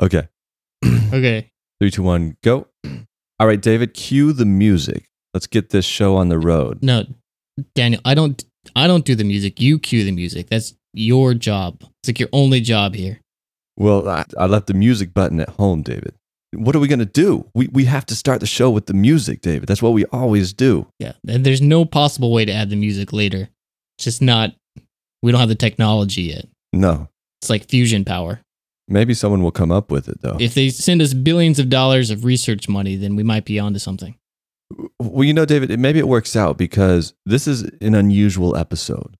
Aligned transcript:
Okay. 0.00 0.28
Okay. 1.12 1.48
Three, 1.80 1.92
two, 1.92 2.02
one, 2.02 2.36
go. 2.42 2.66
All 3.38 3.46
right, 3.46 3.60
David, 3.60 3.94
cue 3.94 4.32
the 4.32 4.44
music. 4.44 5.04
Let's 5.32 5.46
get 5.46 5.70
this 5.70 5.84
show 5.84 6.16
on 6.16 6.28
the 6.28 6.38
road. 6.38 6.82
No, 6.82 7.04
Daniel, 7.74 8.00
I 8.04 8.14
don't 8.14 8.42
I 8.74 8.86
don't 8.86 9.04
do 9.04 9.14
the 9.14 9.24
music. 9.24 9.60
You 9.60 9.78
cue 9.78 10.04
the 10.04 10.12
music. 10.12 10.48
That's 10.48 10.74
your 10.92 11.34
job. 11.34 11.82
It's 11.82 12.08
like 12.08 12.18
your 12.18 12.28
only 12.32 12.60
job 12.60 12.94
here. 12.94 13.20
Well, 13.76 14.08
I, 14.08 14.24
I 14.38 14.46
left 14.46 14.66
the 14.66 14.74
music 14.74 15.14
button 15.14 15.40
at 15.40 15.50
home, 15.50 15.82
David. 15.82 16.14
What 16.52 16.76
are 16.76 16.80
we 16.80 16.88
going 16.88 17.00
to 17.00 17.04
do? 17.04 17.48
We, 17.54 17.68
we 17.68 17.84
have 17.86 18.06
to 18.06 18.14
start 18.14 18.38
the 18.40 18.46
show 18.46 18.70
with 18.70 18.86
the 18.86 18.94
music, 18.94 19.40
David. 19.40 19.68
That's 19.68 19.82
what 19.82 19.92
we 19.92 20.04
always 20.06 20.52
do. 20.52 20.86
Yeah. 21.00 21.12
And 21.28 21.44
there's 21.44 21.60
no 21.60 21.84
possible 21.84 22.32
way 22.32 22.44
to 22.44 22.52
add 22.52 22.70
the 22.70 22.76
music 22.76 23.12
later. 23.12 23.48
It's 23.98 24.04
just 24.04 24.22
not 24.22 24.54
we 25.22 25.32
don't 25.32 25.40
have 25.40 25.48
the 25.48 25.54
technology 25.54 26.22
yet. 26.22 26.46
No. 26.72 27.08
It's 27.40 27.50
like 27.50 27.68
fusion 27.68 28.04
power. 28.04 28.40
Maybe 28.86 29.14
someone 29.14 29.42
will 29.42 29.50
come 29.50 29.70
up 29.70 29.90
with 29.90 30.08
it, 30.08 30.20
though. 30.20 30.36
If 30.38 30.54
they 30.54 30.68
send 30.68 31.00
us 31.00 31.14
billions 31.14 31.58
of 31.58 31.70
dollars 31.70 32.10
of 32.10 32.24
research 32.24 32.68
money, 32.68 32.96
then 32.96 33.16
we 33.16 33.22
might 33.22 33.44
be 33.44 33.58
onto 33.58 33.78
something. 33.78 34.16
Well, 34.98 35.24
you 35.24 35.32
know, 35.32 35.44
David, 35.44 35.70
it, 35.70 35.78
maybe 35.78 35.98
it 35.98 36.08
works 36.08 36.36
out 36.36 36.58
because 36.58 37.14
this 37.24 37.46
is 37.46 37.62
an 37.80 37.94
unusual 37.94 38.56
episode. 38.56 39.16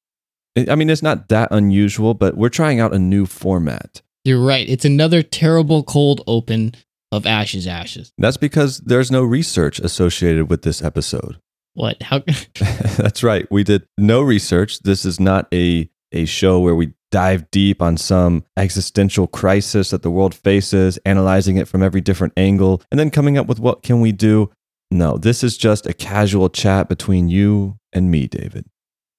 I 0.57 0.67
I 0.71 0.75
mean, 0.75 0.91
it's 0.91 1.03
not 1.03 1.29
that 1.29 1.49
unusual, 1.51 2.15
but 2.15 2.37
we're 2.37 2.49
trying 2.49 2.81
out 2.81 2.95
a 2.95 2.99
new 2.99 3.27
format. 3.27 4.03
You're 4.25 4.45
right. 4.45 4.69
It's 4.69 4.85
another 4.85 5.23
terrible 5.23 5.83
cold 5.83 6.23
open 6.27 6.75
of 7.13 7.27
Ashes 7.27 7.67
Ashes. 7.67 8.13
That's 8.19 8.37
because 8.37 8.79
there's 8.79 9.11
no 9.11 9.23
research 9.23 9.79
associated 9.79 10.51
with 10.51 10.63
this 10.63 10.83
episode. 10.83 11.39
What? 11.75 12.03
How 12.03 12.23
That's 12.97 13.23
right. 13.23 13.47
We 13.51 13.65
did 13.65 13.87
no 13.99 14.23
research. 14.23 14.81
This 14.81 15.05
is 15.05 15.21
not 15.21 15.47
a, 15.53 15.91
a 16.13 16.25
show 16.25 16.61
where 16.61 16.75
we 16.75 16.95
dive 17.15 17.49
deep 17.53 17.81
on 17.81 17.97
some 17.97 18.45
existential 18.57 19.29
crisis 19.29 19.91
that 19.91 20.03
the 20.03 20.11
world 20.11 20.35
faces, 20.35 20.99
analyzing 21.05 21.57
it 21.57 21.69
from 21.69 21.81
every 21.81 22.01
different 22.01 22.33
angle, 22.37 22.83
and 22.91 22.99
then 22.99 23.09
coming 23.09 23.39
up 23.39 23.47
with 23.47 23.61
what 23.61 23.85
can 23.85 24.01
we 24.01 24.11
do. 24.11 24.51
No, 24.91 25.17
this 25.17 25.45
is 25.45 25.57
just 25.57 25.87
a 25.87 25.93
casual 25.93 26.49
chat 26.49 26.89
between 26.89 27.29
you 27.29 27.79
and 27.93 28.11
me, 28.11 28.27
David. 28.27 28.67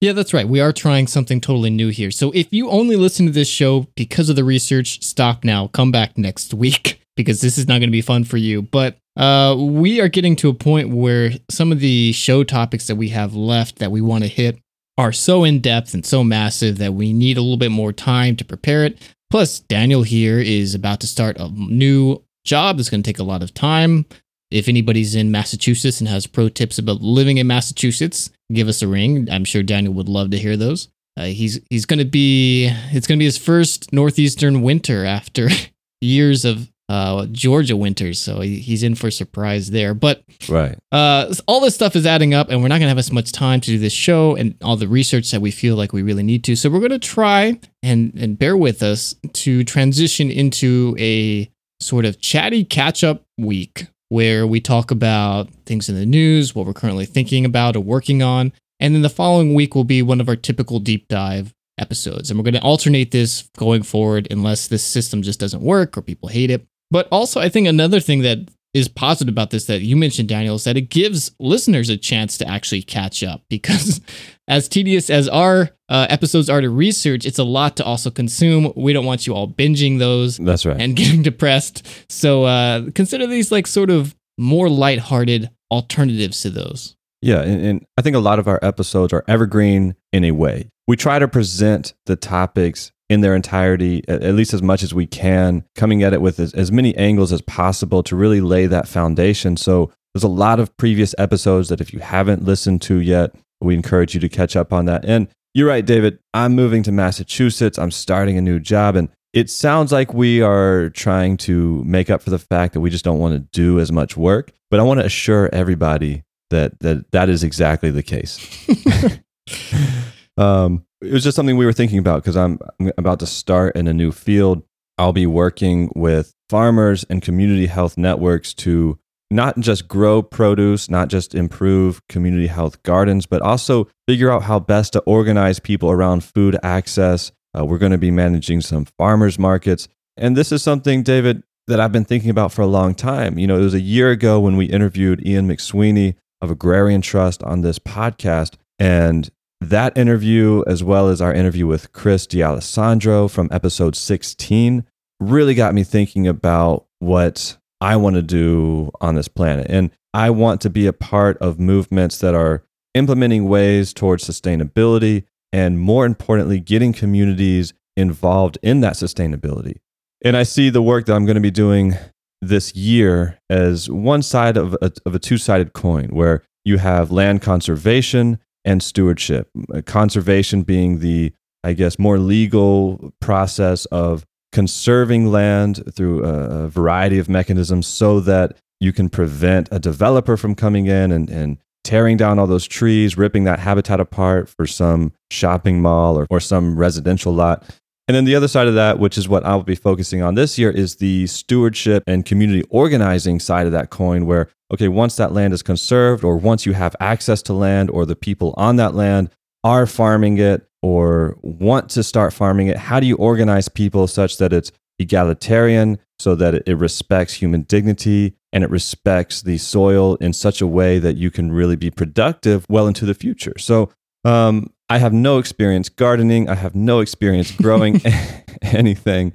Yeah, 0.02 0.12
that's 0.12 0.34
right. 0.34 0.46
We 0.46 0.60
are 0.60 0.74
trying 0.74 1.08
something 1.08 1.40
totally 1.40 1.70
new 1.70 1.88
here. 1.88 2.12
So 2.12 2.32
if 2.32 2.52
you 2.52 2.70
only 2.70 2.98
listen 2.98 3.28
to 3.28 3.32
this 3.32 3.48
show 3.48 3.88
because 3.96 4.30
of 4.30 4.36
the 4.36 4.44
research, 4.44 5.02
stop 5.02 5.46
now. 5.46 5.68
Come 5.68 5.94
back 5.94 6.18
next 6.18 6.54
week 6.54 7.00
because 7.16 7.40
this 7.40 7.58
is 7.58 7.66
not 7.66 7.80
going 7.80 7.88
to 7.88 7.92
be 7.92 8.02
fun 8.02 8.26
for 8.26 8.36
you. 8.36 8.62
But 8.62 8.98
uh, 9.16 9.56
we 9.58 10.02
are 10.02 10.10
getting 10.10 10.36
to 10.36 10.50
a 10.50 10.54
point 10.54 10.90
where 10.90 11.32
some 11.50 11.72
of 11.72 11.80
the 11.80 12.12
show 12.12 12.44
topics 12.44 12.88
that 12.88 12.98
we 12.98 13.08
have 13.10 13.36
left 13.36 13.80
that 13.80 13.90
we 13.90 14.02
want 14.02 14.26
to 14.26 14.30
hit 14.30 14.60
are 14.98 15.12
so 15.12 15.44
in 15.44 15.60
depth 15.60 15.94
and 15.94 16.06
so 16.06 16.24
massive 16.24 16.78
that 16.78 16.94
we 16.94 17.14
need 17.14 17.38
a 17.38 17.42
little 17.42 17.58
bit 17.58 17.72
more 17.72 17.92
time 17.92 18.36
to 18.38 18.46
prepare 18.46 18.86
it. 18.86 18.98
Plus, 19.30 19.60
Daniel 19.60 20.04
here 20.04 20.40
is 20.40 20.74
about 20.74 21.00
to 21.02 21.08
start 21.08 21.38
a 21.40 21.50
new 21.50 22.22
job 22.46 22.78
that's 22.78 22.90
going 22.90 23.04
to 23.04 23.08
take 23.10 23.20
a 23.20 23.24
lot 23.24 23.44
of 23.44 23.54
time. 23.54 24.06
If 24.52 24.70
anybody's 24.70 25.16
in 25.16 25.32
Massachusetts 25.32 26.00
and 26.00 26.08
has 26.08 26.28
pro 26.28 26.48
tips 26.50 26.78
about 26.78 27.02
living 27.02 27.38
in 27.38 27.48
Massachusetts, 27.48 28.30
give 28.54 28.68
us 28.68 28.82
a 28.82 28.88
ring. 28.88 29.28
I'm 29.30 29.44
sure 29.44 29.64
Daniel 29.64 29.94
would 29.96 30.08
love 30.08 30.30
to 30.32 30.38
hear 30.38 30.56
those. 30.56 30.88
Uh, 31.18 31.26
he's 31.26 31.60
he's 31.70 31.86
going 31.86 32.00
to 32.00 32.06
be 32.06 32.70
it's 32.92 33.08
going 33.08 33.18
to 33.18 33.22
be 33.22 33.26
his 33.26 33.38
first 33.38 33.92
northeastern 33.92 34.62
winter 34.62 35.06
after 35.06 35.50
years 36.02 36.46
of 36.46 36.72
uh, 36.88 37.26
Georgia 37.32 37.76
winters, 37.76 38.22
so 38.22 38.42
he, 38.42 38.58
he's 38.60 38.84
in 38.84 38.94
for 38.96 39.08
a 39.08 39.12
surprise 39.12 39.72
there. 39.72 39.94
But 39.94 40.24
Right. 40.48 40.78
uh, 40.92 41.34
all 41.48 41.60
this 41.60 41.74
stuff 41.74 41.96
is 41.96 42.06
adding 42.06 42.34
up, 42.34 42.50
and 42.50 42.62
we're 42.62 42.68
not 42.68 42.76
going 42.76 42.84
to 42.86 42.90
have 42.90 42.98
as 43.00 43.12
much 43.12 43.32
time 43.32 43.60
to 43.62 43.72
do 43.72 43.80
this 43.80 43.94
show 43.94 44.36
and 44.36 44.56
all 44.64 44.76
the 44.78 44.88
research 44.88 45.32
that 45.32 45.42
we 45.42 45.50
feel 45.52 45.76
like 45.76 45.94
we 45.94 46.04
really 46.04 46.22
need 46.24 46.44
to. 46.44 46.56
So 46.56 46.70
we're 46.70 46.80
going 46.80 46.92
to 46.92 47.00
try 47.00 47.60
and 47.82 48.14
and 48.16 48.38
bear 48.38 48.56
with 48.56 48.84
us 48.84 49.16
to 49.34 49.64
transition 49.64 50.30
into 50.30 50.96
a 51.00 51.50
sort 51.80 52.06
of 52.06 52.22
chatty 52.22 52.64
catch 52.64 53.04
up 53.04 53.24
week 53.38 53.88
where 54.10 54.46
we 54.46 54.62
talk 54.62 54.92
about 54.92 55.50
things 55.66 55.90
in 55.90 55.96
the 55.96 56.06
news, 56.06 56.54
what 56.54 56.66
we're 56.68 56.74
currently 56.74 57.06
thinking 57.06 57.44
about 57.46 57.76
or 57.76 57.80
working 57.82 58.22
on, 58.22 58.54
and 58.80 58.94
then 58.94 59.02
the 59.02 59.10
following 59.10 59.56
week 59.56 59.74
will 59.74 59.84
be 59.84 60.02
one 60.04 60.22
of 60.22 60.30
our 60.30 60.36
typical 60.36 60.80
deep 60.80 61.08
dive 61.08 61.54
episodes. 61.80 62.30
And 62.30 62.40
we're 62.40 62.44
going 62.44 62.54
to 62.54 62.62
alternate 62.62 63.10
this 63.12 63.50
going 63.58 63.82
forward 63.84 64.28
unless 64.32 64.68
this 64.68 64.84
system 64.84 65.22
just 65.24 65.40
doesn't 65.40 65.62
work 65.62 65.98
or 65.98 66.02
people 66.02 66.30
hate 66.30 66.52
it. 66.52 66.66
But 66.96 67.10
also, 67.12 67.42
I 67.42 67.50
think 67.50 67.68
another 67.68 68.00
thing 68.00 68.22
that 68.22 68.38
is 68.74 68.88
positive 68.88 69.34
about 69.34 69.50
this 69.50 69.66
that 69.66 69.82
you 69.82 69.98
mentioned, 69.98 70.30
Daniel, 70.30 70.56
is 70.56 70.64
that 70.64 70.78
it 70.78 70.90
gives 70.90 71.30
listeners 71.42 71.90
a 71.90 71.98
chance 71.98 72.38
to 72.38 72.48
actually 72.48 72.84
catch 72.84 73.22
up 73.22 73.42
because, 73.50 74.00
as 74.48 74.70
tedious 74.70 75.10
as 75.10 75.28
our 75.28 75.72
uh, 75.90 76.08
episodes 76.10 76.50
are 76.50 76.62
to 76.62 76.70
research, 76.70 77.26
it's 77.26 77.38
a 77.38 77.44
lot 77.44 77.76
to 77.76 77.84
also 77.84 78.10
consume. 78.10 78.72
We 78.78 78.94
don't 78.94 79.04
want 79.04 79.28
you 79.28 79.34
all 79.34 79.46
binging 79.46 80.00
those 80.00 80.38
That's 80.38 80.66
right. 80.66 80.80
and 80.80 80.96
getting 81.02 81.22
depressed. 81.22 81.86
So 82.08 82.46
uh, 82.46 82.90
consider 82.92 83.28
these 83.28 83.52
like 83.52 83.68
sort 83.68 83.90
of 83.90 84.16
more 84.38 84.70
lighthearted 84.70 85.50
alternatives 85.70 86.44
to 86.44 86.50
those. 86.50 86.96
Yeah, 87.22 87.42
and, 87.42 87.62
and 87.62 87.86
I 87.98 88.04
think 88.04 88.16
a 88.16 88.20
lot 88.20 88.40
of 88.40 88.48
our 88.48 88.60
episodes 88.62 89.12
are 89.12 89.26
evergreen 89.28 89.96
in 90.14 90.24
a 90.24 90.32
way. 90.32 90.70
We 90.88 90.96
try 90.96 91.20
to 91.20 91.28
present 91.28 91.94
the 92.06 92.16
topics 92.16 92.94
in 93.10 93.22
their 93.22 93.36
entirety, 93.36 94.04
at, 94.08 94.34
least 94.34 94.54
as 94.54 94.62
much 94.62 94.82
as 94.82 94.94
we 94.94 95.06
can, 95.06 95.64
coming 95.76 96.04
at 96.04 96.14
it 96.14 96.22
with 96.22 96.40
as, 96.40 96.54
as 96.54 96.72
many 96.72 96.96
angles 96.98 97.32
as 97.32 97.42
possible 97.42 98.02
to 98.04 98.16
really 98.16 98.42
lay 98.42 98.66
that 98.66 98.88
foundation. 98.88 99.58
So 99.58 99.92
there's 100.14 100.24
a 100.24 100.28
lot 100.28 100.60
of 100.60 100.76
previous 100.78 101.14
episodes 101.18 101.70
that 101.70 101.82
if 101.82 101.94
you 101.94 102.00
haven't 102.00 102.44
listened 102.44 102.82
to 102.84 103.00
yet, 103.00 103.36
we 103.62 103.76
encourage 103.76 104.14
you 104.14 104.20
to 104.22 104.30
catch 104.30 104.56
up 104.56 104.74
on 104.74 104.86
that. 104.86 105.06
And 105.06 105.28
you're 105.54 105.68
right, 105.68 105.86
David. 105.86 106.20
I'm 106.34 106.56
moving 106.56 106.84
to 106.84 106.92
Massachusetts. 106.92 107.78
I'm 107.78 107.92
starting 107.92 108.38
a 108.38 108.42
new 108.42 108.60
job. 108.60 108.96
And 108.96 109.10
it 109.34 109.50
sounds 109.50 109.92
like 109.92 110.14
we 110.14 110.42
are 110.42 110.90
trying 110.90 111.38
to 111.38 111.84
make 111.84 112.10
up 112.10 112.22
for 112.22 112.30
the 112.30 112.40
fact 112.40 112.74
that 112.74 112.82
we 112.82 112.90
just 112.90 113.06
don't 113.06 113.20
want 113.20 113.34
to 113.36 113.40
do 113.40 113.80
as 113.80 113.92
much 113.92 114.18
work. 114.18 114.52
But 114.72 114.80
I 114.80 114.84
want 114.84 115.00
to 115.00 115.06
assure 115.06 115.50
everybody 115.54 116.24
that 116.50 116.80
that, 116.80 117.12
that 117.12 117.30
is 117.30 117.44
exactly 117.44 117.92
the 117.92 118.04
case. 118.04 118.40
um, 120.38 120.86
it 121.02 121.14
was 121.14 121.24
just 121.24 121.36
something 121.36 121.58
we 121.58 121.66
were 121.66 121.74
thinking 121.74 122.00
about 122.00 122.24
because 122.24 122.38
I'm, 122.38 122.60
I'm 122.80 122.92
about 122.98 123.20
to 123.20 123.26
start 123.26 123.76
in 123.76 123.88
a 123.88 123.94
new 123.94 124.12
field. 124.12 124.64
I'll 124.98 125.14
be 125.14 125.28
working 125.28 125.92
with 125.96 126.34
farmers 126.50 127.04
and 127.10 127.22
community 127.22 127.68
health 127.68 127.98
networks 127.98 128.54
to 128.56 128.98
not 129.32 129.60
just 129.60 129.88
grow 129.88 130.22
produce, 130.22 130.90
not 130.90 131.10
just 131.10 131.36
improve 131.36 132.02
community 132.08 132.48
health 132.48 132.82
gardens, 132.84 133.26
but 133.26 133.42
also 133.42 133.90
figure 134.08 134.32
out 134.32 134.44
how 134.44 134.60
best 134.60 134.94
to 134.94 135.00
organize 135.02 135.60
people 135.60 135.92
around 135.92 136.24
food 136.24 136.58
access. 136.64 137.32
Uh, 137.58 137.66
we're 137.66 137.78
going 137.78 137.92
to 137.92 137.98
be 137.98 138.12
managing 138.12 138.62
some 138.62 138.86
farmers 138.98 139.40
markets. 139.40 139.88
And 140.18 140.38
this 140.38 140.52
is 140.52 140.64
something, 140.64 141.04
David, 141.04 141.44
that 141.68 141.80
I've 141.80 141.92
been 141.92 142.06
thinking 142.06 142.30
about 142.30 142.52
for 142.52 142.62
a 142.62 142.68
long 142.68 142.94
time. 142.94 143.38
You 143.40 143.48
know, 143.48 143.58
it 143.58 143.64
was 143.64 143.74
a 143.74 143.82
year 143.82 144.12
ago 144.12 144.40
when 144.40 144.56
we 144.56 144.66
interviewed 144.66 145.26
Ian 145.26 145.48
McSweeney 145.48 146.16
of 146.42 146.52
Agrarian 146.52 147.02
Trust 147.02 147.44
on 147.44 147.62
this 147.62 147.80
podcast. 147.80 148.56
And 148.78 149.30
that 149.62 149.98
interview, 149.98 150.64
as 150.68 150.84
well 150.84 151.08
as 151.08 151.22
our 151.22 151.34
interview 151.34 151.68
with 151.68 151.92
Chris 151.92 152.28
D'Alessandro 152.28 153.28
from 153.28 153.50
episode 153.52 153.96
16, 153.96 154.86
really 155.20 155.54
got 155.56 155.74
me 155.74 155.84
thinking 155.84 156.28
about 156.28 156.86
what 157.00 157.58
I 157.82 157.96
want 157.96 158.16
to 158.16 158.22
do 158.22 158.92
on 159.02 159.16
this 159.16 159.28
planet. 159.28 159.68
And 159.70 159.92
I 160.14 160.30
want 160.30 160.62
to 160.62 160.70
be 160.70 160.88
a 160.88 160.94
part 160.94 161.38
of 161.40 161.60
movements 161.60 162.20
that 162.20 162.36
are 162.36 162.64
implementing 162.94 163.48
ways 163.48 163.94
towards 163.94 164.28
sustainability 164.28 165.26
and, 165.52 165.80
more 165.80 166.06
importantly, 166.06 166.60
getting 166.60 166.94
communities 166.94 167.74
involved 167.96 168.58
in 168.62 168.82
that 168.82 168.94
sustainability. 168.94 169.78
And 170.24 170.36
I 170.36 170.44
see 170.44 170.70
the 170.70 170.82
work 170.82 171.06
that 171.06 171.14
I'm 171.14 171.26
going 171.26 171.36
to 171.36 171.42
be 171.42 171.52
doing 171.52 171.96
this 172.42 172.76
year 172.76 173.40
as 173.50 173.90
one 173.90 174.22
side 174.22 174.58
of 174.58 174.76
a, 174.82 174.92
of 175.06 175.16
a 175.16 175.20
two 175.20 175.38
sided 175.38 175.74
coin 175.74 176.10
where 176.10 176.44
you 176.64 176.78
have 176.78 177.12
land 177.12 177.42
conservation 177.42 178.40
and 178.66 178.84
stewardship. 178.84 179.50
Uh, 179.74 179.82
Conservation 179.82 180.64
being 180.64 181.00
the, 181.00 181.32
I 181.64 181.74
guess, 181.74 181.98
more 181.98 182.18
legal 182.18 183.14
process 183.22 183.86
of 183.86 184.26
conserving 184.52 185.28
land 185.32 185.84
through 185.94 186.24
a, 186.24 186.68
variety 186.68 187.20
of 187.20 187.30
mechanisms 187.30 187.86
so 187.88 188.20
that 188.22 188.58
you 188.80 188.92
can 188.92 189.10
prevent 189.10 189.70
a 189.72 189.80
developer 189.80 190.36
from 190.36 190.56
coming 190.56 190.88
in 190.88 191.12
and, 191.12 191.30
and 191.30 191.58
tearing 191.84 192.18
down 192.18 192.40
all 192.40 192.48
those 192.48 192.68
trees, 192.68 193.18
ripping 193.18 193.44
that 193.44 193.60
habitat 193.60 194.00
apart 194.00 194.50
for 194.50 194.66
some 194.66 195.14
shopping 195.30 195.82
mall 195.82 196.18
or, 196.18 196.26
or 196.30 196.40
some 196.40 196.78
residential 196.78 197.34
lot. 197.34 197.64
And 198.08 198.16
then 198.16 198.26
the 198.26 198.36
other 198.36 198.48
side 198.48 198.68
of 198.68 198.76
that, 198.76 199.00
which 199.00 199.18
is 199.18 199.28
what 199.28 199.44
I'll 199.46 199.64
be 199.64 199.76
focusing 199.76 200.22
on 200.22 200.36
this 200.36 200.60
year, 200.60 200.70
is 200.70 200.98
the 200.98 201.26
stewardship 201.26 202.04
and 202.06 202.24
community 202.24 202.64
organizing 202.70 203.40
side 203.40 203.66
of 203.66 203.72
that 203.72 203.90
coin, 203.90 204.28
where, 204.28 204.50
okay, 204.72 204.88
once 204.88 205.16
that 205.16 205.34
land 205.34 205.54
is 205.54 205.64
conserved, 205.64 206.24
or 206.24 206.38
once 206.38 206.68
you 206.68 206.74
have 206.74 206.96
access 207.00 207.42
to 207.44 207.54
land, 207.54 207.90
or 207.90 208.06
the 208.06 208.16
people 208.16 208.54
on 208.58 208.76
that 208.76 208.94
land 208.94 209.32
are 209.64 209.88
farming 209.88 210.38
it 210.38 210.68
or 210.84 211.36
want 211.42 211.90
to 211.90 212.04
start 212.04 212.32
farming 212.32 212.68
it, 212.68 212.78
how 212.78 213.00
do 213.00 213.08
you 213.08 213.16
organize 213.16 213.68
people 213.70 214.06
such 214.06 214.38
that 214.38 214.54
it's 214.54 214.72
egalitarian, 215.00 215.98
so 216.20 216.36
that 216.36 216.64
it, 216.68 216.76
respects 216.76 217.34
human 217.34 217.64
dignity 217.64 218.36
and 218.54 218.64
it 218.64 218.70
respects 218.70 219.42
the 219.42 219.58
soil 219.58 220.16
in 220.18 220.32
such 220.32 220.62
a 220.62 220.68
way 220.68 221.00
that 221.00 221.18
you 221.18 221.32
can 221.32 221.52
really 221.52 221.76
be 221.76 221.90
productive 221.90 222.68
well 222.70 222.88
into 222.88 223.06
the 223.06 223.16
future? 223.16 223.58
So, 223.58 223.90
um, 224.24 224.72
I 224.90 225.00
have 225.00 225.14
no 225.14 225.40
experience 225.40 225.90
gardening. 225.90 226.50
I 226.50 226.56
have 226.56 226.76
no 226.76 227.00
experience 227.00 227.52
growing 227.52 228.02
anything. 228.62 229.34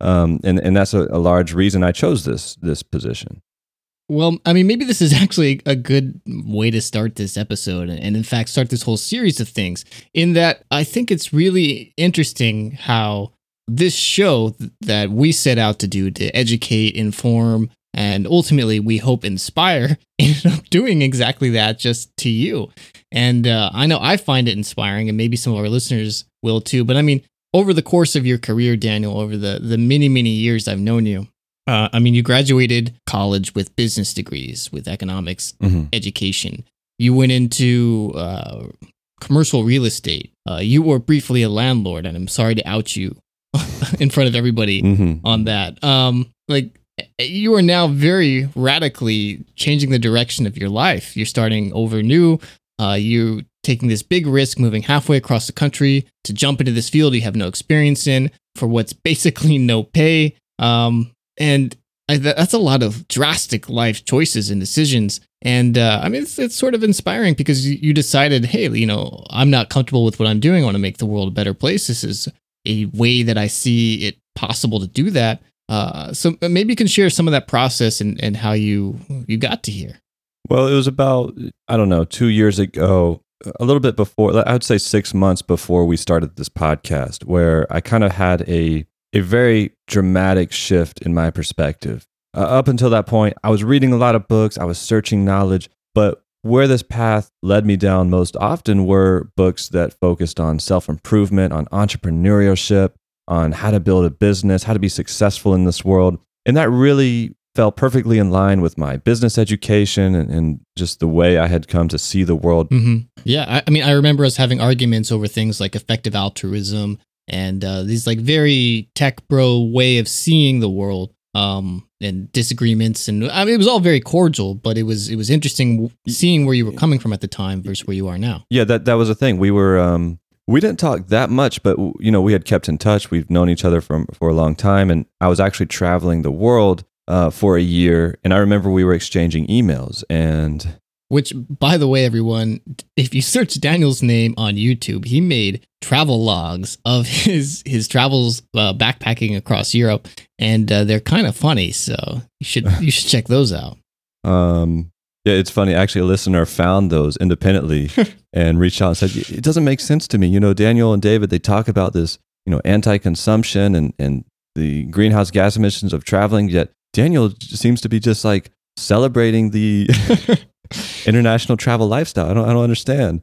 Um, 0.00 0.40
and, 0.44 0.58
and 0.58 0.76
that's 0.76 0.94
a, 0.94 1.06
a 1.10 1.18
large 1.18 1.54
reason 1.54 1.82
I 1.82 1.92
chose 1.92 2.24
this, 2.24 2.56
this 2.56 2.82
position. 2.82 3.42
Well, 4.08 4.38
I 4.46 4.52
mean, 4.52 4.66
maybe 4.66 4.84
this 4.84 5.02
is 5.02 5.12
actually 5.12 5.60
a 5.66 5.74
good 5.74 6.20
way 6.26 6.70
to 6.70 6.80
start 6.80 7.16
this 7.16 7.36
episode 7.36 7.88
and, 7.88 8.16
in 8.16 8.22
fact, 8.22 8.50
start 8.50 8.70
this 8.70 8.82
whole 8.82 8.96
series 8.96 9.40
of 9.40 9.48
things. 9.48 9.84
In 10.14 10.34
that, 10.34 10.62
I 10.70 10.84
think 10.84 11.10
it's 11.10 11.32
really 11.32 11.92
interesting 11.96 12.72
how 12.72 13.32
this 13.66 13.96
show 13.96 14.54
that 14.80 15.10
we 15.10 15.32
set 15.32 15.58
out 15.58 15.80
to 15.80 15.88
do 15.88 16.12
to 16.12 16.26
educate, 16.36 16.94
inform, 16.94 17.68
and 17.96 18.26
ultimately 18.26 18.78
we 18.78 18.98
hope 18.98 19.24
inspire 19.24 19.98
ended 20.18 20.46
up 20.46 20.64
doing 20.70 21.02
exactly 21.02 21.50
that 21.50 21.78
just 21.78 22.16
to 22.18 22.28
you. 22.28 22.70
And 23.10 23.46
uh, 23.46 23.70
I 23.72 23.86
know 23.86 23.98
I 24.00 24.16
find 24.16 24.46
it 24.46 24.56
inspiring, 24.56 25.08
and 25.08 25.16
maybe 25.16 25.36
some 25.36 25.52
of 25.52 25.58
our 25.58 25.68
listeners 25.68 26.24
will 26.42 26.60
too. 26.60 26.84
But 26.84 26.96
I 26.96 27.02
mean, 27.02 27.22
over 27.54 27.72
the 27.72 27.82
course 27.82 28.14
of 28.14 28.26
your 28.26 28.38
career, 28.38 28.76
Daniel, 28.76 29.18
over 29.18 29.36
the 29.36 29.58
the 29.60 29.78
many 29.78 30.08
many 30.08 30.30
years 30.30 30.68
I've 30.68 30.78
known 30.78 31.06
you, 31.06 31.28
uh, 31.66 31.88
I 31.92 31.98
mean, 31.98 32.14
you 32.14 32.22
graduated 32.22 32.94
college 33.06 33.54
with 33.54 33.74
business 33.74 34.14
degrees, 34.14 34.70
with 34.70 34.86
economics 34.86 35.54
mm-hmm. 35.60 35.84
education. 35.92 36.64
You 36.98 37.14
went 37.14 37.32
into 37.32 38.12
uh, 38.14 38.66
commercial 39.20 39.64
real 39.64 39.84
estate. 39.84 40.32
Uh, 40.48 40.60
you 40.62 40.82
were 40.82 40.98
briefly 40.98 41.42
a 41.42 41.48
landlord, 41.48 42.06
and 42.06 42.16
I'm 42.16 42.28
sorry 42.28 42.54
to 42.54 42.68
out 42.68 42.96
you 42.96 43.16
in 44.00 44.10
front 44.10 44.28
of 44.28 44.36
everybody 44.36 44.82
mm-hmm. 44.82 45.26
on 45.26 45.44
that. 45.44 45.82
Um, 45.82 46.30
like 46.48 46.78
you 47.18 47.54
are 47.54 47.62
now 47.62 47.88
very 47.88 48.48
radically 48.54 49.44
changing 49.54 49.90
the 49.90 49.98
direction 49.98 50.46
of 50.46 50.56
your 50.56 50.68
life. 50.68 51.16
You're 51.16 51.26
starting 51.26 51.72
over 51.72 52.02
new. 52.02 52.38
Uh, 52.78 52.96
you're 52.98 53.42
taking 53.62 53.88
this 53.88 54.02
big 54.02 54.26
risk, 54.26 54.58
moving 54.58 54.82
halfway 54.82 55.16
across 55.16 55.46
the 55.46 55.52
country 55.52 56.06
to 56.24 56.32
jump 56.32 56.60
into 56.60 56.72
this 56.72 56.90
field 56.90 57.14
you 57.14 57.22
have 57.22 57.36
no 57.36 57.48
experience 57.48 58.06
in 58.06 58.30
for 58.54 58.66
what's 58.66 58.92
basically 59.10 59.58
no 59.58 59.82
pay. 59.82 60.36
Um, 60.58 61.12
and 61.38 61.76
I, 62.08 62.18
that's 62.18 62.52
a 62.52 62.58
lot 62.58 62.82
of 62.82 63.08
drastic 63.08 63.68
life 63.68 64.04
choices 64.04 64.50
and 64.50 64.60
decisions. 64.60 65.20
And 65.42 65.76
uh, 65.76 66.00
I 66.02 66.08
mean, 66.08 66.22
it's, 66.22 66.38
it's, 66.38 66.56
sort 66.56 66.74
of 66.74 66.84
inspiring 66.84 67.34
because 67.34 67.66
you, 67.66 67.78
you, 67.80 67.92
decided, 67.92 68.44
hey, 68.44 68.68
you 68.68 68.86
know, 68.86 69.24
I'm 69.30 69.50
not 69.50 69.70
comfortable 69.70 70.04
with 70.04 70.18
what 70.18 70.28
I'm 70.28 70.40
doing. 70.40 70.62
I 70.62 70.64
want 70.64 70.76
to 70.76 70.82
make 70.82 70.98
the 70.98 71.06
world 71.06 71.28
a 71.28 71.32
better 71.32 71.52
place. 71.54 71.88
This 71.88 72.04
is 72.04 72.28
a 72.66 72.86
way 72.86 73.22
that 73.22 73.36
I 73.36 73.48
see 73.48 74.06
it 74.06 74.18
possible 74.34 74.80
to 74.80 74.86
do 74.86 75.10
that. 75.10 75.42
Uh, 75.68 76.12
so 76.12 76.36
maybe 76.42 76.72
you 76.72 76.76
can 76.76 76.86
share 76.86 77.10
some 77.10 77.26
of 77.26 77.32
that 77.32 77.48
process 77.48 78.00
and, 78.00 78.22
and 78.22 78.36
how 78.36 78.52
you 78.52 78.98
you 79.26 79.36
got 79.36 79.62
to 79.64 79.70
here. 79.70 80.00
Well, 80.48 80.68
it 80.68 80.74
was 80.74 80.86
about 80.86 81.36
I 81.68 81.76
don't 81.76 81.88
know 81.88 82.04
two 82.04 82.28
years 82.28 82.58
ago, 82.58 83.22
a 83.58 83.64
little 83.64 83.80
bit 83.80 83.96
before. 83.96 84.48
I 84.48 84.52
would 84.52 84.64
say 84.64 84.78
six 84.78 85.12
months 85.12 85.42
before 85.42 85.84
we 85.84 85.96
started 85.96 86.36
this 86.36 86.48
podcast, 86.48 87.24
where 87.24 87.66
I 87.72 87.80
kind 87.80 88.04
of 88.04 88.12
had 88.12 88.48
a 88.48 88.86
a 89.12 89.20
very 89.20 89.72
dramatic 89.86 90.52
shift 90.52 91.00
in 91.02 91.14
my 91.14 91.30
perspective. 91.30 92.06
Uh, 92.36 92.40
up 92.40 92.68
until 92.68 92.90
that 92.90 93.06
point, 93.06 93.34
I 93.42 93.50
was 93.50 93.64
reading 93.64 93.92
a 93.92 93.96
lot 93.96 94.14
of 94.14 94.28
books, 94.28 94.58
I 94.58 94.64
was 94.64 94.78
searching 94.78 95.24
knowledge, 95.24 95.70
but 95.94 96.22
where 96.42 96.68
this 96.68 96.82
path 96.82 97.30
led 97.42 97.64
me 97.66 97.76
down 97.76 98.10
most 98.10 98.36
often 98.36 98.84
were 98.84 99.30
books 99.36 99.68
that 99.70 99.94
focused 100.00 100.38
on 100.38 100.58
self 100.58 100.88
improvement, 100.88 101.52
on 101.52 101.66
entrepreneurship, 101.66 102.92
on 103.28 103.52
how 103.52 103.70
to 103.70 103.80
build 103.80 104.04
a 104.04 104.10
business, 104.10 104.62
how 104.62 104.72
to 104.72 104.78
be 104.78 104.88
successful 104.88 105.54
in 105.54 105.64
this 105.64 105.84
world. 105.84 106.18
And 106.44 106.56
that 106.56 106.70
really 106.70 107.34
fell 107.54 107.72
perfectly 107.72 108.18
in 108.18 108.30
line 108.30 108.60
with 108.60 108.76
my 108.76 108.98
business 108.98 109.38
education 109.38 110.14
and, 110.14 110.30
and 110.30 110.60
just 110.76 111.00
the 111.00 111.08
way 111.08 111.38
I 111.38 111.46
had 111.46 111.68
come 111.68 111.88
to 111.88 111.98
see 111.98 112.22
the 112.22 112.36
world. 112.36 112.68
Mm-hmm. 112.70 113.06
Yeah. 113.24 113.46
I, 113.48 113.62
I, 113.66 113.70
mean, 113.70 113.82
I 113.82 113.92
remember 113.92 114.24
us 114.24 114.36
having 114.36 114.60
arguments 114.60 115.10
over 115.10 115.26
things 115.26 115.58
like 115.58 115.74
effective 115.74 116.14
altruism 116.14 116.98
and 117.28 117.64
uh, 117.64 117.82
these 117.82 118.06
like 118.06 118.18
very 118.18 118.88
tech 118.94 119.26
bro 119.28 119.60
way 119.60 119.98
of 119.98 120.08
seeing 120.08 120.60
the 120.60 120.70
world 120.70 121.12
um, 121.34 121.88
and 122.00 122.30
disagreements 122.32 123.08
and 123.08 123.30
I 123.30 123.44
mean 123.44 123.54
it 123.54 123.58
was 123.58 123.66
all 123.66 123.80
very 123.80 124.00
cordial 124.00 124.54
but 124.54 124.78
it 124.78 124.84
was 124.84 125.08
it 125.08 125.16
was 125.16 125.28
interesting 125.28 125.92
seeing 126.06 126.46
where 126.46 126.54
you 126.54 126.64
were 126.64 126.72
coming 126.72 126.98
from 126.98 127.12
at 127.12 127.20
the 127.20 127.28
time 127.28 127.62
versus 127.62 127.86
where 127.86 127.96
you 127.96 128.08
are 128.08 128.18
now 128.18 128.44
yeah 128.50 128.64
that 128.64 128.84
that 128.84 128.94
was 128.94 129.10
a 129.10 129.14
thing 129.14 129.38
we 129.38 129.50
were 129.50 129.78
um, 129.78 130.18
we 130.46 130.60
didn't 130.60 130.78
talk 130.78 131.08
that 131.08 131.30
much 131.30 131.62
but 131.62 131.78
you 132.00 132.10
know 132.10 132.20
we 132.20 132.32
had 132.32 132.44
kept 132.44 132.68
in 132.68 132.78
touch 132.78 133.10
we've 133.10 133.30
known 133.30 133.48
each 133.48 133.64
other 133.64 133.80
for 133.80 134.04
for 134.12 134.28
a 134.28 134.34
long 134.34 134.54
time 134.54 134.90
and 134.90 135.06
I 135.20 135.28
was 135.28 135.40
actually 135.40 135.66
traveling 135.66 136.22
the 136.22 136.30
world 136.30 136.84
uh, 137.08 137.30
for 137.30 137.56
a 137.56 137.62
year 137.62 138.18
and 138.24 138.34
I 138.34 138.38
remember 138.38 138.70
we 138.70 138.84
were 138.84 138.94
exchanging 138.94 139.46
emails 139.46 140.02
and 140.10 140.78
which, 141.08 141.32
by 141.36 141.76
the 141.76 141.86
way, 141.86 142.04
everyone, 142.04 142.60
if 142.96 143.14
you 143.14 143.22
search 143.22 143.60
Daniel's 143.60 144.02
name 144.02 144.34
on 144.36 144.54
YouTube, 144.54 145.04
he 145.04 145.20
made 145.20 145.64
travel 145.80 146.24
logs 146.24 146.78
of 146.84 147.06
his 147.06 147.62
his 147.64 147.86
travels 147.86 148.42
uh, 148.56 148.72
backpacking 148.74 149.36
across 149.36 149.74
Europe, 149.74 150.08
and 150.38 150.70
uh, 150.70 150.84
they're 150.84 151.00
kind 151.00 151.26
of 151.26 151.36
funny. 151.36 151.70
So 151.70 151.94
you 152.40 152.44
should 152.44 152.66
you 152.80 152.90
should 152.90 153.08
check 153.08 153.26
those 153.26 153.52
out. 153.52 153.78
Um, 154.24 154.90
yeah, 155.26 155.32
it's 155.32 155.50
funny. 155.50 155.74
Actually, 155.74 156.02
a 156.02 156.04
listener 156.04 156.46
found 156.46 156.92
those 156.92 157.16
independently 157.16 157.90
and 158.32 158.60
reached 158.60 158.80
out 158.80 158.88
and 158.88 158.96
said, 158.96 159.36
"It 159.36 159.42
doesn't 159.42 159.64
make 159.64 159.80
sense 159.80 160.06
to 160.08 160.18
me." 160.18 160.28
You 160.28 160.38
know, 160.38 160.54
Daniel 160.54 160.92
and 160.92 161.02
David 161.02 161.30
they 161.30 161.40
talk 161.40 161.66
about 161.66 161.94
this, 161.94 162.20
you 162.46 162.52
know, 162.52 162.60
anti-consumption 162.64 163.74
and 163.74 163.92
and 163.98 164.24
the 164.54 164.84
greenhouse 164.84 165.32
gas 165.32 165.56
emissions 165.56 165.92
of 165.92 166.04
traveling. 166.04 166.48
Yet 166.48 166.70
Daniel 166.92 167.32
seems 167.40 167.80
to 167.80 167.88
be 167.88 167.98
just 167.98 168.24
like 168.24 168.52
celebrating 168.76 169.50
the 169.50 169.88
international 171.06 171.56
travel 171.56 171.88
lifestyle. 171.88 172.30
I 172.30 172.34
don't 172.34 172.48
I 172.48 172.52
don't 172.52 172.62
understand. 172.62 173.22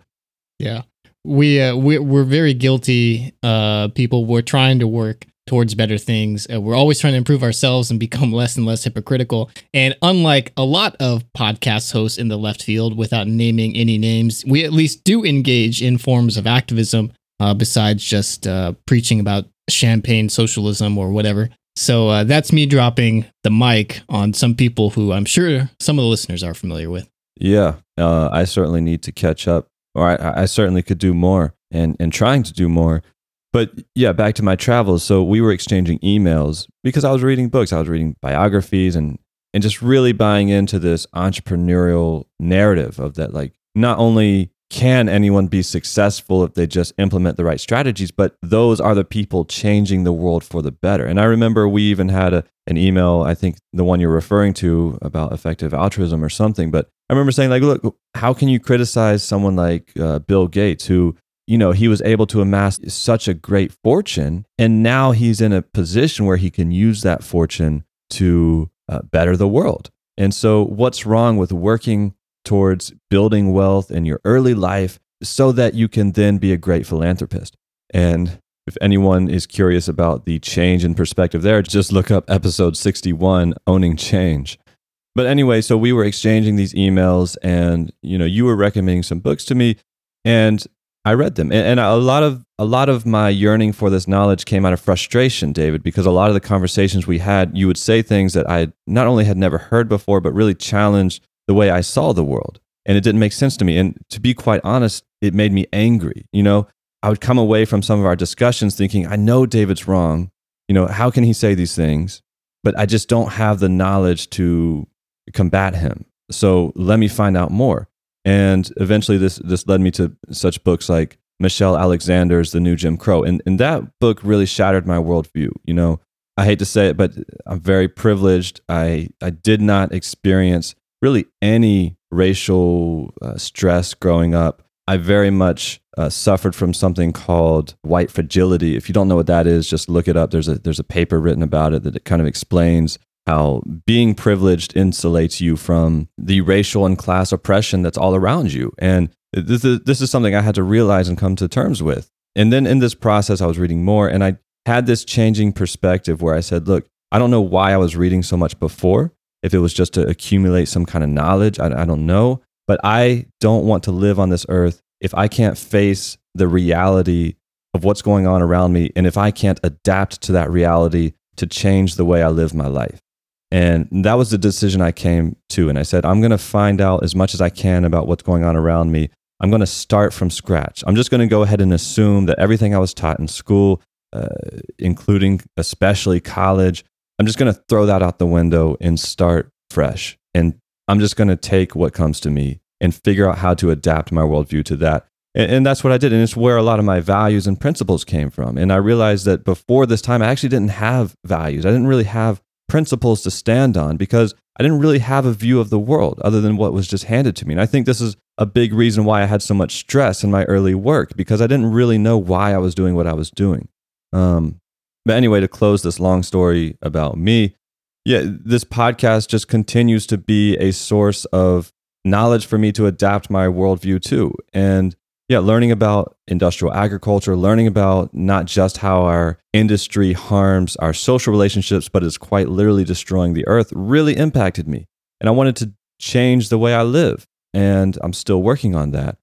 Yeah. 0.60 0.82
We 1.24 1.62
uh, 1.62 1.78
we 1.78 2.00
we're 2.00 2.26
very 2.26 2.54
guilty 2.54 3.34
uh 3.44 3.88
people 3.96 4.26
we're 4.26 4.42
trying 4.42 4.80
to 4.80 4.88
work 4.88 5.26
towards 5.48 5.76
better 5.76 5.98
things. 5.98 6.48
Uh, 6.52 6.62
we're 6.62 6.76
always 6.76 7.00
trying 7.00 7.14
to 7.14 7.18
improve 7.18 7.44
ourselves 7.44 7.92
and 7.92 8.00
become 8.00 8.32
less 8.34 8.56
and 8.56 8.66
less 8.66 8.84
hypocritical. 8.84 9.50
And 9.74 9.96
unlike 10.02 10.54
a 10.58 10.64
lot 10.64 10.96
of 11.00 11.24
podcast 11.34 11.92
hosts 11.92 12.18
in 12.18 12.28
the 12.28 12.38
left 12.38 12.64
field 12.64 12.98
without 12.98 13.28
naming 13.28 13.76
any 13.76 13.98
names, 13.98 14.44
we 14.46 14.64
at 14.64 14.74
least 14.74 15.04
do 15.04 15.24
engage 15.24 15.82
in 15.82 15.98
forms 15.98 16.38
of 16.38 16.48
activism 16.48 17.12
uh, 17.40 17.54
besides 17.54 18.04
just 18.04 18.48
uh, 18.48 18.74
preaching 18.86 19.20
about 19.20 19.46
champagne 19.70 20.30
socialism 20.30 20.98
or 20.98 21.12
whatever. 21.12 21.50
So 21.76 22.08
uh, 22.10 22.24
that's 22.24 22.52
me 22.54 22.66
dropping 22.66 23.26
the 23.44 23.50
mic 23.50 24.02
on 24.08 24.34
some 24.34 24.56
people 24.56 24.92
who 24.92 25.12
I'm 25.12 25.26
sure 25.26 25.70
some 25.80 25.98
of 25.98 26.04
the 26.04 26.10
listeners 26.10 26.44
are 26.44 26.54
familiar 26.54 26.90
with. 26.90 27.10
Yeah, 27.40 27.76
uh, 27.98 28.30
I 28.32 28.44
certainly 28.44 28.82
need 28.82 29.02
to 29.04 29.12
catch 29.12 29.48
up, 29.48 29.68
or 29.96 30.08
I, 30.08 30.44
I 30.44 30.46
certainly 30.46 30.84
could 30.84 31.00
do 31.00 31.14
more, 31.14 31.56
and 31.72 31.96
and 32.00 32.14
trying 32.14 32.44
to 32.44 32.54
do 32.54 32.70
more. 32.70 33.02
But 33.54 33.72
yeah, 33.96 34.12
back 34.12 34.36
to 34.36 34.44
my 34.44 34.56
travels. 34.56 35.04
So 35.04 35.24
we 35.24 35.40
were 35.40 35.52
exchanging 35.52 36.00
emails 36.00 36.68
because 36.84 37.06
I 37.06 37.12
was 37.12 37.24
reading 37.24 37.50
books. 37.50 37.72
I 37.72 37.80
was 37.80 37.88
reading 37.88 38.16
biographies 38.22 38.96
and 38.96 39.20
and 39.54 39.62
just 39.62 39.82
really 39.82 40.12
buying 40.12 40.50
into 40.50 40.80
this 40.80 41.06
entrepreneurial 41.16 42.26
narrative 42.40 43.00
of 43.00 43.14
that 43.16 43.34
like 43.34 43.54
not 43.76 44.00
only 44.00 44.50
can 44.70 45.08
anyone 45.08 45.46
be 45.46 45.62
successful 45.62 46.44
if 46.44 46.56
they 46.56 46.66
just 46.66 46.94
implement 46.98 47.38
the 47.38 47.44
right 47.44 47.60
strategies 47.60 48.10
but 48.10 48.36
those 48.42 48.82
are 48.82 48.96
the 48.96 49.04
people 49.04 49.46
changing 49.46 50.04
the 50.04 50.12
world 50.12 50.44
for 50.44 50.64
the 50.64 50.72
better 50.72 51.06
and 51.06 51.20
i 51.20 51.24
remember 51.24 51.68
we 51.70 51.84
even 51.84 52.10
had 52.10 52.34
a, 52.34 52.44
an 52.66 52.76
email 52.76 53.22
i 53.22 53.36
think 53.36 53.58
the 53.72 53.84
one 53.84 54.00
you're 54.00 54.10
referring 54.10 54.54
to 54.54 54.98
about 55.02 55.32
effective 55.32 55.74
altruism 55.74 56.24
or 56.24 56.30
something 56.30 56.72
but 56.72 56.90
i 57.10 57.14
remember 57.14 57.32
saying 57.32 57.52
like 57.52 57.62
look 57.62 57.96
how 58.16 58.34
can 58.34 58.48
you 58.48 58.60
criticize 58.60 59.24
someone 59.24 59.56
like 59.56 59.92
uh, 60.00 60.18
bill 60.20 60.48
gates 60.48 60.88
who 60.88 61.16
you 61.48 61.58
know 61.58 61.72
he 61.72 61.88
was 61.88 62.02
able 62.04 62.26
to 62.28 62.42
amass 62.42 62.80
such 62.94 63.28
a 63.28 63.34
great 63.34 63.72
fortune 63.84 64.46
and 64.58 64.82
now 64.84 65.12
he's 65.12 65.42
in 65.42 65.54
a 65.54 65.62
position 65.62 66.26
where 66.26 66.38
he 66.38 66.50
can 66.50 66.72
use 66.72 67.02
that 67.02 67.24
fortune 67.24 67.84
to 68.10 68.70
uh, 68.90 69.02
better 69.02 69.36
the 69.36 69.48
world 69.48 69.90
and 70.18 70.34
so 70.34 70.64
what's 70.64 71.06
wrong 71.06 71.38
with 71.38 71.52
working 71.52 72.14
towards 72.44 72.94
building 73.10 73.54
wealth 73.54 73.90
in 73.90 74.06
your 74.06 74.20
early 74.26 74.54
life 74.54 75.00
so 75.22 75.52
that 75.54 75.74
you 75.74 75.88
can 75.88 76.12
then 76.12 76.38
be 76.38 76.52
a 76.52 76.58
great 76.58 76.86
philanthropist. 76.86 77.56
And 77.94 78.40
if 78.68 78.78
anyone 78.82 79.30
is 79.30 79.46
curious 79.46 79.88
about 79.88 80.26
the 80.26 80.40
change 80.40 80.84
in 80.84 80.96
perspective 80.96 81.42
there, 81.42 81.62
just 81.62 81.92
look 81.92 82.12
up 82.12 82.30
episode 82.30 82.78
61, 82.78 83.54
Owning 83.68 83.98
Change. 83.98 84.60
But 85.16 85.26
anyway, 85.28 85.62
so 85.62 85.78
we 85.78 85.94
were 85.94 86.06
exchanging 86.06 86.56
these 86.56 86.74
emails 86.74 87.38
and 87.44 87.94
you 88.02 88.18
know, 88.18 88.26
you 88.26 88.46
were 88.46 88.56
recommending 88.56 89.04
some 89.04 89.20
books 89.20 89.46
to 89.46 89.56
me 89.56 89.78
and 90.26 90.66
I 91.06 91.14
read 91.14 91.36
them. 91.36 91.52
And, 91.52 91.66
and 91.68 91.80
a 91.80 91.96
lot 91.96 92.24
of 92.24 92.46
a 92.58 92.66
lot 92.66 92.88
of 92.88 93.06
my 93.06 93.30
yearning 93.30 93.74
for 93.74 93.90
this 93.90 94.08
knowledge 94.08 94.46
came 94.46 94.66
out 94.66 94.74
of 94.74 94.80
frustration, 94.80 95.52
David, 95.52 95.84
because 95.84 96.06
a 96.06 96.12
lot 96.12 96.30
of 96.30 96.34
the 96.34 96.40
conversations 96.40 97.06
we 97.06 97.20
had, 97.20 97.58
you 97.58 97.68
would 97.68 97.78
say 97.78 98.02
things 98.02 98.34
that 98.34 98.50
I 98.50 98.72
not 98.88 99.08
only 99.08 99.26
had 99.26 99.38
never 99.38 99.58
heard 99.58 99.90
before, 99.90 100.22
but 100.22 100.34
really 100.34 100.56
challenged 100.56 101.26
the 101.48 101.54
way 101.54 101.70
I 101.70 101.82
saw 101.82 102.14
the 102.14 102.24
world. 102.24 102.60
And 102.86 102.98
it 102.98 103.04
didn't 103.04 103.20
make 103.20 103.34
sense 103.34 103.58
to 103.58 103.66
me. 103.66 103.78
And 103.78 103.98
to 104.10 104.20
be 104.20 104.34
quite 104.34 104.62
honest, 104.64 105.04
it 105.22 105.34
made 105.34 105.52
me 105.52 105.66
angry. 105.74 106.26
You 106.32 106.44
know, 106.44 106.68
I 107.02 107.10
would 107.10 107.22
come 107.22 107.38
away 107.38 107.66
from 107.66 107.82
some 107.82 108.00
of 108.00 108.06
our 108.06 108.16
discussions 108.16 108.76
thinking, 108.76 109.08
I 109.08 109.16
know 109.16 109.46
David's 109.46 109.88
wrong. 109.88 110.32
You 110.68 110.76
know, 110.76 110.88
how 110.88 111.12
can 111.12 111.24
he 111.24 111.34
say 111.34 111.54
these 111.54 111.76
things? 111.76 112.22
But 112.64 112.78
I 112.78 112.86
just 112.86 113.10
don't 113.10 113.34
have 113.34 113.60
the 113.60 113.70
knowledge 113.70 114.30
to 114.32 114.88
combat 115.34 115.76
him. 115.76 116.06
So 116.32 116.72
let 116.76 117.00
me 117.00 117.10
find 117.10 117.36
out 117.36 117.52
more. 117.52 117.90
And 118.26 118.72
eventually 118.78 119.18
this 119.18 119.38
this 119.44 119.68
led 119.68 119.82
me 119.82 119.92
to 119.92 120.16
such 120.32 120.64
books 120.64 120.90
like 120.90 121.18
Michelle 121.40 121.78
Alexander's 121.78 122.52
The 122.52 122.60
New 122.60 122.76
Jim 122.76 122.98
Crow. 122.98 123.24
And, 123.24 123.42
and 123.46 123.60
that 123.60 123.84
book 124.00 124.22
really 124.24 124.46
shattered 124.46 124.88
my 124.88 124.98
worldview. 124.98 125.50
You 125.66 125.74
know, 125.74 126.00
I 126.38 126.46
hate 126.46 126.60
to 126.60 126.66
say 126.66 126.88
it, 126.88 126.98
but 126.98 127.14
I'm 127.46 127.60
very 127.60 127.88
privileged. 127.88 128.62
I, 128.70 129.10
I 129.22 129.30
did 129.30 129.62
not 129.62 129.92
experience 129.92 130.74
really 131.02 131.26
any 131.42 131.98
racial 132.12 133.14
uh, 133.22 133.38
stress 133.38 133.94
growing 133.94 134.34
up. 134.34 134.64
I 134.88 134.98
very 134.98 135.30
much 135.30 135.82
uh, 135.98 136.10
suffered 136.10 136.56
from 136.56 136.74
something 136.74 137.14
called 137.14 137.76
white 137.82 138.12
fragility. 138.12 138.76
If 138.76 138.90
you 138.90 138.94
don't 138.94 139.08
know 139.08 139.16
what 139.16 139.28
that 139.28 139.48
is, 139.48 139.70
just 139.70 139.90
look 139.90 140.08
it 140.08 140.18
up. 140.18 140.32
There's 140.32 140.48
a 140.48 140.56
there's 140.56 140.80
a 140.80 140.84
paper 140.84 141.20
written 141.20 141.44
about 141.44 141.74
it 141.74 141.84
that 141.84 141.96
it 141.96 142.04
kind 142.04 142.22
of 142.22 142.28
explains 142.28 143.00
how 143.26 143.62
being 143.86 144.16
privileged 144.16 144.74
insulates 144.74 145.40
you 145.40 145.56
from 145.56 146.10
the 146.18 146.42
racial 146.42 146.86
and 146.86 146.98
class 146.98 147.32
oppression 147.32 147.82
that's 147.82 147.98
all 147.98 148.16
around 148.16 148.52
you. 148.52 148.74
And 148.80 149.10
this 149.32 149.64
is, 149.64 149.80
this 149.82 150.02
is 150.02 150.12
something 150.12 150.36
I 150.36 150.42
had 150.42 150.56
to 150.56 150.64
realize 150.64 151.08
and 151.08 151.18
come 151.18 151.36
to 151.38 151.48
terms 151.48 151.82
with. 151.82 152.10
And 152.36 152.52
then 152.52 152.66
in 152.66 152.80
this 152.80 152.96
process, 152.96 153.42
I 153.42 153.46
was 153.46 153.60
reading 153.60 153.84
more 153.86 154.08
and 154.08 154.24
I 154.24 154.38
had 154.66 154.86
this 154.86 155.06
changing 155.06 155.54
perspective 155.54 156.22
where 156.22 156.36
I 156.36 156.42
said, 156.42 156.68
look, 156.68 156.86
I 157.12 157.20
don't 157.20 157.32
know 157.32 157.42
why 157.42 157.74
I 157.74 157.78
was 157.78 157.96
reading 157.96 158.24
so 158.24 158.36
much 158.36 158.60
before. 158.60 159.14
If 159.42 159.54
it 159.54 159.60
was 159.60 159.74
just 159.74 159.94
to 159.94 160.08
accumulate 160.08 160.66
some 160.66 160.86
kind 160.86 161.04
of 161.04 161.10
knowledge, 161.10 161.60
I, 161.60 161.82
I 161.82 161.86
don't 161.86 162.06
know. 162.06 162.42
But 162.66 162.80
I 162.84 163.26
don't 163.40 163.66
want 163.66 163.84
to 163.84 163.92
live 163.92 164.20
on 164.20 164.30
this 164.30 164.46
earth 164.50 164.82
if 165.02 165.14
I 165.14 165.28
can't 165.28 165.58
face 165.58 166.18
the 166.34 166.48
reality 166.48 167.36
of 167.74 167.84
what's 167.84 168.02
going 168.02 168.26
on 168.26 168.42
around 168.42 168.74
me 168.74 168.92
and 168.96 169.06
if 169.06 169.18
I 169.18 169.32
can't 169.32 169.60
adapt 169.64 170.22
to 170.24 170.32
that 170.34 170.50
reality 170.50 171.14
to 171.36 171.48
change 171.48 171.96
the 171.96 172.06
way 172.06 172.24
I 172.24 172.30
live 172.30 172.54
my 172.54 172.68
life. 172.68 173.02
And 173.54 173.88
that 174.04 174.16
was 174.16 174.32
the 174.32 174.40
decision 174.40 174.82
I 174.82 174.92
came 174.92 175.36
to. 175.50 175.70
And 175.70 175.78
I 175.78 175.84
said, 175.84 176.06
I'm 176.06 176.22
going 176.22 176.32
to 176.32 176.40
find 176.40 176.82
out 176.82 177.04
as 177.04 177.16
much 177.16 177.36
as 177.36 177.40
I 177.40 177.50
can 177.50 177.86
about 177.86 178.08
what's 178.08 178.24
going 178.24 178.44
on 178.44 178.56
around 178.56 178.92
me. 178.92 179.12
I'm 179.40 179.52
going 179.52 179.60
to 179.60 179.68
start 179.68 180.12
from 180.12 180.32
scratch. 180.32 180.84
I'm 180.88 180.96
just 180.96 181.12
going 181.12 181.22
to 181.22 181.28
go 181.28 181.44
ahead 181.44 181.62
and 181.62 181.72
assume 181.72 182.26
that 182.26 182.40
everything 182.40 182.74
I 182.74 182.80
was 182.80 182.96
taught 182.96 183.20
in 183.20 183.28
school, 183.28 183.80
uh, 184.12 184.28
including 184.80 185.40
especially 185.56 186.20
college, 186.20 186.84
I'm 187.20 187.28
just 187.28 187.38
going 187.38 187.54
to 187.54 187.62
throw 187.70 187.86
that 187.86 188.02
out 188.02 188.18
the 188.18 188.26
window 188.26 188.76
and 188.82 189.00
start 189.00 189.52
fresh. 189.70 190.18
And 190.34 190.58
I'm 190.88 191.00
just 191.00 191.16
going 191.16 191.28
to 191.28 191.36
take 191.36 191.76
what 191.76 191.94
comes 191.94 192.20
to 192.22 192.32
me 192.32 192.60
and 192.82 192.96
figure 192.96 193.30
out 193.30 193.38
how 193.38 193.54
to 193.54 193.70
adapt 193.70 194.12
my 194.12 194.24
worldview 194.24 194.66
to 194.66 194.76
that. 194.78 195.06
And, 195.36 195.52
and, 195.52 195.66
that's 195.66 195.84
what 195.84 195.94
I 195.94 196.00
did. 196.00 196.12
And 196.12 196.24
it's 196.24 196.36
where 196.36 196.58
a 196.58 196.64
lot 196.64 196.80
of 196.80 196.86
my 196.86 197.02
values 197.02 197.46
and 197.46 197.62
principles 197.62 198.04
came 198.04 198.32
from. 198.32 198.58
And 198.58 198.74
I 198.74 198.78
realized 198.78 199.26
that 199.26 199.44
before 199.44 199.86
this 199.86 200.02
time, 200.02 200.24
I 200.24 200.28
actually 200.28 200.50
didn't 200.50 200.72
have 200.72 201.16
values. 201.24 201.68
I 201.68 201.70
didn't 201.70 201.88
really 201.88 202.06
have 202.06 202.42
principles 202.68 203.22
to 203.24 203.32
stand 203.32 203.78
on 203.78 203.98
because 203.98 204.34
I 204.58 204.64
didn't 204.64 204.80
really 204.80 205.00
have 205.00 205.26
a 205.26 205.34
view 205.34 205.60
of 205.60 205.70
the 205.70 205.80
world 205.80 206.20
other 206.22 206.42
than 206.42 206.58
what 206.58 206.74
was 206.74 206.88
just 206.88 207.06
handed 207.06 207.36
to 207.38 207.48
me. 207.48 207.54
And 207.54 207.62
I 207.62 207.66
think 207.66 207.86
this 207.86 208.02
is 208.02 208.16
a 208.38 208.46
big 208.46 208.74
reason 208.74 209.06
why 209.06 209.22
I 209.22 209.26
had 209.26 209.42
so 209.42 209.54
much 209.54 209.78
stress 209.78 210.24
in 210.24 210.32
my 210.32 210.44
early 210.46 210.76
work 210.76 211.16
because 211.16 211.42
I 211.42 211.48
didn't 211.48 211.72
really 211.72 211.98
know 211.98 212.18
why 212.18 212.54
I 212.54 212.58
was 212.58 212.76
doing 212.76 212.96
what 212.96 213.08
I 213.08 213.14
was 213.14 213.30
doing. 213.32 213.68
Um, 214.12 214.60
but 215.06 215.16
anyway, 215.16 215.40
to 215.42 215.48
close 215.48 215.82
this 215.82 216.00
long 216.00 216.24
story 216.24 216.78
about 216.82 217.18
me, 217.18 217.56
yeah, 218.06 218.24
this 218.26 218.64
podcast 218.64 219.28
just 219.28 219.48
continues 219.48 220.06
to 220.08 220.18
be 220.18 220.56
a 220.58 220.72
source 220.72 221.26
of 221.26 221.72
knowledge 222.06 222.46
for 222.46 222.58
me 222.58 222.72
to 222.74 222.86
adapt 222.86 223.30
my 223.30 223.48
worldview 223.48 224.02
to. 224.04 224.34
And 224.54 224.96
yeah, 225.34 225.40
learning 225.40 225.72
about 225.72 226.16
industrial 226.28 226.72
agriculture, 226.76 227.36
learning 227.36 227.66
about 227.66 228.14
not 228.14 228.46
just 228.46 228.78
how 228.78 229.02
our 229.02 229.40
industry 229.52 230.14
harms 230.14 230.76
our 230.76 230.94
social 230.94 231.32
relationships, 231.32 231.90
but 231.90 232.04
is 232.04 232.20
quite 232.20 232.50
literally 232.50 232.84
destroying 232.84 233.34
the 233.34 233.48
earth 233.48 233.74
really 233.76 234.16
impacted 234.16 234.68
me. 234.68 234.86
And 235.20 235.28
I 235.28 235.32
wanted 235.32 235.56
to 235.56 235.74
change 236.00 236.50
the 236.50 236.60
way 236.60 236.76
I 236.76 236.84
live. 236.84 237.26
And 237.52 237.98
I'm 238.04 238.14
still 238.14 238.44
working 238.44 238.76
on 238.76 238.92
that. 238.92 239.18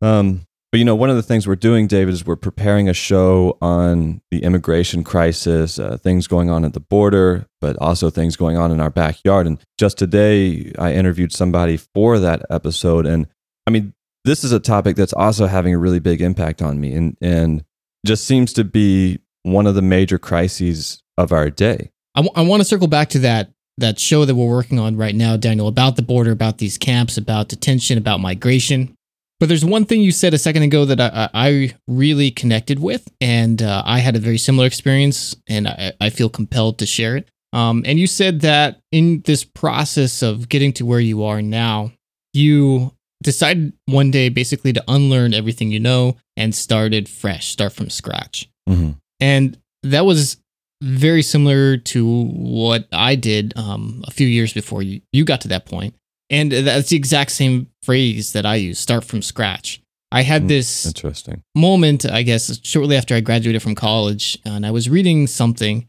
Um, 0.00 0.46
but 0.70 0.78
you 0.78 0.86
know, 0.86 0.94
one 0.94 1.10
of 1.10 1.16
the 1.16 1.22
things 1.22 1.46
we're 1.46 1.54
doing, 1.54 1.86
David, 1.86 2.14
is 2.14 2.24
we're 2.24 2.34
preparing 2.34 2.88
a 2.88 2.94
show 2.94 3.58
on 3.60 4.22
the 4.30 4.42
immigration 4.42 5.04
crisis, 5.04 5.78
uh, 5.78 5.98
things 5.98 6.26
going 6.26 6.48
on 6.48 6.64
at 6.64 6.72
the 6.72 6.80
border, 6.80 7.46
but 7.60 7.76
also 7.76 8.08
things 8.08 8.36
going 8.36 8.56
on 8.56 8.70
in 8.70 8.80
our 8.80 8.88
backyard. 8.88 9.46
And 9.46 9.58
just 9.78 9.98
today, 9.98 10.72
I 10.78 10.94
interviewed 10.94 11.30
somebody 11.30 11.76
for 11.76 12.18
that 12.20 12.46
episode, 12.48 13.04
and 13.04 13.26
I 13.66 13.70
mean, 13.70 13.92
this 14.24 14.44
is 14.44 14.52
a 14.52 14.60
topic 14.60 14.96
that's 14.96 15.12
also 15.12 15.46
having 15.46 15.74
a 15.74 15.78
really 15.78 16.00
big 16.00 16.20
impact 16.20 16.62
on 16.62 16.80
me, 16.80 16.92
and 16.94 17.16
and 17.20 17.64
just 18.06 18.24
seems 18.24 18.52
to 18.54 18.64
be 18.64 19.18
one 19.42 19.66
of 19.66 19.74
the 19.74 19.82
major 19.82 20.18
crises 20.18 21.02
of 21.18 21.32
our 21.32 21.50
day. 21.50 21.90
I, 22.14 22.22
w- 22.22 22.32
I 22.34 22.42
want 22.42 22.60
to 22.60 22.64
circle 22.64 22.88
back 22.88 23.08
to 23.10 23.18
that 23.20 23.50
that 23.78 23.98
show 23.98 24.24
that 24.24 24.34
we're 24.34 24.48
working 24.48 24.78
on 24.78 24.96
right 24.96 25.14
now, 25.14 25.36
Daniel, 25.36 25.66
about 25.66 25.96
the 25.96 26.02
border, 26.02 26.30
about 26.30 26.58
these 26.58 26.76
camps, 26.78 27.16
about 27.16 27.48
detention, 27.48 27.98
about 27.98 28.20
migration. 28.20 28.94
But 29.40 29.48
there's 29.48 29.64
one 29.64 29.86
thing 29.86 30.02
you 30.02 30.12
said 30.12 30.34
a 30.34 30.38
second 30.38 30.62
ago 30.62 30.84
that 30.84 31.00
I, 31.00 31.28
I 31.34 31.74
really 31.88 32.30
connected 32.30 32.78
with, 32.78 33.10
and 33.20 33.60
uh, 33.60 33.82
I 33.84 33.98
had 33.98 34.14
a 34.14 34.20
very 34.20 34.38
similar 34.38 34.66
experience, 34.66 35.34
and 35.48 35.66
I, 35.66 35.92
I 36.00 36.10
feel 36.10 36.28
compelled 36.28 36.78
to 36.78 36.86
share 36.86 37.16
it. 37.16 37.28
Um, 37.52 37.82
and 37.84 37.98
you 37.98 38.06
said 38.06 38.42
that 38.42 38.80
in 38.92 39.22
this 39.22 39.42
process 39.42 40.22
of 40.22 40.48
getting 40.48 40.72
to 40.74 40.86
where 40.86 41.00
you 41.00 41.24
are 41.24 41.42
now, 41.42 41.92
you 42.32 42.92
decided 43.22 43.72
one 43.86 44.10
day 44.10 44.28
basically 44.28 44.72
to 44.72 44.84
unlearn 44.88 45.34
everything 45.34 45.70
you 45.70 45.80
know 45.80 46.16
and 46.36 46.54
started 46.54 47.08
fresh, 47.08 47.48
start 47.48 47.72
from 47.72 47.90
scratch. 47.90 48.48
Mm-hmm. 48.68 48.92
And 49.20 49.58
that 49.82 50.04
was 50.04 50.36
very 50.82 51.22
similar 51.22 51.76
to 51.76 52.24
what 52.24 52.88
I 52.92 53.14
did 53.14 53.56
um, 53.56 54.02
a 54.06 54.10
few 54.10 54.26
years 54.26 54.52
before 54.52 54.82
you, 54.82 55.00
you 55.12 55.24
got 55.24 55.40
to 55.42 55.48
that 55.48 55.66
point. 55.66 55.94
And 56.28 56.50
that's 56.50 56.88
the 56.88 56.96
exact 56.96 57.30
same 57.30 57.68
phrase 57.82 58.32
that 58.32 58.46
I 58.46 58.56
use 58.56 58.78
start 58.78 59.04
from 59.04 59.22
scratch. 59.22 59.80
I 60.10 60.22
had 60.22 60.42
hmm, 60.42 60.48
this 60.48 60.86
interesting 60.86 61.42
moment, 61.54 62.04
I 62.04 62.22
guess, 62.22 62.60
shortly 62.62 62.96
after 62.96 63.14
I 63.14 63.20
graduated 63.20 63.62
from 63.62 63.74
college, 63.74 64.38
and 64.44 64.66
I 64.66 64.70
was 64.70 64.88
reading 64.90 65.26
something. 65.26 65.88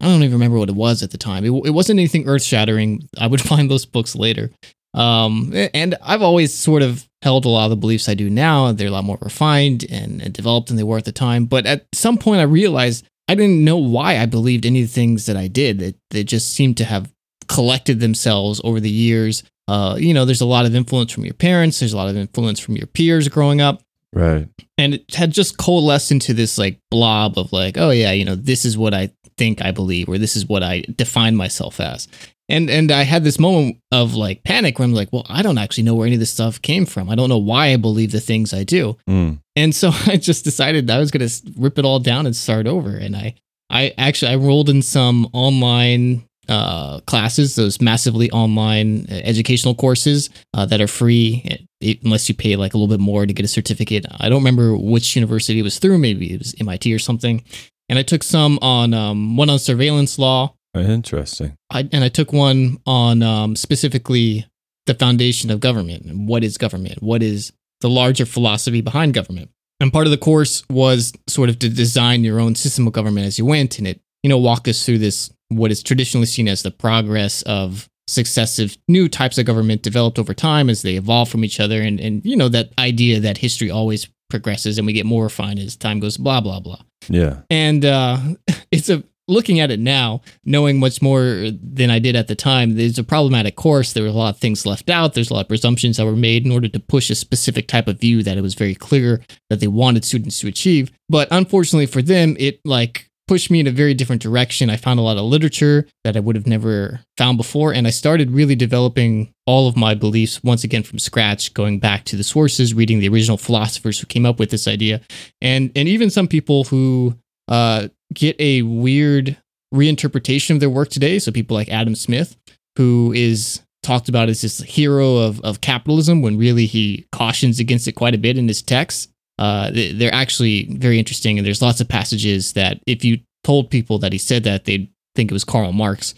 I 0.00 0.06
don't 0.06 0.22
even 0.22 0.32
remember 0.32 0.58
what 0.58 0.68
it 0.68 0.74
was 0.74 1.02
at 1.02 1.10
the 1.10 1.18
time. 1.18 1.44
It, 1.44 1.50
it 1.66 1.70
wasn't 1.70 2.00
anything 2.00 2.26
earth 2.26 2.42
shattering. 2.42 3.08
I 3.18 3.26
would 3.26 3.40
find 3.52 3.70
those 3.70 3.84
books 3.84 4.16
later. 4.16 4.50
Um, 4.94 5.52
and 5.74 5.96
I've 6.02 6.22
always 6.22 6.52
sort 6.52 6.82
of 6.82 7.08
held 7.22 7.44
a 7.44 7.48
lot 7.48 7.64
of 7.64 7.70
the 7.70 7.76
beliefs 7.76 8.08
I 8.08 8.14
do 8.14 8.28
now. 8.28 8.72
They're 8.72 8.88
a 8.88 8.92
lot 8.92 9.04
more 9.04 9.18
refined 9.20 9.84
and, 9.90 10.20
and 10.20 10.32
developed 10.32 10.68
than 10.68 10.76
they 10.76 10.82
were 10.82 10.98
at 10.98 11.04
the 11.04 11.12
time. 11.12 11.44
But 11.44 11.66
at 11.66 11.86
some 11.94 12.18
point, 12.18 12.40
I 12.40 12.44
realized 12.44 13.06
I 13.28 13.34
didn't 13.34 13.64
know 13.64 13.76
why 13.76 14.18
I 14.18 14.26
believed 14.26 14.66
any 14.66 14.82
of 14.82 14.88
the 14.88 14.94
things 14.94 15.26
that 15.26 15.36
I 15.36 15.46
did. 15.46 15.80
It, 15.80 15.96
they 16.10 16.24
just 16.24 16.52
seemed 16.52 16.76
to 16.78 16.84
have 16.84 17.12
collected 17.48 18.00
themselves 18.00 18.60
over 18.64 18.80
the 18.80 18.90
years 18.90 19.42
uh, 19.70 19.94
you 19.94 20.12
know, 20.12 20.24
there's 20.24 20.40
a 20.40 20.46
lot 20.46 20.66
of 20.66 20.74
influence 20.74 21.12
from 21.12 21.24
your 21.24 21.34
parents, 21.34 21.78
there's 21.78 21.92
a 21.92 21.96
lot 21.96 22.08
of 22.08 22.16
influence 22.16 22.58
from 22.58 22.76
your 22.76 22.88
peers 22.88 23.28
growing 23.28 23.60
up. 23.60 23.80
Right. 24.12 24.48
And 24.76 24.94
it 24.94 25.14
had 25.14 25.30
just 25.30 25.58
coalesced 25.58 26.10
into 26.10 26.34
this 26.34 26.58
like 26.58 26.80
blob 26.90 27.38
of 27.38 27.52
like, 27.52 27.78
oh 27.78 27.90
yeah, 27.90 28.10
you 28.10 28.24
know, 28.24 28.34
this 28.34 28.64
is 28.64 28.76
what 28.76 28.94
I 28.94 29.12
think 29.38 29.64
I 29.64 29.70
believe, 29.70 30.08
or 30.08 30.18
this 30.18 30.34
is 30.34 30.48
what 30.48 30.64
I 30.64 30.82
define 30.96 31.36
myself 31.36 31.78
as. 31.78 32.08
And 32.50 32.68
and 32.68 32.90
I 32.90 33.02
had 33.02 33.22
this 33.24 33.38
moment 33.38 33.78
of 33.92 34.14
like 34.14 34.42
panic 34.42 34.78
where 34.78 34.84
I'm 34.84 34.92
like, 34.92 35.12
well, 35.12 35.24
I 35.28 35.42
don't 35.42 35.56
actually 35.56 35.84
know 35.84 35.94
where 35.94 36.06
any 36.06 36.16
of 36.16 36.20
this 36.20 36.32
stuff 36.32 36.60
came 36.60 36.84
from. 36.84 37.08
I 37.08 37.14
don't 37.14 37.28
know 37.28 37.38
why 37.38 37.68
I 37.68 37.76
believe 37.76 38.10
the 38.10 38.20
things 38.20 38.52
I 38.52 38.64
do. 38.64 38.96
Mm. 39.08 39.38
And 39.56 39.74
so 39.74 39.90
I 40.06 40.16
just 40.16 40.44
decided 40.44 40.90
I 40.90 40.98
was 40.98 41.10
gonna 41.10 41.28
rip 41.56 41.78
it 41.78 41.84
all 41.84 42.00
down 42.00 42.26
and 42.26 42.34
start 42.34 42.66
over. 42.66 42.96
And 42.96 43.16
I 43.16 43.36
I 43.70 43.94
actually 43.96 44.32
I 44.32 44.36
rolled 44.36 44.68
in 44.68 44.82
some 44.82 45.28
online 45.32 46.24
uh, 46.48 46.98
classes, 47.06 47.54
those 47.54 47.80
massively 47.80 48.28
online 48.32 49.06
uh, 49.08 49.14
educational 49.22 49.74
courses 49.74 50.28
uh, 50.52 50.66
that 50.66 50.80
are 50.80 50.88
free 50.88 51.66
eh, 51.80 51.94
unless 52.02 52.28
you 52.28 52.34
pay 52.34 52.56
like 52.56 52.74
a 52.74 52.76
little 52.76 52.92
bit 52.92 53.00
more 53.00 53.24
to 53.24 53.32
get 53.32 53.44
a 53.44 53.48
certificate. 53.48 54.04
I 54.18 54.28
don't 54.28 54.40
remember 54.40 54.76
which 54.76 55.14
university 55.14 55.60
it 55.60 55.62
was 55.62 55.78
through. 55.78 55.98
Maybe 55.98 56.34
it 56.34 56.38
was 56.38 56.54
MIT 56.58 56.92
or 56.92 56.98
something. 56.98 57.44
And 57.88 57.98
I 57.98 58.02
took 58.02 58.24
some 58.24 58.58
on 58.60 58.92
um, 58.92 59.36
one 59.36 59.48
on 59.48 59.60
surveillance 59.60 60.18
law. 60.18 60.54
Interesting. 60.74 61.56
I, 61.70 61.88
and 61.92 62.04
I 62.04 62.08
took 62.08 62.32
one 62.32 62.78
on 62.86 63.22
um, 63.22 63.56
specifically 63.56 64.46
the 64.86 64.94
foundation 64.94 65.50
of 65.50 65.60
government. 65.60 66.04
and 66.04 66.28
What 66.28 66.42
is 66.44 66.58
government? 66.58 67.02
What 67.02 67.22
is 67.22 67.52
the 67.80 67.88
larger 67.88 68.26
philosophy 68.26 68.80
behind 68.80 69.14
government? 69.14 69.50
And 69.78 69.92
part 69.92 70.06
of 70.06 70.10
the 70.10 70.18
course 70.18 70.62
was 70.68 71.12
sort 71.26 71.48
of 71.48 71.58
to 71.60 71.68
design 71.68 72.22
your 72.24 72.40
own 72.40 72.54
system 72.54 72.86
of 72.86 72.92
government 72.92 73.26
as 73.26 73.38
you 73.38 73.46
went, 73.46 73.78
and 73.78 73.88
it 73.88 74.00
you 74.22 74.28
know 74.28 74.38
walk 74.38 74.68
us 74.68 74.84
through 74.84 74.98
this 74.98 75.30
what 75.48 75.70
is 75.70 75.82
traditionally 75.82 76.26
seen 76.26 76.48
as 76.48 76.62
the 76.62 76.70
progress 76.70 77.42
of 77.42 77.88
successive 78.06 78.76
new 78.88 79.08
types 79.08 79.38
of 79.38 79.46
government 79.46 79.82
developed 79.82 80.18
over 80.18 80.34
time 80.34 80.68
as 80.68 80.82
they 80.82 80.96
evolve 80.96 81.28
from 81.28 81.44
each 81.44 81.60
other 81.60 81.80
and 81.80 82.00
and 82.00 82.24
you 82.24 82.36
know 82.36 82.48
that 82.48 82.70
idea 82.78 83.20
that 83.20 83.38
history 83.38 83.70
always 83.70 84.08
progresses 84.28 84.78
and 84.78 84.86
we 84.86 84.92
get 84.92 85.06
more 85.06 85.24
refined 85.24 85.58
as 85.58 85.76
time 85.76 86.00
goes 86.00 86.16
blah 86.16 86.40
blah 86.40 86.60
blah 86.60 86.78
yeah 87.08 87.40
and 87.50 87.84
uh 87.84 88.18
it's 88.72 88.88
a 88.88 89.02
looking 89.30 89.60
at 89.60 89.70
it 89.70 89.80
now 89.80 90.20
knowing 90.44 90.78
much 90.78 91.00
more 91.00 91.50
than 91.62 91.90
i 91.90 91.98
did 91.98 92.16
at 92.16 92.28
the 92.28 92.34
time 92.34 92.76
there's 92.76 92.98
a 92.98 93.04
problematic 93.04 93.56
course 93.56 93.92
there 93.92 94.02
were 94.02 94.08
a 94.08 94.12
lot 94.12 94.34
of 94.34 94.40
things 94.40 94.66
left 94.66 94.90
out 94.90 95.14
there's 95.14 95.30
a 95.30 95.34
lot 95.34 95.42
of 95.42 95.48
presumptions 95.48 95.96
that 95.96 96.06
were 96.06 96.16
made 96.16 96.44
in 96.44 96.52
order 96.52 96.68
to 96.68 96.80
push 96.80 97.10
a 97.10 97.14
specific 97.14 97.66
type 97.66 97.88
of 97.88 98.00
view 98.00 98.22
that 98.22 98.36
it 98.36 98.42
was 98.42 98.54
very 98.54 98.74
clear 98.74 99.20
that 99.48 99.60
they 99.60 99.66
wanted 99.66 100.04
students 100.04 100.40
to 100.40 100.48
achieve 100.48 100.90
but 101.08 101.28
unfortunately 101.30 101.86
for 101.86 102.02
them 102.02 102.36
it 102.38 102.60
like 102.64 103.10
pushed 103.30 103.48
me 103.48 103.60
in 103.60 103.68
a 103.68 103.70
very 103.70 103.94
different 103.94 104.20
direction. 104.20 104.68
I 104.68 104.76
found 104.76 104.98
a 104.98 105.04
lot 105.04 105.16
of 105.16 105.22
literature 105.22 105.86
that 106.02 106.16
I 106.16 106.20
would 106.20 106.34
have 106.34 106.48
never 106.48 106.98
found 107.16 107.38
before. 107.38 107.72
And 107.72 107.86
I 107.86 107.90
started 107.90 108.32
really 108.32 108.56
developing 108.56 109.32
all 109.46 109.68
of 109.68 109.76
my 109.76 109.94
beliefs 109.94 110.42
once 110.42 110.64
again 110.64 110.82
from 110.82 110.98
scratch, 110.98 111.54
going 111.54 111.78
back 111.78 112.02
to 112.06 112.16
the 112.16 112.24
sources, 112.24 112.74
reading 112.74 112.98
the 112.98 113.08
original 113.08 113.36
philosophers 113.36 114.00
who 114.00 114.06
came 114.06 114.26
up 114.26 114.40
with 114.40 114.50
this 114.50 114.66
idea. 114.66 115.00
And, 115.40 115.70
and 115.76 115.86
even 115.86 116.10
some 116.10 116.26
people 116.26 116.64
who 116.64 117.14
uh, 117.46 117.86
get 118.12 118.36
a 118.40 118.62
weird 118.62 119.36
reinterpretation 119.74 120.50
of 120.54 120.60
their 120.60 120.70
work 120.70 120.88
today. 120.88 121.18
So 121.18 121.30
people 121.32 121.56
like 121.56 121.68
Adam 121.68 121.94
Smith, 121.94 122.36
who 122.76 123.12
is 123.14 123.62
talked 123.82 124.08
about 124.08 124.28
as 124.28 124.42
this 124.42 124.58
hero 124.60 125.16
of, 125.16 125.40
of 125.40 125.60
capitalism 125.60 126.20
when 126.22 126.36
really 126.36 126.66
he 126.66 127.06
cautions 127.12 127.58
against 127.60 127.88
it 127.88 127.92
quite 127.92 128.14
a 128.14 128.18
bit 128.18 128.36
in 128.36 128.48
his 128.48 128.62
texts. 128.62 129.08
Uh, 129.38 129.70
they're 129.72 130.12
actually 130.14 130.66
very 130.76 130.98
interesting, 130.98 131.38
and 131.38 131.46
there's 131.46 131.62
lots 131.62 131.80
of 131.80 131.88
passages 131.88 132.52
that 132.52 132.78
if 132.86 133.04
you 133.04 133.18
told 133.42 133.70
people 133.70 133.98
that 133.98 134.12
he 134.12 134.18
said 134.18 134.44
that, 134.44 134.66
they'd 134.66 134.90
think 135.14 135.30
it 135.30 135.34
was 135.34 135.44
Karl 135.44 135.72
Marx. 135.72 136.14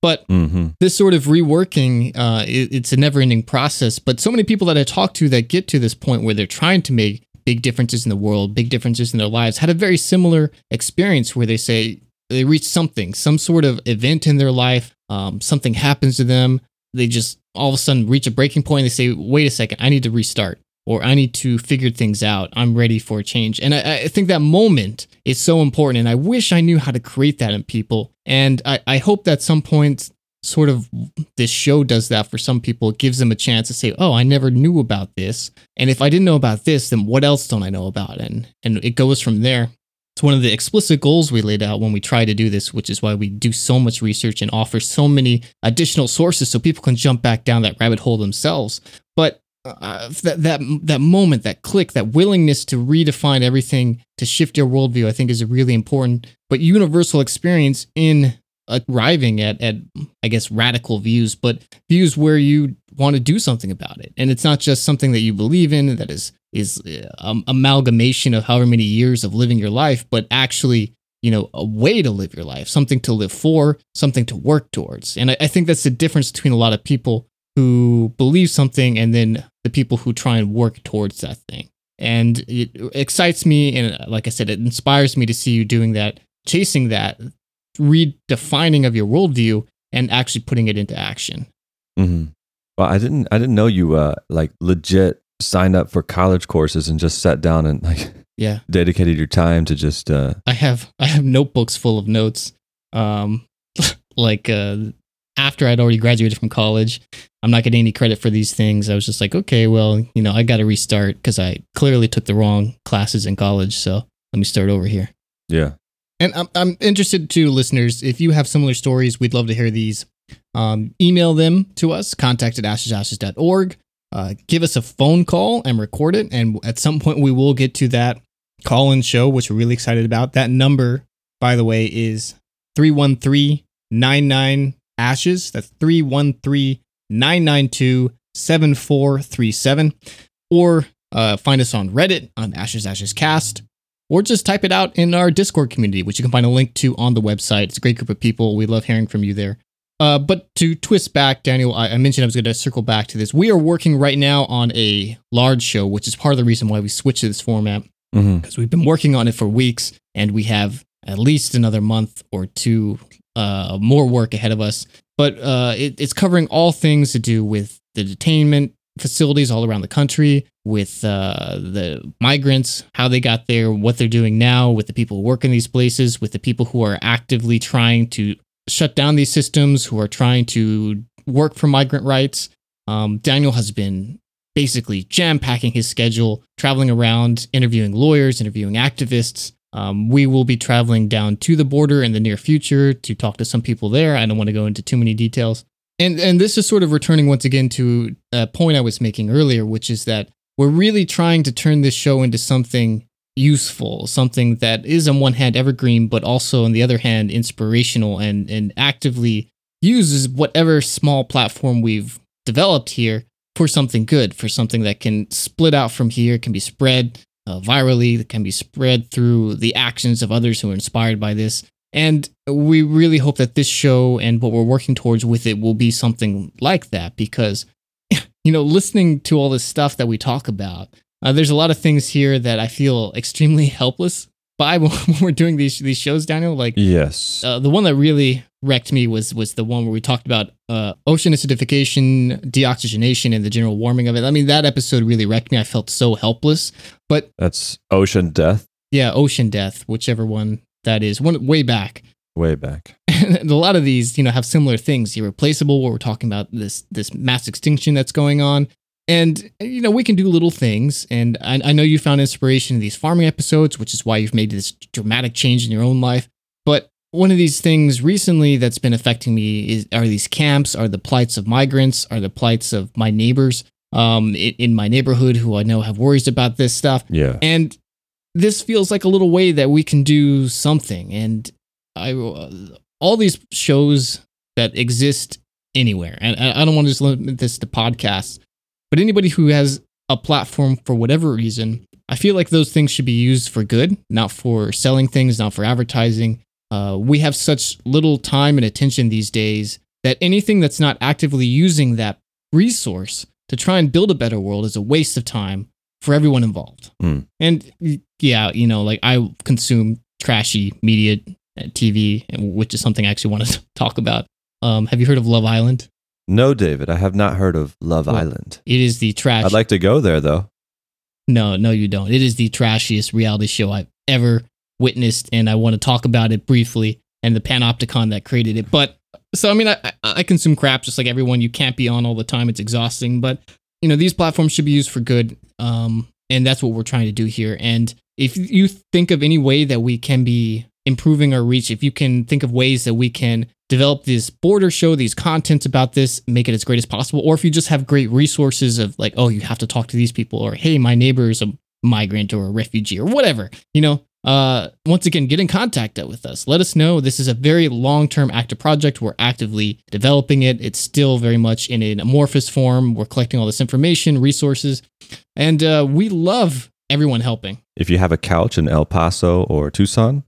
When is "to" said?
5.14-5.28, 5.68-5.78, 6.82-6.92, 16.16-16.24, 20.04-20.10, 21.34-21.58, 26.92-27.00, 33.68-33.74, 42.24-42.34, 52.66-52.76, 54.18-54.26, 63.16-63.20, 72.02-72.10, 73.00-73.12, 74.26-74.36, 85.26-85.34, 99.66-99.74, 110.58-110.64, 119.48-119.54, 121.76-121.92, 127.74-127.88, 146.74-146.96, 150.56-150.74, 152.44-152.54, 153.08-153.18, 157.20-157.28, 167.12-167.18, 178.08-178.34, 180.46-181.02, 191.38-191.56, 192.94-193.14, 193.38-193.44, 194.46-194.52, 197.70-198.16, 201.44-201.52, 229.20-229.36, 286.86-286.90, 287.58-287.66, 303.50-303.56, 313.46-313.62, 319.68-319.78, 325.74-325.78, 337.06-337.12, 349.58-349.66, 349.88-349.96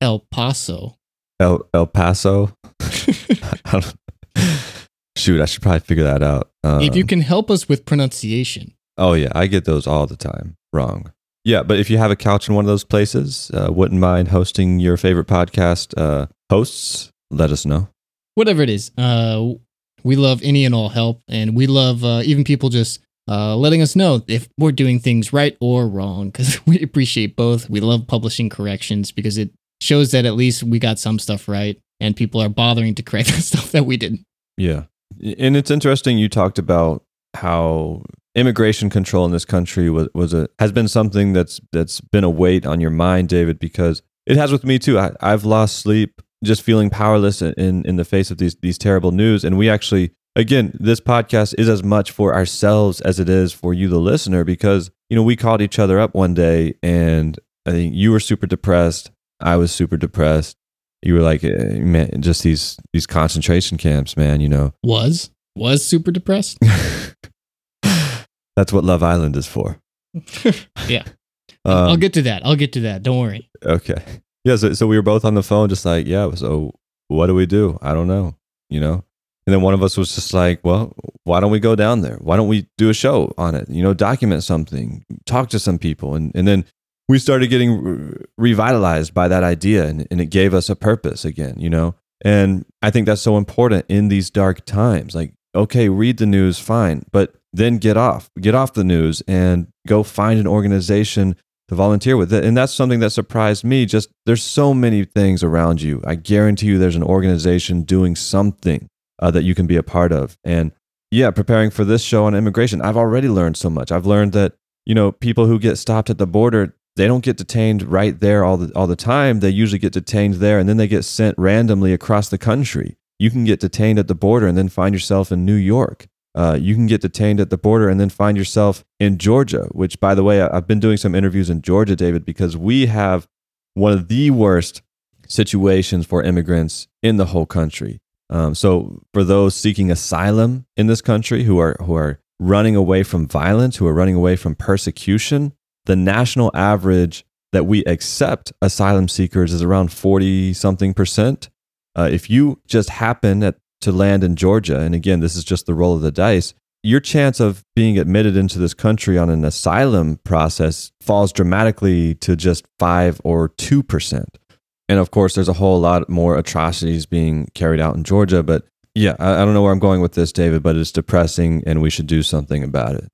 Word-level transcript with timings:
El 0.00 0.20
Paso. 0.30 0.96
El 1.38 1.68
El 1.74 1.86
Paso. 1.86 2.52
I 2.80 3.92
Shoot, 5.16 5.40
I 5.40 5.44
should 5.44 5.62
probably 5.62 5.80
figure 5.80 6.04
that 6.04 6.22
out. 6.22 6.50
Um, 6.64 6.80
if 6.80 6.96
you 6.96 7.04
can 7.04 7.20
help 7.20 7.50
us 7.50 7.68
with 7.68 7.84
pronunciation, 7.84 8.74
Oh 8.96 9.14
yeah, 9.14 9.32
I 9.34 9.46
get 9.46 9.64
those 9.64 9.86
all 9.86 10.06
the 10.06 10.16
time 10.16 10.56
wrong. 10.72 11.12
Yeah, 11.44 11.62
but 11.62 11.78
if 11.78 11.88
you 11.90 11.98
have 11.98 12.10
a 12.10 12.16
couch 12.16 12.48
in 12.48 12.54
one 12.54 12.64
of 12.64 12.68
those 12.68 12.84
places, 12.84 13.50
uh, 13.54 13.68
wouldn't 13.72 14.00
mind 14.00 14.28
hosting 14.28 14.78
your 14.78 14.96
favorite 14.96 15.26
podcast 15.26 15.94
uh, 15.98 16.26
hosts, 16.50 17.10
let 17.30 17.50
us 17.50 17.64
know. 17.64 17.88
whatever 18.34 18.62
it 18.62 18.70
is, 18.70 18.90
uh, 18.98 19.48
we 20.04 20.16
love 20.16 20.40
any 20.42 20.64
and 20.64 20.74
all 20.74 20.90
help, 20.90 21.22
and 21.28 21.56
we 21.56 21.66
love 21.66 22.04
uh, 22.04 22.22
even 22.24 22.44
people 22.44 22.68
just 22.68 23.00
uh, 23.28 23.56
letting 23.56 23.80
us 23.82 23.96
know 23.96 24.22
if 24.28 24.48
we're 24.58 24.72
doing 24.72 24.98
things 24.98 25.32
right 25.32 25.56
or 25.60 25.88
wrong, 25.88 26.28
because 26.30 26.60
we 26.66 26.80
appreciate 26.80 27.36
both. 27.36 27.68
We 27.68 27.80
love 27.80 28.06
publishing 28.06 28.48
corrections 28.48 29.12
because 29.12 29.36
it 29.38 29.50
shows 29.80 30.12
that 30.12 30.24
at 30.24 30.34
least 30.34 30.62
we 30.62 30.78
got 30.78 30.98
some 30.98 31.18
stuff 31.18 31.48
right, 31.48 31.80
and 32.00 32.16
people 32.16 32.40
are 32.40 32.48
bothering 32.48 32.94
to 32.96 33.02
correct 33.02 33.28
the 33.34 33.42
stuff 33.42 33.72
that 33.72 33.86
we 33.86 33.96
didn't. 33.96 34.24
Yeah, 34.56 34.84
and 35.38 35.56
it's 35.56 35.70
interesting. 35.70 36.18
You 36.18 36.28
talked 36.28 36.58
about 36.58 37.04
how 37.34 38.02
immigration 38.34 38.90
control 38.90 39.24
in 39.24 39.32
this 39.32 39.44
country 39.44 39.90
was, 39.90 40.08
was 40.14 40.32
a 40.32 40.48
has 40.58 40.72
been 40.72 40.88
something 40.88 41.32
that's 41.32 41.60
that's 41.72 42.00
been 42.00 42.24
a 42.24 42.30
weight 42.30 42.66
on 42.66 42.80
your 42.80 42.90
mind, 42.90 43.28
David, 43.28 43.58
because 43.58 44.02
it 44.26 44.36
has 44.36 44.52
with 44.52 44.64
me 44.64 44.78
too. 44.78 44.98
I, 44.98 45.12
I've 45.20 45.44
lost 45.44 45.78
sleep 45.78 46.20
just 46.44 46.62
feeling 46.62 46.90
powerless 46.90 47.42
in 47.42 47.84
in 47.84 47.96
the 47.96 48.04
face 48.04 48.30
of 48.30 48.38
these 48.38 48.56
these 48.56 48.78
terrible 48.78 49.12
news, 49.12 49.44
and 49.44 49.56
we 49.58 49.68
actually. 49.68 50.12
Again, 50.36 50.70
this 50.78 51.00
podcast 51.00 51.56
is 51.58 51.68
as 51.68 51.82
much 51.82 52.12
for 52.12 52.32
ourselves 52.32 53.00
as 53.00 53.18
it 53.18 53.28
is 53.28 53.52
for 53.52 53.74
you, 53.74 53.88
the 53.88 53.98
listener, 53.98 54.44
because 54.44 54.88
you 55.10 55.16
know 55.16 55.24
we 55.24 55.34
called 55.34 55.60
each 55.60 55.76
other 55.76 55.98
up 55.98 56.14
one 56.14 56.34
day, 56.34 56.74
and 56.84 57.36
I 57.66 57.72
think 57.72 57.96
you 57.96 58.12
were 58.12 58.20
super 58.20 58.46
depressed. 58.46 59.10
I 59.40 59.56
was 59.56 59.72
super 59.72 59.96
depressed. 59.96 60.56
You 61.02 61.14
were 61.14 61.20
like, 61.20 61.42
eh, 61.44 61.78
man, 61.78 62.20
just 62.20 62.42
these 62.42 62.76
these 62.92 63.06
concentration 63.06 63.78
camps, 63.78 64.16
man. 64.16 64.40
You 64.40 64.48
know, 64.48 64.74
Was 64.82 65.30
was 65.56 65.84
super 65.84 66.10
depressed. 66.10 66.58
That's 68.56 68.72
what 68.72 68.84
Love 68.84 69.02
Island 69.02 69.36
is 69.36 69.46
for. 69.46 69.80
Yeah. 70.88 71.04
Um, 71.64 71.90
I'll 71.90 71.96
get 71.96 72.14
to 72.14 72.22
that. 72.22 72.44
I'll 72.44 72.56
get 72.56 72.72
to 72.72 72.80
that. 72.80 73.02
Don't 73.02 73.18
worry. 73.20 73.48
okay. 73.64 74.02
Yeah. 74.44 74.56
So, 74.56 74.72
so 74.72 74.86
we 74.86 74.96
were 74.96 75.02
both 75.02 75.24
on 75.26 75.34
the 75.34 75.42
phone, 75.42 75.68
just 75.68 75.84
like, 75.84 76.06
yeah. 76.06 76.30
So 76.34 76.74
what 77.08 77.26
do 77.26 77.34
we 77.34 77.44
do? 77.46 77.78
I 77.82 77.92
don't 77.92 78.08
know. 78.08 78.34
You 78.70 78.80
know. 78.80 79.04
And 79.46 79.54
then 79.54 79.60
one 79.62 79.74
of 79.74 79.82
us 79.82 79.96
was 79.96 80.14
just 80.14 80.32
like, 80.32 80.60
well, 80.64 80.94
why 81.24 81.40
don't 81.40 81.50
we 81.50 81.60
go 81.60 81.74
down 81.76 82.00
there? 82.02 82.16
Why 82.16 82.36
don't 82.36 82.48
we 82.48 82.66
do 82.78 82.88
a 82.88 82.94
show 82.94 83.34
on 83.36 83.54
it? 83.54 83.68
You 83.68 83.82
know, 83.82 83.92
document 83.94 84.42
something, 84.42 85.04
talk 85.26 85.48
to 85.50 85.58
some 85.58 85.78
people, 85.78 86.14
and 86.14 86.32
and 86.34 86.48
then 86.48 86.64
we 87.10 87.18
started 87.18 87.48
getting 87.48 87.82
re- 87.82 88.24
revitalized 88.38 89.12
by 89.12 89.28
that 89.28 89.44
idea, 89.44 89.86
and, 89.86 90.06
and 90.10 90.20
it 90.20 90.26
gave 90.26 90.54
us 90.54 90.70
a 90.70 90.76
purpose 90.76 91.24
again. 91.24 91.56
You 91.58 91.70
know. 91.70 91.94
And 92.22 92.66
I 92.82 92.90
think 92.90 93.06
that's 93.06 93.22
so 93.22 93.36
important 93.36 93.86
in 93.88 94.08
these 94.08 94.30
dark 94.30 94.64
times. 94.66 95.14
Like, 95.14 95.32
okay, 95.54 95.88
read 95.88 96.18
the 96.18 96.26
news, 96.26 96.58
fine, 96.58 97.04
but 97.10 97.34
then 97.52 97.78
get 97.78 97.96
off, 97.96 98.30
get 98.40 98.54
off 98.54 98.74
the 98.74 98.84
news 98.84 99.22
and 99.26 99.68
go 99.86 100.02
find 100.02 100.38
an 100.38 100.46
organization 100.46 101.36
to 101.68 101.74
volunteer 101.74 102.16
with. 102.16 102.32
And 102.32 102.56
that's 102.56 102.74
something 102.74 103.00
that 103.00 103.10
surprised 103.10 103.64
me. 103.64 103.86
Just 103.86 104.10
there's 104.26 104.42
so 104.42 104.74
many 104.74 105.04
things 105.04 105.42
around 105.42 105.80
you. 105.80 106.02
I 106.06 106.14
guarantee 106.14 106.66
you 106.66 106.78
there's 106.78 106.96
an 106.96 107.02
organization 107.02 107.82
doing 107.82 108.16
something 108.16 108.88
uh, 109.18 109.30
that 109.30 109.44
you 109.44 109.54
can 109.54 109.66
be 109.66 109.76
a 109.76 109.82
part 109.82 110.12
of. 110.12 110.36
And 110.44 110.72
yeah, 111.10 111.30
preparing 111.30 111.70
for 111.70 111.84
this 111.84 112.02
show 112.02 112.24
on 112.26 112.34
immigration, 112.34 112.82
I've 112.82 112.96
already 112.96 113.28
learned 113.28 113.56
so 113.56 113.70
much. 113.70 113.90
I've 113.90 114.06
learned 114.06 114.32
that, 114.32 114.54
you 114.84 114.94
know, 114.94 115.10
people 115.10 115.46
who 115.46 115.58
get 115.58 115.76
stopped 115.76 116.10
at 116.10 116.18
the 116.18 116.26
border, 116.26 116.76
they 117.00 117.06
don't 117.06 117.24
get 117.24 117.38
detained 117.38 117.82
right 117.82 118.20
there 118.20 118.44
all 118.44 118.58
the 118.58 118.70
all 118.74 118.86
the 118.86 118.94
time. 118.94 119.40
They 119.40 119.48
usually 119.48 119.78
get 119.78 119.94
detained 119.94 120.34
there 120.34 120.58
and 120.58 120.68
then 120.68 120.76
they 120.76 120.86
get 120.86 121.04
sent 121.04 121.34
randomly 121.38 121.94
across 121.94 122.28
the 122.28 122.36
country. 122.36 122.98
You 123.18 123.30
can 123.30 123.44
get 123.44 123.58
detained 123.58 123.98
at 123.98 124.06
the 124.06 124.14
border 124.14 124.46
and 124.46 124.56
then 124.56 124.68
find 124.68 124.94
yourself 124.94 125.32
in 125.32 125.46
New 125.46 125.54
York. 125.54 126.08
Uh, 126.34 126.58
you 126.60 126.74
can 126.74 126.86
get 126.86 127.00
detained 127.00 127.40
at 127.40 127.48
the 127.48 127.56
border 127.56 127.88
and 127.88 127.98
then 127.98 128.10
find 128.10 128.36
yourself 128.36 128.84
in 129.00 129.16
Georgia, 129.16 129.66
which, 129.72 129.98
by 129.98 130.14
the 130.14 130.22
way, 130.22 130.42
I've 130.42 130.66
been 130.66 130.78
doing 130.78 130.98
some 130.98 131.14
interviews 131.14 131.50
in 131.50 131.62
Georgia, 131.62 131.96
David, 131.96 132.24
because 132.24 132.56
we 132.56 132.86
have 132.86 133.26
one 133.74 133.92
of 133.92 134.08
the 134.08 134.30
worst 134.30 134.82
situations 135.26 136.06
for 136.06 136.22
immigrants 136.22 136.86
in 137.02 137.16
the 137.16 137.26
whole 137.26 137.46
country. 137.46 137.98
Um, 138.28 138.54
so, 138.54 139.02
for 139.12 139.24
those 139.24 139.56
seeking 139.56 139.90
asylum 139.90 140.66
in 140.76 140.86
this 140.86 141.00
country 141.00 141.44
who 141.44 141.58
are 141.58 141.76
who 141.80 141.94
are 141.94 142.20
running 142.38 142.76
away 142.76 143.02
from 143.02 143.26
violence, 143.26 143.76
who 143.76 143.86
are 143.86 143.94
running 143.94 144.14
away 144.14 144.36
from 144.36 144.54
persecution, 144.54 145.52
the 145.90 145.96
national 145.96 146.52
average 146.54 147.24
that 147.50 147.66
we 147.66 147.84
accept 147.84 148.52
asylum 148.62 149.08
seekers 149.08 149.52
is 149.52 149.60
around 149.60 149.92
forty 149.92 150.52
something 150.52 150.94
percent. 150.94 151.50
Uh, 151.98 152.08
if 152.08 152.30
you 152.30 152.60
just 152.68 152.90
happen 152.90 153.42
at, 153.42 153.56
to 153.80 153.90
land 153.90 154.22
in 154.22 154.36
Georgia, 154.36 154.78
and 154.78 154.94
again, 154.94 155.18
this 155.18 155.34
is 155.34 155.42
just 155.42 155.66
the 155.66 155.74
roll 155.74 155.96
of 155.96 156.00
the 156.00 156.12
dice, 156.12 156.54
your 156.84 157.00
chance 157.00 157.40
of 157.40 157.64
being 157.74 157.98
admitted 157.98 158.36
into 158.36 158.60
this 158.60 158.72
country 158.72 159.18
on 159.18 159.30
an 159.30 159.44
asylum 159.44 160.20
process 160.22 160.92
falls 161.00 161.32
dramatically 161.32 162.14
to 162.14 162.36
just 162.36 162.64
5 162.78 163.20
or 163.24 163.48
2%. 163.48 164.24
And 164.88 164.98
of 165.00 165.10
course, 165.10 165.34
there's 165.34 165.48
a 165.48 165.54
whole 165.54 165.80
lot 165.80 166.08
more 166.08 166.38
atrocities 166.38 167.04
being 167.04 167.48
carried 167.54 167.80
out 167.80 167.96
in 167.96 168.04
Georgia. 168.04 168.44
But 168.44 168.64
yeah, 168.94 169.16
I, 169.18 169.42
I 169.42 169.44
don't 169.44 169.54
know 169.54 169.62
where 169.62 169.72
I'm 169.72 169.80
going 169.80 170.00
with 170.00 170.12
this, 170.12 170.30
David, 170.30 170.62
but 170.62 170.76
it's 170.76 170.92
depressing 170.92 171.64
and 171.66 171.82
we 171.82 171.90
should 171.90 172.06
do 172.06 172.22
something 172.22 172.62
about 172.62 172.94
it. 172.94 173.10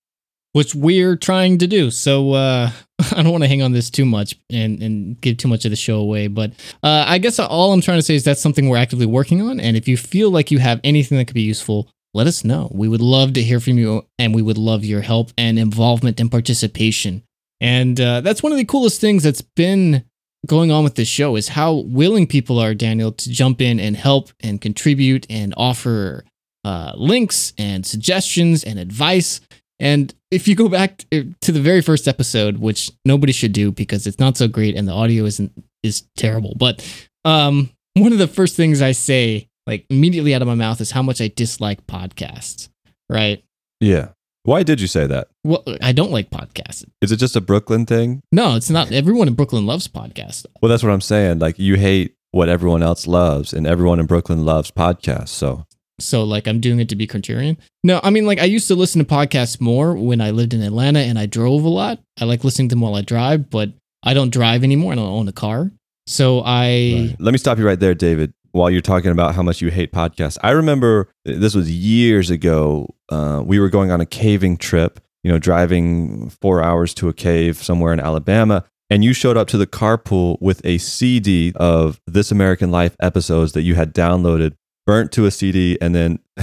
Which 0.56 0.74
we're 0.74 1.16
trying 1.16 1.58
to 1.58 1.66
do. 1.66 1.90
So 1.90 2.32
uh, 2.32 2.70
I 3.12 3.22
don't 3.22 3.30
want 3.30 3.44
to 3.44 3.48
hang 3.48 3.60
on 3.60 3.72
this 3.72 3.90
too 3.90 4.06
much 4.06 4.34
and, 4.50 4.82
and 4.82 5.20
give 5.20 5.36
too 5.36 5.48
much 5.48 5.66
of 5.66 5.70
the 5.70 5.76
show 5.76 5.98
away. 5.98 6.28
But 6.28 6.52
uh, 6.82 7.04
I 7.06 7.18
guess 7.18 7.38
all 7.38 7.74
I'm 7.74 7.82
trying 7.82 7.98
to 7.98 8.02
say 8.02 8.14
is 8.14 8.24
that's 8.24 8.40
something 8.40 8.66
we're 8.66 8.78
actively 8.78 9.04
working 9.04 9.42
on. 9.42 9.60
And 9.60 9.76
if 9.76 9.86
you 9.86 9.98
feel 9.98 10.30
like 10.30 10.50
you 10.50 10.58
have 10.58 10.80
anything 10.82 11.18
that 11.18 11.26
could 11.26 11.34
be 11.34 11.42
useful, 11.42 11.90
let 12.14 12.26
us 12.26 12.42
know. 12.42 12.70
We 12.72 12.88
would 12.88 13.02
love 13.02 13.34
to 13.34 13.42
hear 13.42 13.60
from 13.60 13.76
you, 13.76 14.06
and 14.18 14.34
we 14.34 14.40
would 14.40 14.56
love 14.56 14.82
your 14.82 15.02
help 15.02 15.30
and 15.36 15.58
involvement 15.58 16.18
and 16.20 16.30
participation. 16.30 17.22
And 17.60 18.00
uh, 18.00 18.22
that's 18.22 18.42
one 18.42 18.52
of 18.52 18.56
the 18.56 18.64
coolest 18.64 18.98
things 18.98 19.24
that's 19.24 19.42
been 19.42 20.06
going 20.46 20.70
on 20.70 20.84
with 20.84 20.94
this 20.94 21.08
show 21.08 21.36
is 21.36 21.48
how 21.48 21.74
willing 21.74 22.26
people 22.26 22.58
are, 22.58 22.72
Daniel, 22.72 23.12
to 23.12 23.30
jump 23.30 23.60
in 23.60 23.78
and 23.78 23.94
help 23.94 24.30
and 24.40 24.58
contribute 24.58 25.26
and 25.28 25.52
offer 25.58 26.24
uh, 26.64 26.92
links 26.96 27.52
and 27.58 27.84
suggestions 27.84 28.64
and 28.64 28.78
advice. 28.78 29.42
And 29.78 30.14
if 30.30 30.48
you 30.48 30.54
go 30.54 30.68
back 30.68 31.04
to 31.10 31.52
the 31.52 31.60
very 31.60 31.82
first 31.82 32.08
episode, 32.08 32.58
which 32.58 32.90
nobody 33.04 33.32
should 33.32 33.52
do 33.52 33.72
because 33.72 34.06
it's 34.06 34.18
not 34.18 34.36
so 34.36 34.48
great 34.48 34.74
and 34.74 34.88
the 34.88 34.92
audio 34.92 35.24
isn't 35.24 35.52
is 35.82 36.04
terrible, 36.16 36.54
but 36.58 36.82
um, 37.24 37.70
one 37.94 38.12
of 38.12 38.18
the 38.18 38.26
first 38.28 38.56
things 38.56 38.80
I 38.80 38.92
say, 38.92 39.48
like 39.66 39.84
immediately 39.90 40.34
out 40.34 40.42
of 40.42 40.48
my 40.48 40.54
mouth, 40.54 40.80
is 40.80 40.90
how 40.90 41.02
much 41.02 41.20
I 41.20 41.28
dislike 41.28 41.86
podcasts. 41.86 42.68
Right? 43.10 43.44
Yeah. 43.80 44.08
Why 44.44 44.62
did 44.62 44.80
you 44.80 44.86
say 44.86 45.06
that? 45.08 45.28
Well, 45.44 45.64
I 45.82 45.92
don't 45.92 46.12
like 46.12 46.30
podcasts. 46.30 46.84
Is 47.02 47.10
it 47.10 47.16
just 47.16 47.34
a 47.34 47.40
Brooklyn 47.40 47.84
thing? 47.84 48.22
No, 48.30 48.54
it's 48.54 48.70
not. 48.70 48.92
Everyone 48.92 49.26
in 49.26 49.34
Brooklyn 49.34 49.66
loves 49.66 49.88
podcasts. 49.88 50.46
Well, 50.62 50.70
that's 50.70 50.84
what 50.84 50.92
I'm 50.92 51.00
saying. 51.00 51.40
Like 51.40 51.58
you 51.58 51.74
hate 51.74 52.14
what 52.30 52.48
everyone 52.48 52.82
else 52.82 53.06
loves, 53.06 53.52
and 53.52 53.66
everyone 53.66 53.98
in 53.98 54.06
Brooklyn 54.06 54.44
loves 54.44 54.70
podcasts. 54.70 55.28
So 55.30 55.64
So 55.98 56.24
like 56.24 56.46
I'm 56.46 56.60
doing 56.60 56.80
it 56.80 56.88
to 56.90 56.96
be 56.96 57.06
criterion. 57.06 57.56
No, 57.82 58.00
I 58.02 58.10
mean 58.10 58.26
like 58.26 58.38
I 58.38 58.44
used 58.44 58.68
to 58.68 58.74
listen 58.74 58.98
to 58.98 59.04
podcasts 59.06 59.60
more 59.60 59.94
when 59.94 60.20
I 60.20 60.30
lived 60.30 60.54
in 60.54 60.62
Atlanta 60.62 61.00
and 61.00 61.18
I 61.18 61.26
drove 61.26 61.64
a 61.64 61.68
lot. 61.68 62.00
I 62.20 62.24
like 62.24 62.44
listening 62.44 62.68
to 62.70 62.74
them 62.74 62.82
while 62.82 62.94
I 62.94 63.02
drive, 63.02 63.50
but 63.50 63.70
I 64.02 64.14
don't 64.14 64.30
drive 64.30 64.62
anymore. 64.62 64.92
I 64.92 64.96
don't 64.96 65.06
own 65.08 65.28
a 65.28 65.32
car. 65.32 65.70
So 66.06 66.42
I 66.44 67.16
let 67.18 67.32
me 67.32 67.38
stop 67.38 67.58
you 67.58 67.66
right 67.66 67.80
there, 67.80 67.94
David. 67.94 68.32
While 68.52 68.70
you're 68.70 68.80
talking 68.80 69.10
about 69.10 69.34
how 69.34 69.42
much 69.42 69.60
you 69.60 69.70
hate 69.70 69.92
podcasts, 69.92 70.38
I 70.42 70.52
remember 70.52 71.10
this 71.24 71.54
was 71.54 71.70
years 71.70 72.30
ago. 72.30 72.94
Uh, 73.10 73.42
we 73.44 73.58
were 73.58 73.68
going 73.68 73.90
on 73.90 74.00
a 74.00 74.06
caving 74.06 74.56
trip, 74.56 75.00
you 75.22 75.30
know, 75.30 75.38
driving 75.38 76.30
four 76.30 76.62
hours 76.62 76.94
to 76.94 77.08
a 77.08 77.12
cave 77.12 77.58
somewhere 77.58 77.92
in 77.92 78.00
Alabama. 78.00 78.64
And 78.88 79.04
you 79.04 79.12
showed 79.12 79.36
up 79.36 79.48
to 79.48 79.58
the 79.58 79.66
carpool 79.66 80.40
with 80.40 80.64
a 80.64 80.78
CD 80.78 81.52
of 81.56 82.00
This 82.06 82.30
American 82.30 82.70
Life 82.70 82.96
episodes 83.00 83.52
that 83.52 83.62
you 83.62 83.74
had 83.74 83.92
downloaded, 83.92 84.54
burnt 84.86 85.12
to 85.12 85.26
a 85.26 85.30
CD, 85.30 85.76
and 85.80 85.94
then 85.94 86.18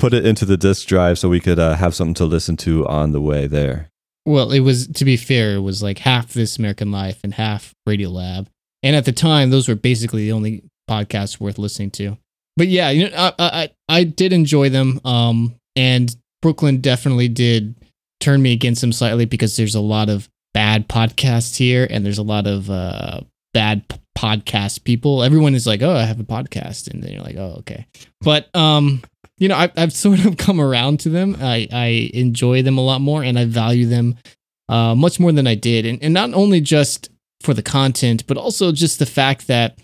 put 0.00 0.14
it 0.14 0.26
into 0.26 0.44
the 0.44 0.56
disk 0.58 0.86
drive 0.86 1.18
so 1.18 1.28
we 1.28 1.40
could 1.40 1.58
uh, 1.58 1.74
have 1.74 1.94
something 1.94 2.14
to 2.14 2.24
listen 2.24 2.56
to 2.58 2.86
on 2.86 3.12
the 3.12 3.20
way 3.20 3.46
there. 3.46 3.88
well, 4.26 4.50
it 4.52 4.60
was 4.60 4.86
to 4.88 5.04
be 5.04 5.16
fair, 5.16 5.54
it 5.54 5.60
was 5.60 5.82
like 5.82 5.98
half 5.98 6.32
This 6.32 6.58
American 6.58 6.90
Life 6.90 7.20
and 7.22 7.34
half 7.34 7.74
Radio 7.86 8.08
Lab. 8.08 8.48
And 8.82 8.94
at 8.94 9.04
the 9.04 9.12
time, 9.12 9.50
those 9.50 9.68
were 9.68 9.74
basically 9.74 10.24
the 10.26 10.32
only 10.32 10.62
podcasts 10.90 11.40
worth 11.40 11.58
listening 11.58 11.90
to. 11.92 12.18
But 12.56 12.68
yeah, 12.68 12.90
you 12.90 13.08
know, 13.08 13.16
I 13.16 13.32
I, 13.38 13.70
I 13.88 14.04
did 14.04 14.32
enjoy 14.32 14.68
them. 14.68 15.00
Um, 15.04 15.54
and 15.76 16.14
Brooklyn 16.42 16.80
definitely 16.80 17.28
did 17.28 17.74
turn 18.20 18.42
me 18.42 18.52
against 18.52 18.80
them 18.80 18.92
slightly 18.92 19.24
because 19.24 19.56
there's 19.56 19.74
a 19.74 19.80
lot 19.80 20.08
of 20.08 20.28
bad 20.52 20.88
podcasts 20.88 21.56
here, 21.56 21.86
and 21.90 22.04
there's 22.04 22.18
a 22.18 22.22
lot 22.22 22.46
of 22.46 22.70
uh 22.70 23.20
bad 23.54 23.83
podcast 24.24 24.84
people. 24.84 25.22
Everyone 25.22 25.54
is 25.54 25.66
like, 25.66 25.82
"Oh, 25.82 25.94
I 25.94 26.04
have 26.04 26.20
a 26.20 26.24
podcast," 26.24 26.88
and 26.90 27.02
then 27.02 27.12
you're 27.12 27.22
like, 27.22 27.36
"Oh, 27.36 27.56
okay." 27.58 27.86
But 28.20 28.54
um, 28.54 29.02
you 29.38 29.48
know, 29.48 29.56
I've 29.56 29.72
I've 29.76 29.92
sort 30.04 30.24
of 30.24 30.36
come 30.36 30.60
around 30.60 31.00
to 31.00 31.08
them. 31.08 31.36
I 31.40 31.68
I 31.72 32.10
enjoy 32.14 32.62
them 32.62 32.78
a 32.78 32.84
lot 32.84 33.00
more, 33.00 33.22
and 33.22 33.38
I 33.38 33.44
value 33.44 33.86
them 33.86 34.16
uh 34.68 34.94
much 34.94 35.20
more 35.20 35.32
than 35.32 35.46
I 35.46 35.54
did, 35.54 35.86
and 35.86 36.02
and 36.02 36.14
not 36.14 36.32
only 36.32 36.60
just 36.60 37.10
for 37.42 37.54
the 37.54 37.62
content, 37.62 38.26
but 38.26 38.36
also 38.36 38.72
just 38.72 38.98
the 38.98 39.06
fact 39.06 39.46
that 39.48 39.78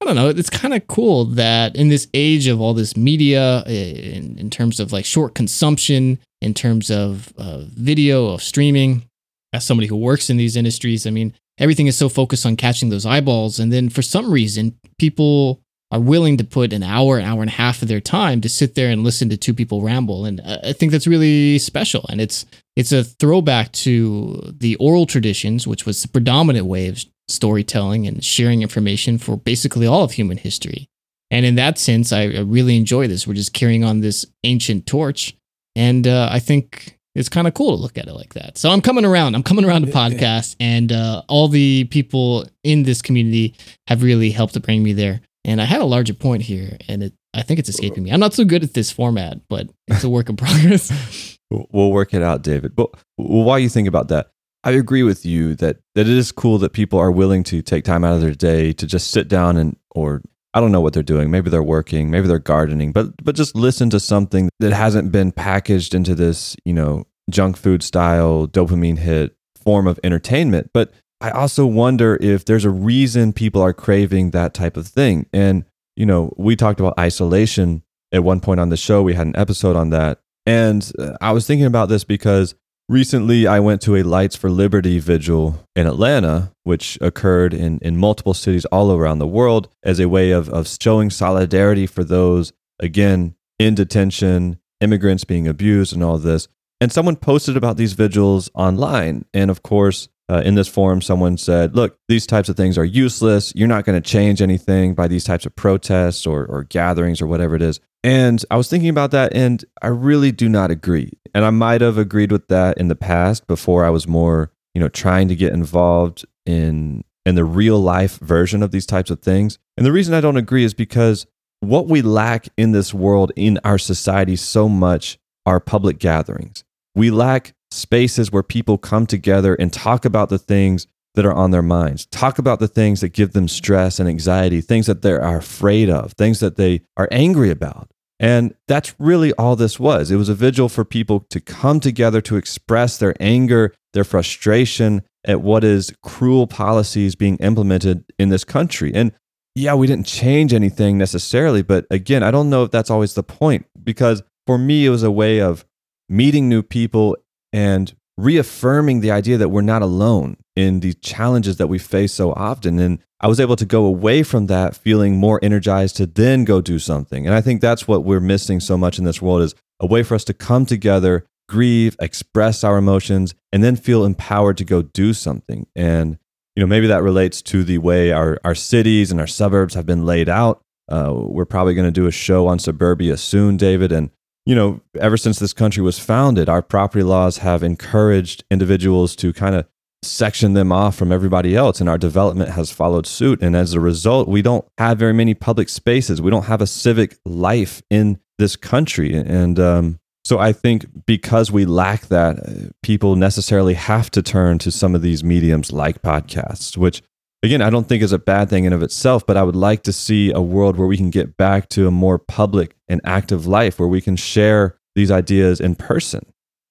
I 0.00 0.04
don't 0.04 0.16
know. 0.16 0.28
It's 0.28 0.50
kind 0.50 0.74
of 0.74 0.86
cool 0.88 1.26
that 1.26 1.76
in 1.76 1.88
this 1.88 2.08
age 2.14 2.48
of 2.48 2.60
all 2.60 2.74
this 2.74 2.96
media, 2.96 3.62
in, 3.66 4.36
in 4.38 4.50
terms 4.50 4.80
of 4.80 4.92
like 4.92 5.04
short 5.04 5.34
consumption, 5.34 6.18
in 6.40 6.54
terms 6.54 6.90
of 6.90 7.32
uh, 7.38 7.64
video, 7.68 8.30
of 8.30 8.42
streaming, 8.42 9.04
as 9.52 9.64
somebody 9.64 9.86
who 9.86 9.96
works 9.96 10.30
in 10.30 10.38
these 10.38 10.56
industries, 10.56 11.06
I 11.06 11.10
mean, 11.10 11.34
everything 11.58 11.86
is 11.86 11.96
so 11.96 12.08
focused 12.08 12.46
on 12.46 12.56
catching 12.56 12.88
those 12.88 13.06
eyeballs. 13.06 13.58
And 13.58 13.72
then 13.72 13.88
for 13.88 14.02
some 14.02 14.30
reason, 14.30 14.78
people 14.98 15.62
are 15.92 16.00
willing 16.00 16.38
to 16.38 16.44
put 16.44 16.72
an 16.72 16.82
hour, 16.82 17.18
an 17.18 17.24
hour 17.24 17.42
and 17.42 17.50
a 17.50 17.54
half 17.54 17.82
of 17.82 17.88
their 17.88 18.00
time 18.00 18.40
to 18.40 18.48
sit 18.48 18.74
there 18.74 18.90
and 18.90 19.04
listen 19.04 19.28
to 19.28 19.36
two 19.36 19.52
people 19.52 19.82
ramble. 19.82 20.24
And 20.24 20.40
I 20.40 20.72
think 20.72 20.90
that's 20.90 21.06
really 21.06 21.58
special. 21.58 22.06
And 22.08 22.20
it's 22.20 22.46
it's 22.76 22.92
a 22.92 23.04
throwback 23.04 23.72
to 23.72 24.54
the 24.58 24.76
oral 24.76 25.04
traditions, 25.04 25.66
which 25.66 25.84
was 25.84 26.00
the 26.00 26.08
predominant 26.08 26.64
way 26.64 26.88
of 26.88 27.04
storytelling 27.28 28.06
and 28.06 28.24
sharing 28.24 28.62
information 28.62 29.18
for 29.18 29.36
basically 29.36 29.86
all 29.86 30.02
of 30.02 30.12
human 30.12 30.38
history. 30.38 30.88
And 31.30 31.44
in 31.44 31.56
that 31.56 31.78
sense, 31.78 32.10
I 32.10 32.22
I 32.22 32.40
really 32.40 32.78
enjoy 32.78 33.06
this. 33.06 33.26
We're 33.26 33.34
just 33.34 33.52
carrying 33.52 33.84
on 33.84 34.00
this 34.00 34.24
ancient 34.44 34.86
torch. 34.86 35.34
And 35.76 36.06
uh, 36.06 36.28
I 36.30 36.38
think 36.38 36.98
it's 37.14 37.28
kind 37.28 37.46
of 37.46 37.54
cool 37.54 37.76
to 37.76 37.82
look 37.82 37.98
at 37.98 38.06
it 38.06 38.14
like 38.14 38.34
that. 38.34 38.56
So 38.58 38.70
I'm 38.70 38.80
coming 38.80 39.04
around. 39.04 39.34
I'm 39.34 39.42
coming 39.42 39.64
around 39.64 39.86
to 39.86 39.92
podcasts, 39.92 40.56
and 40.58 40.92
uh, 40.92 41.22
all 41.28 41.48
the 41.48 41.84
people 41.84 42.46
in 42.64 42.84
this 42.84 43.02
community 43.02 43.54
have 43.86 44.02
really 44.02 44.30
helped 44.30 44.54
to 44.54 44.60
bring 44.60 44.82
me 44.82 44.92
there. 44.92 45.20
And 45.44 45.60
I 45.60 45.64
had 45.64 45.80
a 45.80 45.84
larger 45.84 46.14
point 46.14 46.42
here, 46.42 46.76
and 46.88 47.02
it, 47.02 47.14
I 47.34 47.42
think 47.42 47.58
it's 47.58 47.68
escaping 47.68 48.04
me. 48.04 48.12
I'm 48.12 48.20
not 48.20 48.34
so 48.34 48.44
good 48.44 48.62
at 48.62 48.74
this 48.74 48.90
format, 48.90 49.40
but 49.48 49.68
it's 49.88 50.04
a 50.04 50.08
work 50.08 50.28
in 50.28 50.36
progress. 50.38 51.38
We'll 51.50 51.92
work 51.92 52.14
it 52.14 52.22
out, 52.22 52.42
David. 52.42 52.74
But 52.74 52.90
while 53.16 53.58
you 53.58 53.68
think 53.68 53.88
about 53.88 54.08
that, 54.08 54.28
I 54.64 54.70
agree 54.70 55.02
with 55.02 55.26
you 55.26 55.56
that, 55.56 55.78
that 55.94 56.02
it 56.02 56.16
is 56.16 56.30
cool 56.30 56.58
that 56.58 56.72
people 56.72 56.98
are 56.98 57.10
willing 57.10 57.42
to 57.44 57.62
take 57.62 57.84
time 57.84 58.04
out 58.04 58.14
of 58.14 58.20
their 58.20 58.34
day 58.34 58.72
to 58.74 58.86
just 58.86 59.10
sit 59.10 59.28
down 59.28 59.56
and, 59.56 59.76
or 59.90 60.22
I 60.54 60.60
don't 60.60 60.72
know 60.72 60.80
what 60.80 60.92
they're 60.92 61.02
doing. 61.02 61.30
Maybe 61.30 61.50
they're 61.50 61.62
working, 61.62 62.10
maybe 62.10 62.28
they're 62.28 62.38
gardening, 62.38 62.92
but, 62.92 63.24
but 63.24 63.34
just 63.34 63.54
listen 63.56 63.90
to 63.90 64.00
something 64.00 64.50
that 64.60 64.72
hasn't 64.72 65.10
been 65.10 65.32
packaged 65.32 65.94
into 65.94 66.14
this, 66.14 66.56
you 66.64 66.74
know, 66.74 67.06
junk 67.30 67.56
food 67.56 67.82
style, 67.82 68.46
dopamine 68.46 68.98
hit 68.98 69.34
form 69.56 69.86
of 69.86 69.98
entertainment. 70.04 70.70
But 70.74 70.92
I 71.20 71.30
also 71.30 71.66
wonder 71.66 72.18
if 72.20 72.44
there's 72.44 72.64
a 72.64 72.70
reason 72.70 73.32
people 73.32 73.62
are 73.62 73.72
craving 73.72 74.30
that 74.30 74.54
type 74.54 74.76
of 74.76 74.88
thing. 74.88 75.26
And, 75.32 75.64
you 75.96 76.04
know, 76.04 76.34
we 76.36 76.56
talked 76.56 76.80
about 76.80 76.98
isolation 76.98 77.82
at 78.10 78.24
one 78.24 78.40
point 78.40 78.60
on 78.60 78.68
the 78.68 78.76
show. 78.76 79.02
We 79.02 79.14
had 79.14 79.26
an 79.26 79.36
episode 79.36 79.76
on 79.76 79.90
that. 79.90 80.20
And 80.44 80.90
uh, 80.98 81.12
I 81.20 81.32
was 81.32 81.46
thinking 81.46 81.66
about 81.66 81.88
this 81.88 82.04
because 82.04 82.54
recently 82.92 83.46
I 83.46 83.58
went 83.58 83.80
to 83.82 83.96
a 83.96 84.02
Lights 84.02 84.36
for 84.36 84.50
Liberty 84.50 84.98
vigil 84.98 85.66
in 85.74 85.86
Atlanta, 85.86 86.52
which 86.62 86.98
occurred 87.00 87.54
in, 87.54 87.78
in 87.78 87.96
multiple 87.96 88.34
cities 88.34 88.66
all 88.66 88.92
around 88.92 89.18
the 89.18 89.26
world 89.26 89.68
as 89.82 89.98
a 89.98 90.08
way 90.08 90.30
of, 90.30 90.50
of 90.50 90.68
showing 90.68 91.08
solidarity 91.08 91.86
for 91.86 92.04
those, 92.04 92.52
again, 92.78 93.34
in 93.58 93.74
detention, 93.74 94.58
immigrants 94.80 95.24
being 95.24 95.48
abused, 95.48 95.94
and 95.94 96.04
all 96.04 96.18
this. 96.18 96.48
And 96.82 96.92
someone 96.92 97.16
posted 97.16 97.56
about 97.56 97.78
these 97.78 97.94
vigils 97.94 98.50
online. 98.54 99.24
And 99.32 99.50
of 99.50 99.62
course, 99.62 100.08
uh, 100.28 100.42
in 100.44 100.54
this 100.54 100.68
forum, 100.68 101.02
someone 101.02 101.36
said, 101.36 101.74
Look, 101.74 101.98
these 102.08 102.26
types 102.26 102.48
of 102.48 102.56
things 102.56 102.78
are 102.78 102.84
useless. 102.84 103.52
You're 103.54 103.68
not 103.68 103.84
going 103.84 104.00
to 104.00 104.08
change 104.08 104.40
anything 104.40 104.94
by 104.94 105.08
these 105.08 105.24
types 105.24 105.46
of 105.46 105.54
protests 105.56 106.26
or, 106.26 106.46
or 106.46 106.64
gatherings 106.64 107.20
or 107.20 107.26
whatever 107.26 107.54
it 107.54 107.62
is. 107.62 107.80
And 108.04 108.44
I 108.50 108.56
was 108.56 108.68
thinking 108.68 108.88
about 108.88 109.10
that, 109.12 109.34
and 109.34 109.64
I 109.80 109.88
really 109.88 110.32
do 110.32 110.48
not 110.48 110.70
agree. 110.70 111.12
And 111.34 111.44
I 111.44 111.50
might 111.50 111.80
have 111.80 111.98
agreed 111.98 112.32
with 112.32 112.48
that 112.48 112.78
in 112.78 112.88
the 112.88 112.96
past 112.96 113.46
before 113.46 113.84
I 113.84 113.90
was 113.90 114.08
more, 114.08 114.50
you 114.74 114.80
know, 114.80 114.88
trying 114.88 115.28
to 115.28 115.36
get 115.36 115.52
involved 115.52 116.24
in 116.44 117.04
in 117.24 117.36
the 117.36 117.44
real 117.44 117.78
life 117.78 118.18
version 118.18 118.62
of 118.62 118.72
these 118.72 118.86
types 118.86 119.10
of 119.10 119.20
things. 119.20 119.58
And 119.76 119.86
the 119.86 119.92
reason 119.92 120.14
I 120.14 120.20
don't 120.20 120.36
agree 120.36 120.64
is 120.64 120.74
because 120.74 121.24
what 121.60 121.86
we 121.86 122.02
lack 122.02 122.48
in 122.56 122.72
this 122.72 122.92
world, 122.92 123.30
in 123.36 123.60
our 123.64 123.78
society, 123.78 124.34
so 124.34 124.68
much 124.68 125.18
are 125.46 125.60
public 125.60 125.98
gatherings. 125.98 126.64
We 126.96 127.10
lack 127.10 127.54
spaces 127.72 128.30
where 128.30 128.42
people 128.42 128.78
come 128.78 129.06
together 129.06 129.54
and 129.54 129.72
talk 129.72 130.04
about 130.04 130.28
the 130.28 130.38
things 130.38 130.86
that 131.14 131.26
are 131.26 131.34
on 131.34 131.50
their 131.50 131.62
minds, 131.62 132.06
talk 132.06 132.38
about 132.38 132.58
the 132.58 132.68
things 132.68 133.00
that 133.00 133.10
give 133.10 133.32
them 133.32 133.48
stress 133.48 133.98
and 133.98 134.08
anxiety, 134.08 134.60
things 134.60 134.86
that 134.86 135.02
they 135.02 135.12
are 135.12 135.36
afraid 135.36 135.90
of, 135.90 136.12
things 136.12 136.40
that 136.40 136.56
they 136.56 136.80
are 136.96 137.08
angry 137.10 137.50
about. 137.50 137.90
And 138.18 138.54
that's 138.68 138.94
really 138.98 139.32
all 139.34 139.56
this 139.56 139.80
was. 139.80 140.10
It 140.10 140.16
was 140.16 140.28
a 140.28 140.34
vigil 140.34 140.68
for 140.68 140.84
people 140.84 141.26
to 141.30 141.40
come 141.40 141.80
together 141.80 142.20
to 142.22 142.36
express 142.36 142.96
their 142.96 143.14
anger, 143.18 143.74
their 143.92 144.04
frustration 144.04 145.02
at 145.24 145.42
what 145.42 145.64
is 145.64 145.92
cruel 146.02 146.46
policies 146.46 147.14
being 147.14 147.36
implemented 147.38 148.04
in 148.18 148.28
this 148.28 148.44
country. 148.44 148.92
And 148.94 149.12
yeah, 149.54 149.74
we 149.74 149.86
didn't 149.86 150.06
change 150.06 150.54
anything 150.54 150.96
necessarily, 150.96 151.62
but 151.62 151.84
again, 151.90 152.22
I 152.22 152.30
don't 152.30 152.48
know 152.48 152.62
if 152.62 152.70
that's 152.70 152.90
always 152.90 153.14
the 153.14 153.22
point 153.22 153.66
because 153.82 154.22
for 154.46 154.56
me, 154.56 154.86
it 154.86 154.90
was 154.90 155.02
a 155.02 155.10
way 155.10 155.40
of 155.40 155.64
meeting 156.08 156.48
new 156.48 156.62
people 156.62 157.16
and 157.52 157.94
reaffirming 158.16 159.00
the 159.00 159.10
idea 159.10 159.38
that 159.38 159.48
we're 159.48 159.62
not 159.62 159.82
alone 159.82 160.36
in 160.54 160.80
the 160.80 160.92
challenges 160.94 161.56
that 161.56 161.66
we 161.66 161.78
face 161.78 162.12
so 162.12 162.32
often. 162.32 162.78
And 162.78 162.98
I 163.20 163.28
was 163.28 163.40
able 163.40 163.56
to 163.56 163.64
go 163.64 163.84
away 163.84 164.22
from 164.22 164.46
that 164.46 164.76
feeling 164.76 165.16
more 165.16 165.40
energized 165.42 165.96
to 165.96 166.06
then 166.06 166.44
go 166.44 166.60
do 166.60 166.78
something. 166.78 167.26
And 167.26 167.34
I 167.34 167.40
think 167.40 167.60
that's 167.60 167.88
what 167.88 168.04
we're 168.04 168.20
missing 168.20 168.60
so 168.60 168.76
much 168.76 168.98
in 168.98 169.04
this 169.04 169.22
world 169.22 169.42
is 169.42 169.54
a 169.80 169.86
way 169.86 170.02
for 170.02 170.14
us 170.14 170.24
to 170.24 170.34
come 170.34 170.66
together, 170.66 171.26
grieve, 171.48 171.96
express 172.00 172.62
our 172.64 172.76
emotions, 172.76 173.34
and 173.52 173.64
then 173.64 173.76
feel 173.76 174.04
empowered 174.04 174.58
to 174.58 174.64
go 174.64 174.82
do 174.82 175.14
something. 175.14 175.66
And 175.74 176.18
you 176.54 176.60
know, 176.60 176.66
maybe 176.66 176.86
that 176.88 177.02
relates 177.02 177.40
to 177.42 177.64
the 177.64 177.78
way 177.78 178.12
our, 178.12 178.38
our 178.44 178.54
cities 178.54 179.10
and 179.10 179.20
our 179.20 179.26
suburbs 179.26 179.74
have 179.74 179.86
been 179.86 180.04
laid 180.04 180.28
out. 180.28 180.62
Uh, 180.90 181.12
we're 181.14 181.46
probably 181.46 181.74
going 181.74 181.86
to 181.86 181.90
do 181.90 182.06
a 182.06 182.12
show 182.12 182.46
on 182.46 182.58
suburbia 182.58 183.16
soon, 183.16 183.56
David. 183.56 183.90
And, 183.90 184.10
you 184.44 184.54
know, 184.54 184.80
ever 184.98 185.16
since 185.16 185.38
this 185.38 185.52
country 185.52 185.82
was 185.82 185.98
founded, 185.98 186.48
our 186.48 186.62
property 186.62 187.04
laws 187.04 187.38
have 187.38 187.62
encouraged 187.62 188.44
individuals 188.50 189.14
to 189.16 189.32
kind 189.32 189.54
of 189.54 189.66
section 190.02 190.54
them 190.54 190.72
off 190.72 190.96
from 190.96 191.12
everybody 191.12 191.54
else, 191.54 191.80
and 191.80 191.88
our 191.88 191.98
development 191.98 192.50
has 192.50 192.72
followed 192.72 193.06
suit. 193.06 193.40
And 193.40 193.54
as 193.54 193.72
a 193.72 193.80
result, 193.80 194.28
we 194.28 194.42
don't 194.42 194.64
have 194.78 194.98
very 194.98 195.12
many 195.12 195.34
public 195.34 195.68
spaces. 195.68 196.20
We 196.20 196.30
don't 196.30 196.46
have 196.46 196.60
a 196.60 196.66
civic 196.66 197.16
life 197.24 197.82
in 197.88 198.18
this 198.38 198.56
country. 198.56 199.14
And 199.14 199.60
um, 199.60 200.00
so 200.24 200.40
I 200.40 200.52
think 200.52 200.86
because 201.06 201.52
we 201.52 201.64
lack 201.64 202.08
that, 202.08 202.38
uh, 202.38 202.70
people 202.82 203.14
necessarily 203.14 203.74
have 203.74 204.10
to 204.12 204.22
turn 204.22 204.58
to 204.58 204.72
some 204.72 204.96
of 204.96 205.02
these 205.02 205.22
mediums 205.22 205.72
like 205.72 206.02
podcasts, 206.02 206.76
which 206.76 207.02
again, 207.42 207.60
I 207.60 207.70
don't 207.70 207.88
think 207.88 208.02
is 208.02 208.12
a 208.12 208.18
bad 208.18 208.48
thing 208.48 208.64
in 208.64 208.72
of 208.72 208.82
itself, 208.82 209.26
but 209.26 209.36
I 209.36 209.42
would 209.42 209.56
like 209.56 209.82
to 209.84 209.92
see 209.92 210.30
a 210.32 210.40
world 210.40 210.76
where 210.76 210.86
we 210.86 210.96
can 210.96 211.10
get 211.10 211.36
back 211.36 211.68
to 211.70 211.86
a 211.86 211.90
more 211.90 212.18
public 212.18 212.76
and 212.88 213.00
active 213.04 213.46
life 213.46 213.78
where 213.78 213.88
we 213.88 214.00
can 214.00 214.16
share 214.16 214.76
these 214.94 215.10
ideas 215.10 215.60
in 215.60 215.74
person. 215.74 216.24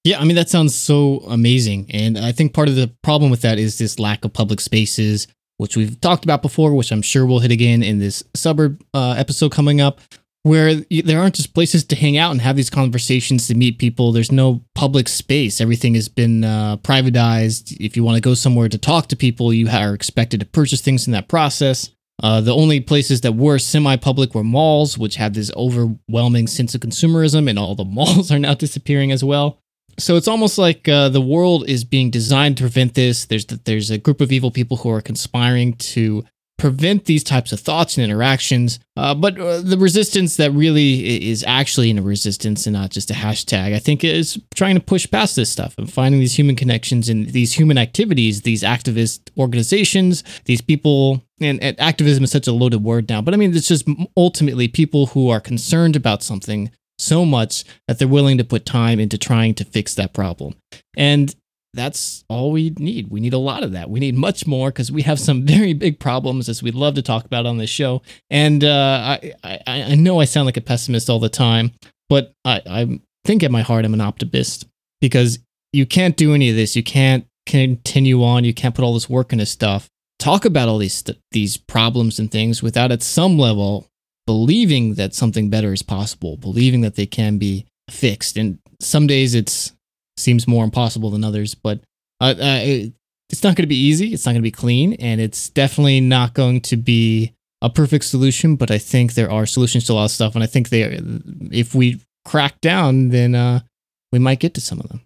Yeah, 0.04 0.20
I 0.20 0.24
mean 0.24 0.36
that 0.36 0.50
sounds 0.50 0.74
so 0.74 1.20
amazing, 1.28 1.88
and 1.92 2.18
I 2.18 2.32
think 2.32 2.54
part 2.54 2.70
of 2.70 2.76
the 2.76 2.92
problem 3.04 3.30
with 3.30 3.42
that 3.42 3.60
is 3.60 3.78
this 3.78 4.00
lack 4.00 4.26
of 4.26 4.34
public 4.34 4.60
spaces, 4.60 5.28
which 5.58 5.78
we've 5.78 6.00
talked 6.02 6.24
about 6.24 6.42
before, 6.42 6.74
which 6.74 6.92
I'm 6.92 7.04
sure 7.04 7.24
we'll 7.24 7.40
hit 7.40 7.52
again 7.52 7.84
in 7.84 8.00
this 8.00 8.24
suburb 8.36 8.84
uh, 8.96 9.14
episode 9.16 9.52
coming 9.52 9.80
up, 9.80 10.02
where 10.44 10.76
there 10.76 11.20
aren't 11.20 11.36
just 11.36 11.54
places 11.54 11.84
to 11.86 11.96
hang 11.96 12.18
out 12.18 12.32
and 12.32 12.42
have 12.42 12.56
these 12.56 12.70
conversations 12.70 13.48
to 13.48 13.56
meet 13.56 13.78
people. 13.78 14.12
There's 14.12 14.32
no 14.32 14.64
public 14.74 15.08
space. 15.08 15.62
Everything 15.62 15.94
has 15.96 16.10
been 16.10 16.44
uh, 16.44 16.78
privatized. 16.78 17.78
If 17.80 17.96
you 17.96 18.04
want 18.04 18.16
to 18.16 18.22
go 18.22 18.34
somewhere 18.34 18.70
to 18.70 18.78
talk 18.78 19.08
to 19.08 19.16
people, 19.16 19.54
you 19.54 19.70
are 19.70 19.94
expected 19.94 20.40
to 20.40 20.46
purchase 20.46 20.82
things 20.82 21.06
in 21.06 21.14
that 21.14 21.28
process. 21.28 21.92
Uh, 22.24 22.42
the 22.42 22.54
only 22.54 22.80
places 22.80 23.22
that 23.22 23.34
were 23.34 23.58
semi-public 23.58 24.36
were 24.36 24.44
malls, 24.44 24.98
which 24.98 25.16
had 25.16 25.34
this 25.34 25.52
overwhelming 25.56 26.48
sense 26.48 26.76
of 26.76 26.82
consumerism, 26.82 27.50
and 27.50 27.58
all 27.58 27.76
the 27.76 27.86
malls 27.86 28.32
are 28.32 28.40
now 28.40 28.54
disappearing 28.54 29.12
as 29.12 29.24
well. 29.24 29.60
So 30.00 30.16
it's 30.16 30.28
almost 30.28 30.58
like 30.58 30.88
uh, 30.88 31.10
the 31.10 31.22
world 31.22 31.68
is 31.68 31.84
being 31.84 32.10
designed 32.10 32.58
to 32.58 32.64
prevent 32.64 32.96
this. 32.96 33.26
There's 33.26 33.46
there's 33.46 33.92
a 33.92 33.98
group 33.98 34.22
of 34.22 34.32
evil 34.32 34.50
people 34.50 34.78
who 34.78 34.90
are 34.90 35.02
conspiring 35.02 35.74
to 35.74 36.24
prevent 36.62 37.06
these 37.06 37.24
types 37.24 37.52
of 37.52 37.60
thoughts 37.60 37.98
and 37.98 38.06
interactions. 38.06 38.80
Uh, 38.96 39.16
but 39.16 39.36
uh, 39.40 39.62
the 39.62 39.80
resistance 39.80 40.38
that 40.38 40.52
really 40.52 41.28
is 41.28 41.44
actually 41.48 41.90
in 41.90 41.98
a 41.98 42.04
resistance 42.04 42.68
and 42.68 42.76
not 42.76 42.92
just 42.92 43.10
a 43.10 43.16
hashtag, 43.16 43.74
I 43.74 43.80
think, 43.80 44.04
is 44.04 44.40
trying 44.54 44.76
to 44.76 44.80
push 44.80 45.10
past 45.10 45.36
this 45.36 45.52
stuff 45.52 45.74
and 45.80 45.92
finding 45.92 46.20
these 46.20 46.38
human 46.38 46.56
connections 46.56 47.10
and 47.10 47.30
these 47.30 47.54
human 47.54 47.80
activities, 47.80 48.44
these 48.44 48.62
activist 48.62 49.32
organizations, 49.40 50.24
these 50.46 50.62
people. 50.62 51.24
And, 51.40 51.60
and 51.64 51.80
activism 51.80 52.24
is 52.24 52.32
such 52.32 52.46
a 52.46 52.52
loaded 52.52 52.84
word 52.84 53.10
now, 53.10 53.24
but 53.24 53.34
I 53.34 53.38
mean, 53.38 53.56
it's 53.56 53.68
just 53.68 53.88
ultimately 54.16 54.68
people 54.68 55.08
who 55.08 55.32
are 55.32 55.40
concerned 55.40 55.96
about 55.96 56.22
something 56.22 56.70
so 57.00 57.26
much 57.26 57.64
that 57.88 57.98
they're 57.98 58.08
willing 58.08 58.38
to 58.38 58.44
put 58.44 58.68
time 58.68 59.00
into 59.00 59.18
trying 59.18 59.56
to 59.56 59.66
fix 59.66 59.96
that 59.96 60.14
problem. 60.14 60.54
And 60.96 61.34
that's 61.74 62.26
all 62.28 62.52
we 62.52 62.72
need. 62.78 63.10
We 63.10 63.20
need 63.20 63.34
a 63.34 63.38
lot 63.38 63.64
of 63.64 63.72
that. 63.72 63.90
We 63.90 64.00
need 64.00 64.16
much 64.16 64.46
more 64.46 64.70
because 64.70 64.92
we 64.92 65.04
have 65.04 65.20
some 65.20 65.46
very 65.46 65.74
big 65.74 66.00
problems, 66.00 66.50
as 66.50 66.62
we'd 66.62 66.76
love 66.76 66.96
to 66.96 67.02
talk 67.02 67.26
about 67.26 67.46
on 67.46 67.58
this 67.58 67.70
show. 67.70 68.02
And 68.30 68.64
uh, 68.64 69.18
I, 69.22 69.34
I, 69.44 69.62
I 69.68 69.96
know 69.96 70.20
I 70.20 70.26
sound 70.26 70.46
like 70.46 70.58
a 70.58 70.62
pessimist 70.62 71.10
all 71.10 71.20
the 71.20 71.30
time, 71.30 71.72
but 72.10 72.34
I, 72.46 72.62
I 72.68 73.00
think 73.26 73.44
at 73.44 73.52
my 73.52 73.62
heart 73.62 73.86
I'm 73.86 73.94
an 73.94 74.02
optimist 74.02 74.68
because 75.00 75.40
you 75.74 75.86
can't 75.86 76.18
do 76.18 76.34
any 76.34 76.50
of 76.50 76.56
this. 76.56 76.76
You 76.76 76.84
can't 76.84 77.26
continue 77.46 78.24
on. 78.24 78.44
You 78.44 78.54
can't 78.54 78.76
put 78.76 78.84
all 78.84 78.94
this 78.94 79.10
work 79.10 79.32
into 79.32 79.46
stuff. 79.46 79.90
Talk 80.20 80.46
about 80.46 80.70
all 80.70 80.78
these 80.78 81.04
these 81.32 81.58
problems 81.58 82.20
and 82.20 82.30
things 82.30 82.62
without 82.62 82.92
at 82.92 83.02
some 83.02 83.40
level 83.40 83.88
believing 84.28 84.96
that 84.96 85.16
something 85.16 85.50
better 85.50 85.74
is 85.74 85.82
possible, 85.82 86.38
believing 86.38 86.82
that 86.82 86.96
they 86.96 87.06
can 87.06 87.38
be 87.38 87.66
fixed. 87.90 88.38
And 88.38 88.60
some 88.80 89.08
days 89.08 89.34
it's 89.34 89.74
seems 90.22 90.48
more 90.48 90.64
impossible 90.64 91.10
than 91.10 91.24
others, 91.24 91.56
but 91.56 91.82
uh, 92.20 92.36
uh, 92.40 92.86
it's 93.30 93.44
not 93.44 93.56
going 93.56 93.64
to 93.64 93.68
be 93.68 93.76
easy. 93.76 94.14
It's 94.14 94.26
not 94.26 94.34
going 94.34 94.42
to 94.42 94.48
be 94.48 94.52
clean, 94.52 94.94
and 94.94 95.20
it's 95.20 95.50
definitely 95.50 96.02
not 96.02 96.34
going 96.34 96.62
to 96.62 96.78
be 96.78 97.34
a 97.62 97.70
perfect 97.70 98.06
solution. 98.06 98.56
But 98.56 98.72
I 98.72 98.78
think 98.78 99.14
there 99.14 99.32
are 99.32 99.46
solutions 99.46 99.86
to 99.86 99.94
a 99.94 99.96
lot 99.96 100.06
of 100.06 100.12
stuff, 100.12 100.36
and 100.36 100.44
I 100.44 100.48
think 100.48 100.70
they, 100.70 101.00
if 101.52 101.74
we 101.74 102.02
crack 102.26 102.62
down, 102.62 103.10
then 103.10 103.36
uh, 103.36 103.62
we 104.12 104.20
might 104.20 104.40
get 104.40 104.54
to 104.56 104.62
some 104.62 104.80
of 104.80 104.90
them. 104.90 105.02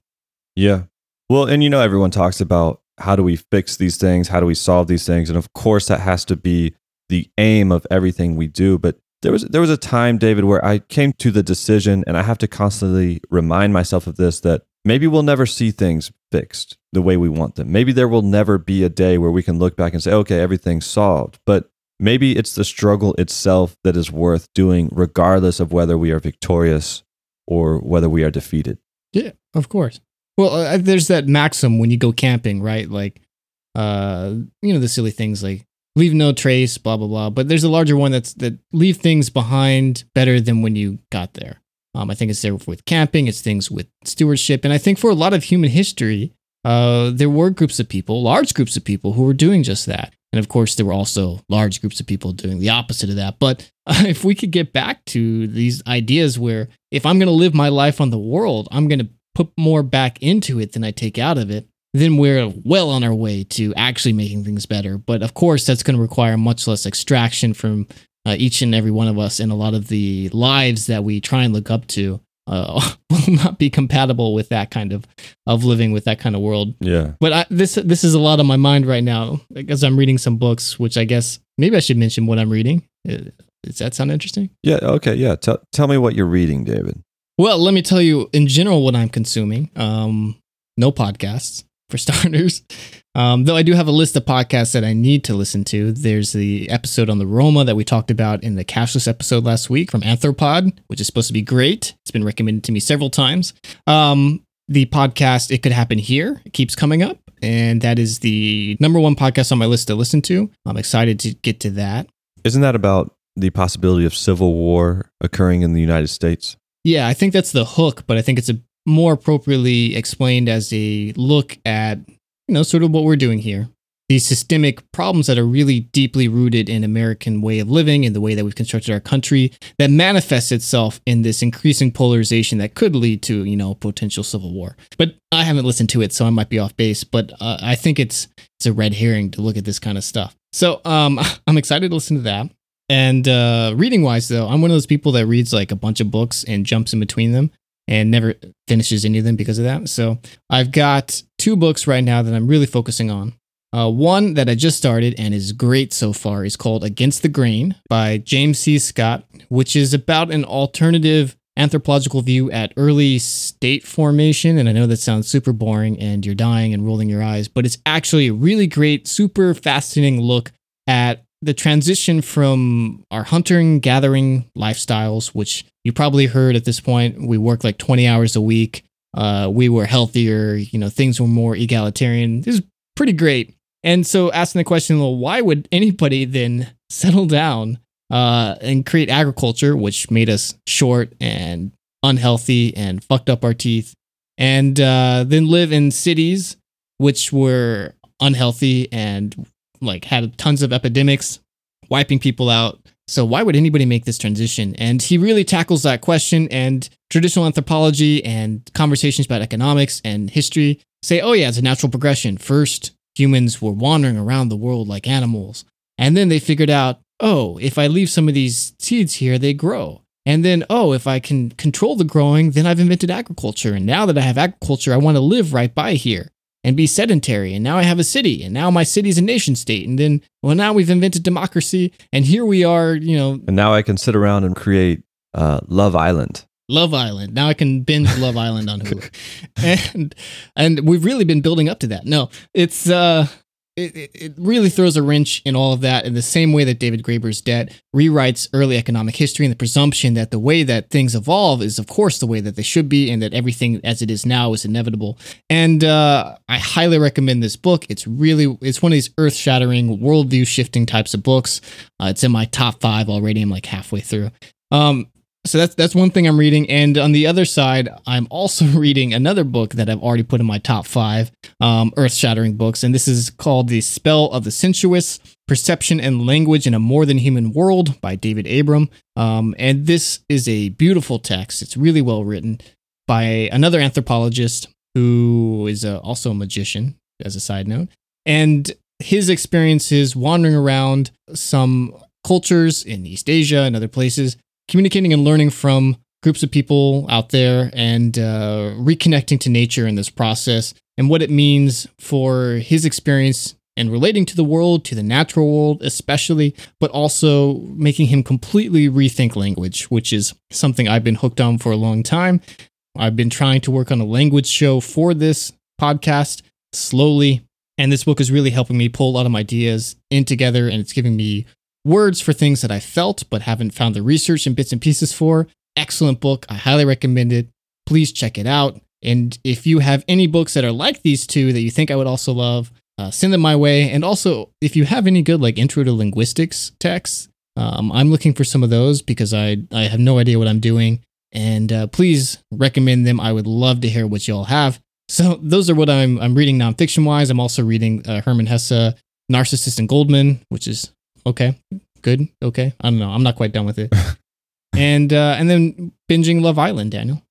Yeah. 0.55 0.83
Well, 1.29 1.45
and 1.45 1.63
you 1.63 1.69
know, 1.69 1.81
everyone 1.81 2.11
talks 2.11 2.41
about 2.41 2.81
how 2.99 3.15
do 3.15 3.23
we 3.23 3.35
fix 3.35 3.77
these 3.77 3.97
things? 3.97 4.27
How 4.27 4.39
do 4.39 4.45
we 4.45 4.55
solve 4.55 4.87
these 4.87 5.05
things? 5.05 5.29
And 5.29 5.37
of 5.37 5.53
course, 5.53 5.87
that 5.87 5.99
has 6.01 6.25
to 6.25 6.35
be 6.35 6.75
the 7.09 7.29
aim 7.37 7.71
of 7.71 7.85
everything 7.91 8.35
we 8.35 8.47
do. 8.47 8.77
But 8.77 8.97
there 9.21 9.31
was 9.31 9.43
there 9.43 9.61
was 9.61 9.69
a 9.69 9.77
time, 9.77 10.17
David, 10.17 10.45
where 10.45 10.63
I 10.63 10.79
came 10.79 11.13
to 11.13 11.31
the 11.31 11.43
decision, 11.43 12.03
and 12.07 12.17
I 12.17 12.23
have 12.23 12.37
to 12.39 12.47
constantly 12.47 13.21
remind 13.29 13.73
myself 13.73 14.07
of 14.07 14.15
this 14.17 14.39
that 14.41 14.63
maybe 14.85 15.07
we'll 15.07 15.23
never 15.23 15.45
see 15.45 15.71
things 15.71 16.11
fixed 16.31 16.77
the 16.93 17.01
way 17.01 17.17
we 17.17 17.27
want 17.27 17.55
them. 17.55 17.71
Maybe 17.71 17.91
there 17.91 18.07
will 18.07 18.21
never 18.21 18.57
be 18.57 18.83
a 18.83 18.89
day 18.89 19.17
where 19.17 19.31
we 19.31 19.43
can 19.43 19.59
look 19.59 19.75
back 19.75 19.93
and 19.93 20.01
say, 20.01 20.13
okay, 20.13 20.39
everything's 20.39 20.85
solved. 20.85 21.39
But 21.45 21.69
maybe 21.99 22.37
it's 22.37 22.55
the 22.55 22.63
struggle 22.63 23.13
itself 23.15 23.75
that 23.83 23.97
is 23.97 24.11
worth 24.11 24.47
doing, 24.53 24.89
regardless 24.91 25.59
of 25.59 25.73
whether 25.73 25.97
we 25.97 26.11
are 26.11 26.19
victorious 26.19 27.03
or 27.47 27.79
whether 27.79 28.09
we 28.09 28.23
are 28.23 28.31
defeated. 28.31 28.77
Yeah, 29.11 29.31
of 29.53 29.67
course. 29.67 29.99
Well, 30.37 30.53
uh, 30.53 30.77
there's 30.77 31.07
that 31.07 31.27
maxim 31.27 31.79
when 31.79 31.91
you 31.91 31.97
go 31.97 32.11
camping, 32.11 32.61
right? 32.61 32.89
Like, 32.89 33.21
uh, 33.73 34.33
you 34.61 34.73
know, 34.73 34.79
the 34.79 34.87
silly 34.87 35.11
things 35.11 35.43
like 35.43 35.65
leave 35.95 36.13
no 36.13 36.33
trace, 36.33 36.77
blah 36.77 36.97
blah 36.97 37.07
blah. 37.07 37.29
But 37.29 37.47
there's 37.47 37.63
a 37.63 37.69
larger 37.69 37.95
one 37.95 38.11
that's 38.11 38.33
that 38.35 38.59
leave 38.73 38.97
things 38.97 39.29
behind 39.29 40.03
better 40.13 40.41
than 40.41 40.61
when 40.61 40.75
you 40.75 40.99
got 41.11 41.33
there. 41.33 41.61
Um, 41.95 42.11
I 42.11 42.15
think 42.15 42.29
it's 42.29 42.41
there 42.41 42.55
with 42.55 42.85
camping, 42.85 43.27
it's 43.27 43.41
things 43.41 43.71
with 43.71 43.87
stewardship, 44.03 44.65
and 44.65 44.73
I 44.73 44.77
think 44.77 44.99
for 44.99 45.09
a 45.09 45.15
lot 45.15 45.33
of 45.33 45.43
human 45.43 45.69
history, 45.69 46.33
uh, 46.65 47.11
there 47.13 47.29
were 47.29 47.51
groups 47.51 47.79
of 47.79 47.87
people, 47.87 48.21
large 48.21 48.53
groups 48.53 48.75
of 48.75 48.83
people, 48.83 49.13
who 49.13 49.23
were 49.23 49.33
doing 49.33 49.63
just 49.63 49.85
that. 49.85 50.13
And 50.33 50.39
of 50.39 50.49
course, 50.49 50.75
there 50.75 50.85
were 50.85 50.93
also 50.93 51.39
large 51.47 51.79
groups 51.79 52.01
of 52.01 52.07
people 52.07 52.33
doing 52.33 52.59
the 52.59 52.69
opposite 52.69 53.09
of 53.09 53.15
that. 53.15 53.39
But 53.39 53.71
uh, 53.85 54.03
if 54.07 54.25
we 54.25 54.35
could 54.35 54.51
get 54.51 54.73
back 54.73 55.05
to 55.05 55.47
these 55.47 55.81
ideas 55.87 56.37
where 56.37 56.67
if 56.91 57.05
I'm 57.05 57.19
going 57.19 57.27
to 57.27 57.31
live 57.31 57.53
my 57.53 57.69
life 57.69 58.01
on 58.01 58.09
the 58.09 58.19
world, 58.19 58.67
I'm 58.71 58.87
going 58.87 58.99
to 58.99 59.09
put 59.33 59.51
more 59.57 59.83
back 59.83 60.21
into 60.21 60.59
it 60.59 60.73
than 60.73 60.83
I 60.83 60.91
take 60.91 61.17
out 61.17 61.37
of 61.37 61.51
it, 61.51 61.67
then 61.93 62.17
we're 62.17 62.51
well 62.65 62.89
on 62.89 63.03
our 63.03 63.13
way 63.13 63.43
to 63.43 63.73
actually 63.75 64.13
making 64.13 64.43
things 64.43 64.65
better. 64.65 64.97
But 64.97 65.21
of 65.21 65.33
course, 65.33 65.65
that's 65.65 65.83
going 65.83 65.95
to 65.95 66.01
require 66.01 66.35
much 66.35 66.67
less 66.67 66.85
extraction 66.85 67.53
from 67.53 67.87
uh, 68.25 68.35
each 68.37 68.61
and 68.61 68.73
every 68.73 68.91
one 68.91 69.07
of 69.07 69.19
us, 69.19 69.39
and 69.39 69.51
a 69.51 69.55
lot 69.55 69.73
of 69.73 69.87
the 69.87 70.29
lives 70.29 70.87
that 70.87 71.03
we 71.03 71.21
try 71.21 71.43
and 71.43 71.53
look 71.53 71.69
up 71.69 71.87
to 71.87 72.19
uh, 72.47 72.93
will 73.09 73.35
not 73.35 73.57
be 73.57 73.69
compatible 73.69 74.33
with 74.33 74.49
that 74.49 74.71
kind 74.71 74.93
of 74.93 75.05
of 75.47 75.63
living 75.63 75.91
with 75.91 76.05
that 76.05 76.19
kind 76.19 76.35
of 76.35 76.41
world. 76.41 76.73
Yeah. 76.79 77.13
But 77.19 77.33
I, 77.33 77.45
this 77.49 77.75
this 77.75 78.03
is 78.03 78.13
a 78.13 78.19
lot 78.19 78.39
on 78.39 78.45
my 78.45 78.57
mind 78.57 78.85
right 78.85 79.03
now 79.03 79.41
because 79.51 79.83
I'm 79.83 79.97
reading 79.97 80.17
some 80.17 80.37
books, 80.37 80.79
which 80.79 80.97
I 80.97 81.05
guess 81.05 81.39
maybe 81.57 81.75
I 81.75 81.79
should 81.79 81.97
mention 81.97 82.25
what 82.25 82.39
I'm 82.39 82.49
reading. 82.49 82.83
Uh, 83.07 83.29
does 83.63 83.79
that 83.79 83.95
sound 83.95 84.11
interesting? 84.11 84.51
Yeah. 84.63 84.79
Okay. 84.81 85.15
Yeah. 85.15 85.35
Tell 85.35 85.61
tell 85.71 85.87
me 85.87 85.97
what 85.97 86.15
you're 86.15 86.25
reading, 86.25 86.63
David. 86.63 87.01
Well, 87.37 87.57
let 87.57 87.73
me 87.73 87.81
tell 87.81 88.01
you 88.01 88.29
in 88.31 88.47
general 88.47 88.83
what 88.83 88.95
I'm 88.95 89.09
consuming. 89.09 89.69
Um, 89.75 90.37
no 90.77 90.91
podcasts 90.91 91.63
for 91.89 91.97
starters. 91.97 92.61
Um, 93.15 93.45
though 93.45 93.55
I 93.55 93.63
do 93.63 93.73
have 93.73 93.87
a 93.87 93.91
list 93.91 94.15
of 94.17 94.25
podcasts 94.25 94.73
that 94.73 94.83
I 94.83 94.93
need 94.93 95.23
to 95.23 95.33
listen 95.33 95.63
to. 95.65 95.93
There's 95.93 96.33
the 96.33 96.69
episode 96.69 97.09
on 97.09 97.17
the 97.17 97.25
Roma 97.25 97.63
that 97.63 97.75
we 97.75 97.85
talked 97.85 98.11
about 98.11 98.43
in 98.43 98.55
the 98.55 98.65
cashless 98.65 99.07
episode 99.07 99.45
last 99.45 99.69
week 99.69 99.89
from 99.89 100.01
Anthropod, 100.01 100.77
which 100.87 100.99
is 100.99 101.07
supposed 101.07 101.27
to 101.27 101.33
be 101.33 101.41
great. 101.41 101.95
It's 102.01 102.11
been 102.11 102.25
recommended 102.25 102.65
to 102.65 102.71
me 102.71 102.79
several 102.81 103.09
times. 103.09 103.53
Um, 103.87 104.43
the 104.67 104.85
podcast 104.87 105.51
It 105.51 105.63
Could 105.63 105.71
Happen 105.71 105.97
Here 105.97 106.41
it 106.43 106.53
keeps 106.53 106.75
coming 106.75 107.03
up, 107.03 107.17
and 107.41 107.81
that 107.81 107.99
is 107.99 108.19
the 108.19 108.75
number 108.79 108.99
one 108.99 109.15
podcast 109.15 109.51
on 109.51 109.59
my 109.59 109.65
list 109.65 109.87
to 109.87 109.95
listen 109.95 110.21
to. 110.23 110.51
I'm 110.65 110.77
excited 110.77 111.19
to 111.21 111.33
get 111.35 111.59
to 111.61 111.69
that. 111.71 112.07
Isn't 112.43 112.61
that 112.61 112.75
about 112.75 113.15
the 113.35 113.49
possibility 113.49 114.05
of 114.05 114.15
civil 114.15 114.53
war 114.53 115.09
occurring 115.21 115.61
in 115.61 115.73
the 115.73 115.81
United 115.81 116.07
States? 116.07 116.57
Yeah, 116.83 117.07
I 117.07 117.13
think 117.13 117.33
that's 117.33 117.51
the 117.51 117.65
hook, 117.65 118.03
but 118.07 118.17
I 118.17 118.21
think 118.21 118.39
it's 118.39 118.49
a 118.49 118.59
more 118.85 119.13
appropriately 119.13 119.95
explained 119.95 120.47
as 120.47 120.71
a 120.71 121.13
look 121.15 121.57
at, 121.65 121.99
you 122.47 122.53
know, 122.53 122.63
sort 122.63 122.83
of 122.83 122.91
what 122.91 123.03
we're 123.03 123.15
doing 123.15 123.39
here. 123.39 123.69
These 124.07 124.27
systemic 124.27 124.91
problems 124.91 125.25
that 125.25 125.39
are 125.39 125.45
really 125.45 125.79
deeply 125.79 126.27
rooted 126.27 126.69
in 126.69 126.83
American 126.83 127.41
way 127.41 127.57
of 127.57 127.71
living, 127.71 128.03
in 128.03 128.13
the 128.13 128.21
way 128.21 128.35
that 128.35 128.45
we've 128.45 128.53
constructed 128.53 128.93
our 128.93 128.99
country, 128.99 129.51
that 129.79 129.89
manifests 129.89 130.51
itself 130.51 131.01
in 131.07 131.23
this 131.23 131.41
increasing 131.41 131.91
polarization 131.91 132.59
that 132.59 132.75
could 132.75 132.95
lead 132.95 133.23
to, 133.23 133.43
you 133.45 133.57
know, 133.57 133.73
potential 133.73 134.23
civil 134.23 134.53
war. 134.53 134.77
But 134.99 135.15
I 135.31 135.43
haven't 135.43 135.65
listened 135.65 135.89
to 135.89 136.03
it, 136.03 136.13
so 136.13 136.25
I 136.25 136.29
might 136.29 136.49
be 136.49 136.59
off 136.59 136.77
base. 136.77 137.03
But 137.03 137.31
uh, 137.41 137.57
I 137.61 137.73
think 137.73 137.97
it's 137.97 138.27
it's 138.59 138.67
a 138.67 138.73
red 138.73 138.93
herring 138.93 139.31
to 139.31 139.41
look 139.41 139.57
at 139.57 139.65
this 139.65 139.79
kind 139.79 139.97
of 139.97 140.03
stuff. 140.03 140.35
So 140.53 140.81
um, 140.85 141.19
I'm 141.47 141.57
excited 141.57 141.89
to 141.89 141.95
listen 141.95 142.17
to 142.17 142.23
that. 142.23 142.51
And 142.87 143.27
uh, 143.27 143.73
reading 143.75 144.03
wise, 144.03 144.27
though, 144.27 144.47
I'm 144.47 144.61
one 144.61 144.69
of 144.69 144.75
those 144.75 144.85
people 144.85 145.13
that 145.13 145.25
reads 145.25 145.51
like 145.51 145.71
a 145.71 145.75
bunch 145.75 145.99
of 145.99 146.11
books 146.11 146.43
and 146.43 146.63
jumps 146.63 146.93
in 146.93 146.99
between 146.99 147.31
them 147.31 147.49
and 147.87 148.11
never 148.11 148.35
finishes 148.67 149.05
any 149.05 149.19
of 149.19 149.23
them 149.25 149.35
because 149.35 149.59
of 149.59 149.65
that. 149.65 149.89
So 149.89 150.19
I've 150.49 150.71
got 150.71 151.21
two 151.37 151.55
books 151.55 151.87
right 151.87 152.03
now 152.03 152.21
that 152.21 152.33
I'm 152.33 152.47
really 152.47 152.65
focusing 152.65 153.11
on. 153.11 153.33
Uh, 153.73 153.89
one 153.89 154.35
that 154.35 154.47
I 154.47 154.55
just 154.55 154.77
started 154.77 155.15
and 155.17 155.33
is 155.33 155.51
great 155.51 155.91
so 155.91 156.13
far 156.13 156.45
is 156.45 156.55
called 156.55 156.83
Against 156.83 157.23
the 157.23 157.27
Grain 157.27 157.75
by 157.89 158.17
James 158.17 158.59
C. 158.59 158.79
Scott, 158.79 159.25
which 159.49 159.75
is 159.75 159.93
about 159.93 160.31
an 160.31 160.45
alternative 160.45 161.35
anthropological 161.57 162.21
view 162.21 162.49
at 162.51 162.73
early 162.77 163.19
state 163.19 163.85
formation. 163.85 164.57
And 164.57 164.69
I 164.69 164.71
know 164.71 164.87
that 164.87 164.97
sounds 164.97 165.27
super 165.27 165.51
boring 165.51 165.99
and 165.99 166.25
you're 166.25 166.35
dying 166.35 166.73
and 166.73 166.85
rolling 166.85 167.09
your 167.09 167.23
eyes, 167.23 167.47
but 167.49 167.65
it's 167.65 167.77
actually 167.85 168.27
a 168.27 168.33
really 168.33 168.67
great, 168.67 169.07
super 169.07 169.53
fascinating 169.53 170.21
look 170.21 170.51
at 170.87 171.24
the 171.45 171.53
transition 171.53 172.21
from 172.21 173.03
our 173.11 173.23
hunting 173.23 173.79
gathering 173.79 174.49
lifestyles, 174.57 175.27
which 175.27 175.65
you 175.83 175.93
probably 175.93 176.25
heard 176.25 176.55
at 176.55 176.65
this 176.65 176.79
point, 176.79 177.27
we 177.27 177.37
work 177.37 177.63
like 177.63 177.77
20 177.77 178.07
hours 178.07 178.35
a 178.35 178.41
week. 178.41 178.83
Uh, 179.13 179.49
we 179.51 179.69
were 179.69 179.85
healthier, 179.85 180.55
you 180.55 180.77
know, 180.77 180.89
things 180.89 181.21
were 181.21 181.27
more 181.27 181.55
egalitarian. 181.55 182.41
This 182.41 182.55
is 182.55 182.61
pretty 182.95 183.13
great. 183.13 183.55
And 183.83 184.05
so 184.05 184.31
asking 184.31 184.59
the 184.59 184.65
question, 184.65 184.99
well, 184.99 185.15
why 185.15 185.41
would 185.41 185.69
anybody 185.71 186.25
then 186.25 186.73
settle 186.89 187.25
down 187.25 187.79
uh, 188.11 188.55
and 188.61 188.85
create 188.85 189.09
agriculture, 189.09 189.75
which 189.75 190.11
made 190.11 190.29
us 190.29 190.55
short 190.67 191.13
and 191.21 191.71
unhealthy 192.03 192.75
and 192.75 193.03
fucked 193.03 193.29
up 193.29 193.43
our 193.43 193.53
teeth, 193.53 193.93
and 194.37 194.79
uh, 194.79 195.23
then 195.25 195.47
live 195.47 195.71
in 195.71 195.91
cities 195.91 196.57
which 196.97 197.31
were 197.31 197.93
unhealthy 198.19 198.91
and 198.91 199.47
like 199.81 200.05
had 200.05 200.37
tons 200.37 200.61
of 200.61 200.73
epidemics, 200.73 201.39
wiping 201.89 202.19
people 202.19 202.49
out. 202.49 202.79
So 203.07 203.23
why 203.23 203.43
would 203.43 203.55
anybody 203.55 203.85
make 203.85 204.05
this 204.05 204.17
transition? 204.17 204.75
And 204.75 205.01
he 205.01 205.17
really 205.17 205.43
tackles 205.43 205.83
that 205.83 206.01
question. 206.01 206.47
And 206.49 206.89
traditional 207.09 207.45
anthropology 207.45 208.23
and 208.25 208.69
conversations 208.73 209.27
about 209.27 209.41
economics 209.41 210.01
and 210.03 210.29
history 210.29 210.81
say, 211.03 211.21
oh 211.21 211.33
yeah, 211.33 211.49
it's 211.49 211.57
a 211.57 211.61
natural 211.61 211.91
progression. 211.91 212.37
First, 212.37 212.91
humans 213.15 213.61
were 213.61 213.71
wandering 213.71 214.17
around 214.17 214.49
the 214.49 214.57
world 214.57 214.87
like 214.87 215.07
animals, 215.07 215.65
and 215.97 216.17
then 216.17 216.29
they 216.29 216.39
figured 216.39 216.69
out, 216.69 216.99
oh, 217.19 217.57
if 217.59 217.77
I 217.77 217.87
leave 217.87 218.09
some 218.09 218.27
of 218.27 218.33
these 218.33 218.73
seeds 218.79 219.15
here, 219.15 219.37
they 219.37 219.53
grow. 219.53 220.01
And 220.25 220.43
then, 220.43 220.65
oh, 220.69 220.91
if 220.91 221.05
I 221.05 221.19
can 221.19 221.51
control 221.51 221.95
the 221.95 222.03
growing, 222.03 222.51
then 222.51 222.65
I've 222.65 222.79
invented 222.79 223.11
agriculture. 223.11 223.73
And 223.75 223.85
now 223.85 224.07
that 224.07 224.17
I 224.17 224.21
have 224.21 224.39
agriculture, 224.39 224.91
I 224.93 224.97
want 224.97 225.15
to 225.15 225.21
live 225.21 225.53
right 225.53 225.73
by 225.73 225.93
here 225.93 226.31
and 226.65 226.75
be 226.75 226.87
sedentary. 226.87 227.53
And 227.53 227.63
now 227.63 227.77
I 227.77 227.83
have 227.83 227.99
a 227.99 228.03
city, 228.03 228.43
and 228.43 228.51
now 228.51 228.71
my 228.71 228.81
city's 228.81 229.19
a 229.19 229.21
nation 229.21 229.55
state. 229.55 229.87
And 229.87 229.99
then, 229.99 230.21
well, 230.41 230.55
now 230.55 230.73
we've 230.73 230.89
invented 230.89 231.21
democracy, 231.21 231.93
and 232.11 232.25
here 232.25 232.43
we 232.43 232.63
are, 232.63 232.95
you 232.95 233.15
know. 233.15 233.39
And 233.45 233.55
now 233.55 233.71
I 233.71 233.83
can 233.83 233.97
sit 233.97 234.15
around 234.15 234.45
and 234.45 234.55
create 234.55 235.03
uh, 235.35 235.59
Love 235.67 235.95
Island. 235.95 236.45
Love 236.67 236.95
Island. 236.95 237.35
Now 237.35 237.47
I 237.47 237.53
can 237.53 237.81
binge 237.81 238.17
Love 238.17 238.35
Island 238.35 238.71
on 238.71 238.79
Hulu, 238.81 239.13
and 239.93 240.15
and 240.55 240.89
we've 240.89 241.05
really 241.05 241.23
been 241.23 241.41
building 241.41 241.69
up 241.69 241.79
to 241.81 241.87
that. 241.87 242.05
No, 242.05 242.31
it's 242.55 242.89
uh, 242.89 243.27
it, 243.75 244.11
it 244.13 244.33
really 244.37 244.69
throws 244.69 244.95
a 244.95 245.03
wrench 245.03 245.41
in 245.43 245.55
all 245.55 245.73
of 245.73 245.81
that 245.81 246.05
in 246.05 246.13
the 246.13 246.21
same 246.21 246.53
way 246.53 246.63
that 246.63 246.79
David 246.79 247.03
Graeber's 247.03 247.41
debt 247.41 247.81
rewrites 247.93 248.47
early 248.53 248.77
economic 248.77 249.17
history 249.17 249.45
and 249.45 249.51
the 249.51 249.57
presumption 249.57 250.13
that 250.13 250.31
the 250.31 250.39
way 250.39 250.63
that 250.63 250.89
things 250.89 251.13
evolve 251.13 251.61
is, 251.61 251.77
of 251.77 251.87
course, 251.87 252.17
the 252.19 252.27
way 252.27 252.39
that 252.39 252.55
they 252.55 252.63
should 252.63 252.87
be 252.87 253.11
and 253.11 253.21
that 253.21 253.33
everything 253.33 253.81
as 253.83 254.01
it 254.01 254.09
is 254.09 254.25
now 254.25 254.53
is 254.53 254.63
inevitable. 254.63 255.17
And 255.49 255.83
uh, 255.83 256.37
I 256.47 256.57
highly 256.57 256.97
recommend 256.97 257.43
this 257.43 257.57
book. 257.57 257.85
It's 257.89 258.07
really, 258.07 258.57
it's 258.61 258.81
one 258.81 258.93
of 258.93 258.95
these 258.95 259.09
earth 259.17 259.35
shattering, 259.35 259.99
worldview 259.99 260.47
shifting 260.47 260.85
types 260.85 261.13
of 261.13 261.21
books. 261.21 261.59
Uh, 261.99 262.05
it's 262.05 262.23
in 262.23 262.31
my 262.31 262.45
top 262.45 262.79
five 262.79 263.09
already. 263.09 263.41
I'm 263.41 263.49
like 263.49 263.65
halfway 263.65 263.99
through. 263.99 264.31
Um, 264.71 265.07
so 265.45 265.57
that's 265.57 265.75
that's 265.75 265.95
one 265.95 266.09
thing 266.09 266.27
I'm 266.27 266.39
reading, 266.39 266.69
and 266.69 266.97
on 266.97 267.11
the 267.11 267.27
other 267.27 267.45
side, 267.45 267.89
I'm 268.05 268.27
also 268.29 268.65
reading 268.77 269.13
another 269.13 269.43
book 269.43 269.73
that 269.73 269.89
I've 269.89 270.01
already 270.01 270.23
put 270.23 270.39
in 270.39 270.45
my 270.45 270.57
top 270.57 270.85
five 270.85 271.31
um, 271.61 271.93
earth-shattering 271.97 272.55
books, 272.55 272.83
and 272.83 272.93
this 272.93 273.07
is 273.07 273.29
called 273.29 273.69
"The 273.69 273.81
Spell 273.81 274.25
of 274.25 274.43
the 274.43 274.51
Sensuous: 274.51 275.19
Perception 275.47 275.99
and 275.99 276.25
Language 276.25 276.65
in 276.65 276.73
a 276.73 276.79
More 276.79 277.05
Than 277.05 277.19
Human 277.19 277.53
World" 277.53 278.01
by 278.01 278.15
David 278.15 278.47
Abram. 278.47 278.89
Um, 279.15 279.55
and 279.57 279.85
this 279.85 280.19
is 280.27 280.47
a 280.47 280.69
beautiful 280.69 281.19
text. 281.19 281.61
It's 281.61 281.77
really 281.77 282.01
well 282.01 282.23
written 282.23 282.59
by 283.07 283.23
another 283.51 283.79
anthropologist 283.79 284.67
who 284.95 285.67
is 285.69 285.83
a, 285.83 285.99
also 285.99 286.31
a 286.31 286.35
magician, 286.35 286.95
as 287.23 287.35
a 287.35 287.39
side 287.39 287.67
note, 287.67 287.89
and 288.25 288.71
his 288.99 289.29
experiences 289.29 290.15
wandering 290.15 290.55
around 290.55 291.11
some 291.33 291.95
cultures 292.25 292.83
in 292.83 293.05
East 293.05 293.29
Asia 293.29 293.59
and 293.59 293.75
other 293.75 293.87
places 293.87 294.37
communicating 294.67 295.13
and 295.13 295.23
learning 295.23 295.49
from 295.49 295.97
groups 296.23 296.43
of 296.43 296.51
people 296.51 297.05
out 297.09 297.29
there 297.29 297.69
and 297.73 298.17
uh, 298.17 298.71
reconnecting 298.77 299.39
to 299.39 299.49
nature 299.49 299.85
in 299.85 299.95
this 299.95 300.09
process 300.09 300.73
and 300.97 301.09
what 301.09 301.21
it 301.21 301.29
means 301.29 301.87
for 301.99 302.53
his 302.53 302.85
experience 302.85 303.55
and 303.77 303.91
relating 303.91 304.25
to 304.25 304.35
the 304.35 304.43
world, 304.43 304.85
to 304.85 304.95
the 304.95 305.03
natural 305.03 305.51
world 305.51 305.81
especially, 305.83 306.55
but 306.79 306.89
also 306.91 307.55
making 307.75 308.07
him 308.07 308.23
completely 308.23 308.89
rethink 308.89 309.35
language, 309.35 309.85
which 309.85 310.13
is 310.13 310.33
something 310.51 310.87
I've 310.87 311.03
been 311.03 311.15
hooked 311.15 311.41
on 311.41 311.57
for 311.57 311.71
a 311.71 311.77
long 311.77 312.01
time. 312.01 312.41
I've 312.97 313.15
been 313.15 313.29
trying 313.29 313.61
to 313.61 313.71
work 313.71 313.91
on 313.91 313.99
a 313.99 314.05
language 314.05 314.47
show 314.47 314.79
for 314.79 315.13
this 315.13 315.51
podcast 315.79 316.41
slowly, 316.71 317.45
and 317.77 317.91
this 317.91 318.05
book 318.05 318.21
is 318.21 318.31
really 318.31 318.51
helping 318.51 318.77
me 318.77 318.87
pull 318.87 319.09
a 319.09 319.15
lot 319.15 319.25
of 319.25 319.35
ideas 319.35 319.97
in 320.09 320.23
together, 320.23 320.69
and 320.69 320.79
it's 320.79 320.93
giving 320.93 321.15
me 321.17 321.45
words 321.85 322.19
for 322.19 322.33
things 322.33 322.61
that 322.61 322.71
I 322.71 322.79
felt 322.79 323.23
but 323.29 323.43
haven't 323.43 323.71
found 323.71 323.95
the 323.95 324.01
research 324.01 324.45
and 324.45 324.55
bits 324.55 324.71
and 324.71 324.81
pieces 324.81 325.13
for. 325.13 325.47
Excellent 325.77 326.19
book. 326.19 326.45
I 326.49 326.55
highly 326.55 326.83
recommend 326.83 327.31
it. 327.31 327.47
Please 327.85 328.11
check 328.11 328.37
it 328.37 328.47
out. 328.47 328.81
And 329.03 329.37
if 329.43 329.67
you 329.67 329.79
have 329.79 330.03
any 330.07 330.25
books 330.25 330.55
that 330.55 330.65
are 330.65 330.71
like 330.71 331.03
these 331.03 331.27
two 331.27 331.53
that 331.53 331.61
you 331.61 331.69
think 331.69 331.91
I 331.91 331.95
would 331.95 332.07
also 332.07 332.33
love, 332.33 332.71
uh, 332.97 333.11
send 333.11 333.33
them 333.33 333.41
my 333.41 333.55
way. 333.55 333.91
And 333.91 334.03
also, 334.03 334.49
if 334.61 334.75
you 334.75 334.85
have 334.85 335.05
any 335.05 335.21
good 335.21 335.41
like 335.41 335.57
intro 335.57 335.83
to 335.83 335.93
linguistics 335.93 336.71
texts, 336.79 337.29
um, 337.55 337.91
I'm 337.91 338.09
looking 338.09 338.33
for 338.33 338.43
some 338.43 338.63
of 338.63 338.69
those 338.69 339.01
because 339.01 339.33
I 339.33 339.57
I 339.71 339.83
have 339.83 339.99
no 339.99 340.17
idea 340.17 340.39
what 340.39 340.47
I'm 340.47 340.59
doing. 340.59 341.01
And 341.31 341.71
uh, 341.71 341.87
please 341.87 342.39
recommend 342.51 343.05
them. 343.05 343.19
I 343.19 343.31
would 343.31 343.47
love 343.47 343.81
to 343.81 343.89
hear 343.89 344.07
what 344.07 344.27
y'all 344.27 344.45
have. 344.45 344.79
So 345.09 345.39
those 345.41 345.69
are 345.69 345.75
what 345.75 345.89
I'm 345.89 346.19
I'm 346.19 346.35
reading 346.35 346.57
nonfiction 346.57 347.05
wise. 347.05 347.29
I'm 347.29 347.39
also 347.39 347.63
reading 347.63 348.07
uh, 348.07 348.21
Hermann 348.21 348.47
Hesse, 348.47 348.93
Narcissus 349.29 349.77
and 349.77 349.89
Goldmund, 349.89 350.39
which 350.49 350.67
is 350.67 350.91
okay, 351.25 351.59
good, 352.01 352.27
okay. 352.41 352.73
I 352.81 352.89
don't 352.89 352.99
know. 352.99 353.09
I'm 353.09 353.23
not 353.23 353.35
quite 353.35 353.51
done 353.51 353.65
with 353.65 353.79
it. 353.79 353.93
and 354.75 355.11
uh, 355.11 355.35
and 355.37 355.49
then 355.49 355.91
binging 356.09 356.41
Love 356.41 356.59
Island, 356.59 356.91
Daniel. 356.91 357.21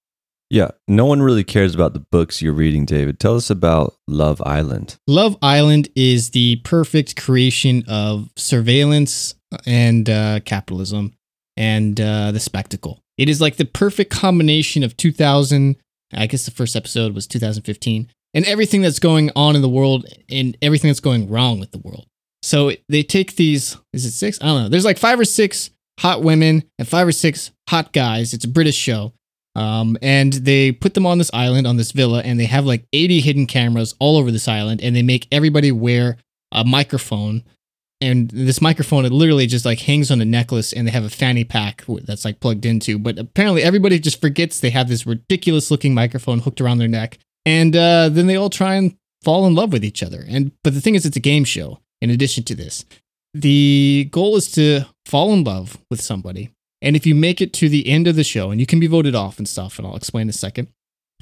Yeah, 0.51 0.71
no 0.87 1.07
one 1.07 1.23
really 1.23 1.43
cares 1.43 1.75
about 1.75 1.95
the 1.95 2.01
books 2.01 2.41
you're 2.41 2.53
reading, 2.53 2.85
David. 2.85 3.19
Tell 3.19 3.35
us 3.35 3.51
about 3.51 3.97
Love 4.07 4.43
Island. 4.45 4.97
Love 5.07 5.37
Island 5.43 5.89
is 5.97 6.31
the 6.31 6.57
perfect 6.65 7.17
creation 7.17 7.83
of 7.89 8.29
surveillance 8.37 9.35
and 9.67 10.09
uh, 10.09 10.41
capitalism 10.45 11.15
and 11.57 12.01
uh, 12.01 12.31
the 12.31 12.41
spectacle. 12.41 13.03
It 13.17 13.29
is 13.29 13.41
like 13.41 13.57
the 13.57 13.65
perfect 13.65 14.11
combination 14.11 14.83
of 14.83 14.97
2000. 14.97 15.77
I 16.13 16.27
guess 16.27 16.45
the 16.45 16.51
first 16.51 16.77
episode 16.77 17.15
was 17.15 17.27
2015, 17.27 18.09
and 18.35 18.45
everything 18.45 18.83
that's 18.83 18.99
going 18.99 19.31
on 19.35 19.57
in 19.57 19.63
the 19.63 19.69
world 19.69 20.07
and 20.31 20.57
everything 20.63 20.89
that's 20.89 21.01
going 21.01 21.29
wrong 21.29 21.59
with 21.59 21.73
the 21.73 21.79
world. 21.79 22.07
So 22.45 22.73
they 22.91 23.03
take 23.03 23.37
these, 23.37 23.79
is 23.95 24.05
it 24.05 24.11
six? 24.11 24.39
I 24.43 24.45
don't 24.45 24.65
know. 24.65 24.69
There's 24.69 24.85
like 24.85 24.99
five 24.99 25.19
or 25.19 25.25
six 25.25 25.71
hot 25.99 26.23
women 26.23 26.63
and 26.79 26.87
five 26.87 27.09
or 27.09 27.13
six 27.13 27.51
hot 27.71 27.95
guys. 27.95 28.35
It's 28.35 28.45
a 28.45 28.49
British 28.49 28.77
show. 28.77 29.15
Um, 29.57 29.97
and 30.03 30.31
they 30.35 30.71
put 30.71 30.93
them 30.93 31.07
on 31.07 31.17
this 31.17 31.31
island, 31.33 31.67
on 31.67 31.79
this 31.79 31.93
villa, 31.93 32.21
and 32.23 32.39
they 32.39 32.45
have 32.45 32.67
like 32.67 32.85
80 32.93 33.21
hidden 33.21 33.47
cameras 33.47 33.95
all 33.99 34.19
over 34.19 34.31
this 34.31 34.47
island, 34.47 34.83
and 34.83 34.95
they 34.95 35.01
make 35.01 35.27
everybody 35.33 35.73
wear 35.73 36.19
a 36.53 36.67
microphone. 36.67 37.45
And 38.03 38.29
this 38.31 38.61
microphone, 38.61 39.07
it 39.07 39.13
literally 39.13 39.47
just 39.47 39.65
like 39.65 39.81
hangs 39.81 40.11
on 40.11 40.21
a 40.21 40.27
necklace, 40.27 40.75
and 40.75 40.87
they 40.87 40.93
have 40.93 41.05
a 41.05 41.11
fanny 41.11 41.45
pack 41.45 41.85
that's 42.03 42.27
like 42.27 42.41
plugged 42.41 42.67
into. 42.67 42.99
But 42.99 43.19
apparently, 43.19 43.63
everybody 43.63 43.99
just 43.99 44.21
forgets 44.21 44.61
they 44.61 44.69
have 44.69 44.89
this 44.89 45.07
ridiculous 45.07 45.71
looking 45.71 45.95
microphone 45.95 46.41
hooked 46.41 46.61
around 46.61 46.77
their 46.77 46.89
neck. 46.89 47.17
And 47.47 47.75
uh, 47.75 48.11
then 48.11 48.27
they 48.27 48.37
all 48.37 48.51
try 48.51 48.75
and 48.75 48.99
fall 49.23 49.47
in 49.47 49.55
love 49.55 49.73
with 49.73 49.85
each 49.85 50.03
other. 50.03 50.23
And 50.29 50.53
but 50.63 50.75
the 50.75 50.83
thing 50.83 50.95
is, 50.95 51.07
it's 51.07 51.17
a 51.17 51.21
game 51.21 51.45
show 51.45 51.79
in 52.05 52.11
addition 52.11 52.45
to 52.45 52.55
this. 52.55 52.85
The 53.33 54.09
goal 54.13 54.37
is 54.37 54.53
to 54.53 54.85
fall 55.07 55.33
in 55.33 55.43
love 55.43 55.79
with 55.91 56.01
somebody. 56.01 56.51
And 56.83 56.95
if 56.95 57.07
you 57.07 57.15
make 57.15 57.41
it 57.41 57.55
to 57.55 57.69
the 57.71 57.89
end 57.89 58.07
of 58.07 58.15
the 58.15 58.23
show, 58.23 58.51
and 58.51 58.61
you 58.61 58.67
can 58.67 58.79
be 58.79 58.87
voted 58.87 59.15
off 59.15 59.39
and 59.39 59.49
stuff, 59.49 59.79
and 59.79 59.89
I'll 59.89 59.97
explain 59.97 60.23
in 60.23 60.29
a 60.29 60.35
second, 60.35 60.69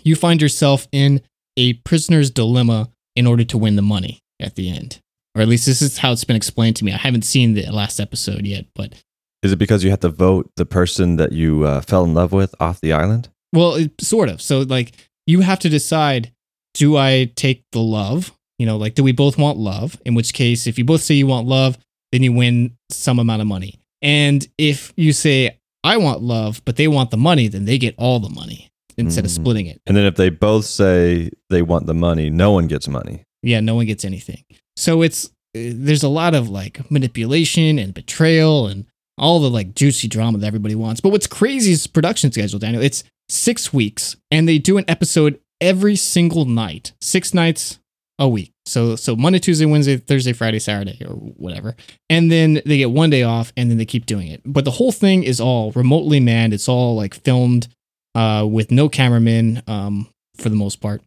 you 0.03 0.17
find 0.17 0.43
yourself 0.43 0.89
in 0.91 1.23
a 1.57 1.75
prisoner's 1.75 2.31
dilemma 2.31 2.91
in 3.15 3.29
order 3.29 3.45
to 3.45 3.57
win 3.57 3.77
the 3.77 3.83
money 3.83 4.19
at 4.41 4.57
the 4.57 4.71
end. 4.71 4.99
Or 5.37 5.43
at 5.43 5.49
least 5.49 5.67
this 5.67 5.81
is 5.81 5.99
how 5.99 6.11
it's 6.11 6.25
been 6.25 6.37
explained 6.37 6.77
to 6.77 6.85
me. 6.85 6.93
I 6.93 6.99
haven't 6.99 7.23
seen 7.23 7.55
the 7.55 7.71
last 7.71 8.01
episode 8.01 8.45
yet, 8.45 8.67
but. 8.75 9.01
Is 9.45 9.53
it 9.53 9.57
because 9.57 9.85
you 9.85 9.91
have 9.91 10.01
to 10.01 10.09
vote 10.09 10.51
the 10.57 10.67
person 10.67 11.17
that 11.17 11.31
you 11.31 11.63
uh, 11.65 11.81
fell 11.81 12.05
in 12.05 12.13
love 12.13 12.33
with 12.33 12.55
off 12.59 12.81
the 12.81 12.93
island? 12.93 13.29
Well, 13.53 13.77
it, 13.77 13.93
sort 14.01 14.29
of. 14.29 14.43
So, 14.43 14.61
like, 14.61 14.93
you 15.27 15.43
have 15.43 15.61
to 15.61 15.69
decide 15.69 16.33
do 16.75 16.97
I 16.97 17.31
take 17.37 17.63
the 17.71 17.81
love 17.81 18.33
you 18.63 18.67
know, 18.67 18.77
like, 18.77 18.95
do 18.95 19.03
we 19.03 19.11
both 19.11 19.37
want 19.37 19.59
love? 19.59 20.01
In 20.07 20.15
which 20.15 20.33
case, 20.33 20.69
if 20.69 20.79
you 20.79 20.85
both 20.85 21.01
say 21.01 21.17
you 21.17 21.27
want 21.27 21.49
love, 21.49 21.77
then 22.13 22.23
you 22.23 22.33
win 22.33 22.77
some 22.91 23.19
amount 23.19 23.43
of 23.43 23.49
money. 23.49 23.81
And 24.01 24.47
if 24.57 24.93
you 24.97 25.13
say, 25.13 25.59
I 25.83 25.97
want 25.97 26.23
love, 26.23 26.63
but 26.65 26.77
they 26.77 26.87
want 26.87 27.11
the 27.11 27.17
money, 27.17 27.49
then 27.49 27.65
they 27.65 27.77
get 27.77 27.97
all 27.99 28.21
the 28.21 28.29
money 28.29 28.71
instead 28.97 29.25
mm. 29.25 29.27
of 29.27 29.33
splitting 29.33 29.67
it. 29.67 29.81
And 29.85 29.97
then 29.97 30.05
if 30.05 30.15
they 30.15 30.29
both 30.29 30.65
say 30.65 31.31
they 31.51 31.61
want 31.61 31.87
the 31.87 31.95
money, 31.95 32.31
no 32.31 32.53
one 32.53 32.69
gets 32.69 32.87
money. 32.87 33.25
Yeah, 33.43 33.59
no 33.59 33.75
one 33.75 33.87
gets 33.87 34.05
anything. 34.05 34.45
So 34.77 35.03
it's, 35.03 35.33
there's 35.55 36.05
a 36.05 36.09
lot 36.09 36.37
of 36.37 36.49
like 36.49 36.89
manipulation 36.89 37.81
and 37.81 37.93
betrayal 37.93 38.69
and 38.69 38.87
all 39.19 39.41
the 39.41 39.51
like 39.51 39.75
juicy 39.75 40.07
drama 40.07 40.39
that 40.39 40.47
everybody 40.47 40.77
wants. 40.77 41.01
But 41.01 41.09
what's 41.09 41.27
crazy 41.27 41.73
is 41.73 41.89
production 41.89 42.31
schedule, 42.31 42.61
Daniel. 42.61 42.81
It's 42.81 43.03
six 43.29 43.73
weeks 43.73 44.15
and 44.31 44.49
they 44.49 44.59
do 44.59 44.79
an 44.79 44.85
episode 44.87 45.41
every 45.61 45.97
single 45.97 46.45
night, 46.45 46.93
six 47.01 47.35
nights 47.35 47.81
a 48.19 48.29
week. 48.29 48.52
So 48.65 48.97
so 48.97 49.17
Monday, 49.17 49.39
Tuesday, 49.39 49.67
Wednesday, 49.67 49.97
Thursday, 49.97 50.33
Friday, 50.33 50.59
Saturday, 50.59 51.05
or 51.05 51.15
whatever. 51.15 51.75
And 52.09 52.31
then 52.31 52.61
they 52.65 52.79
get 52.79 52.91
one 52.91 53.11
day 53.11 53.23
off 53.23 53.53
and 53.57 53.71
then 53.71 53.79
they 53.79 53.85
keep 53.85 54.07
doing 54.07 54.29
it. 54.29 54.41
But 54.45 54.65
the 54.65 54.71
whole 54.73 54.93
thing 54.93 55.25
is 55.25 55.41
all 55.41 55.73
remotely 55.73 56.21
manned. 56.21 56.55
It's 56.55 56.69
all 56.69 56.95
like 56.95 57.15
filmed 57.15 57.69
uh, 58.15 58.47
with 58.49 58.71
no 58.71 58.89
cameramen 58.89 59.63
um, 59.67 60.09
for 60.37 60.49
the 60.49 60.57
most 60.57 60.81
part. 60.81 61.03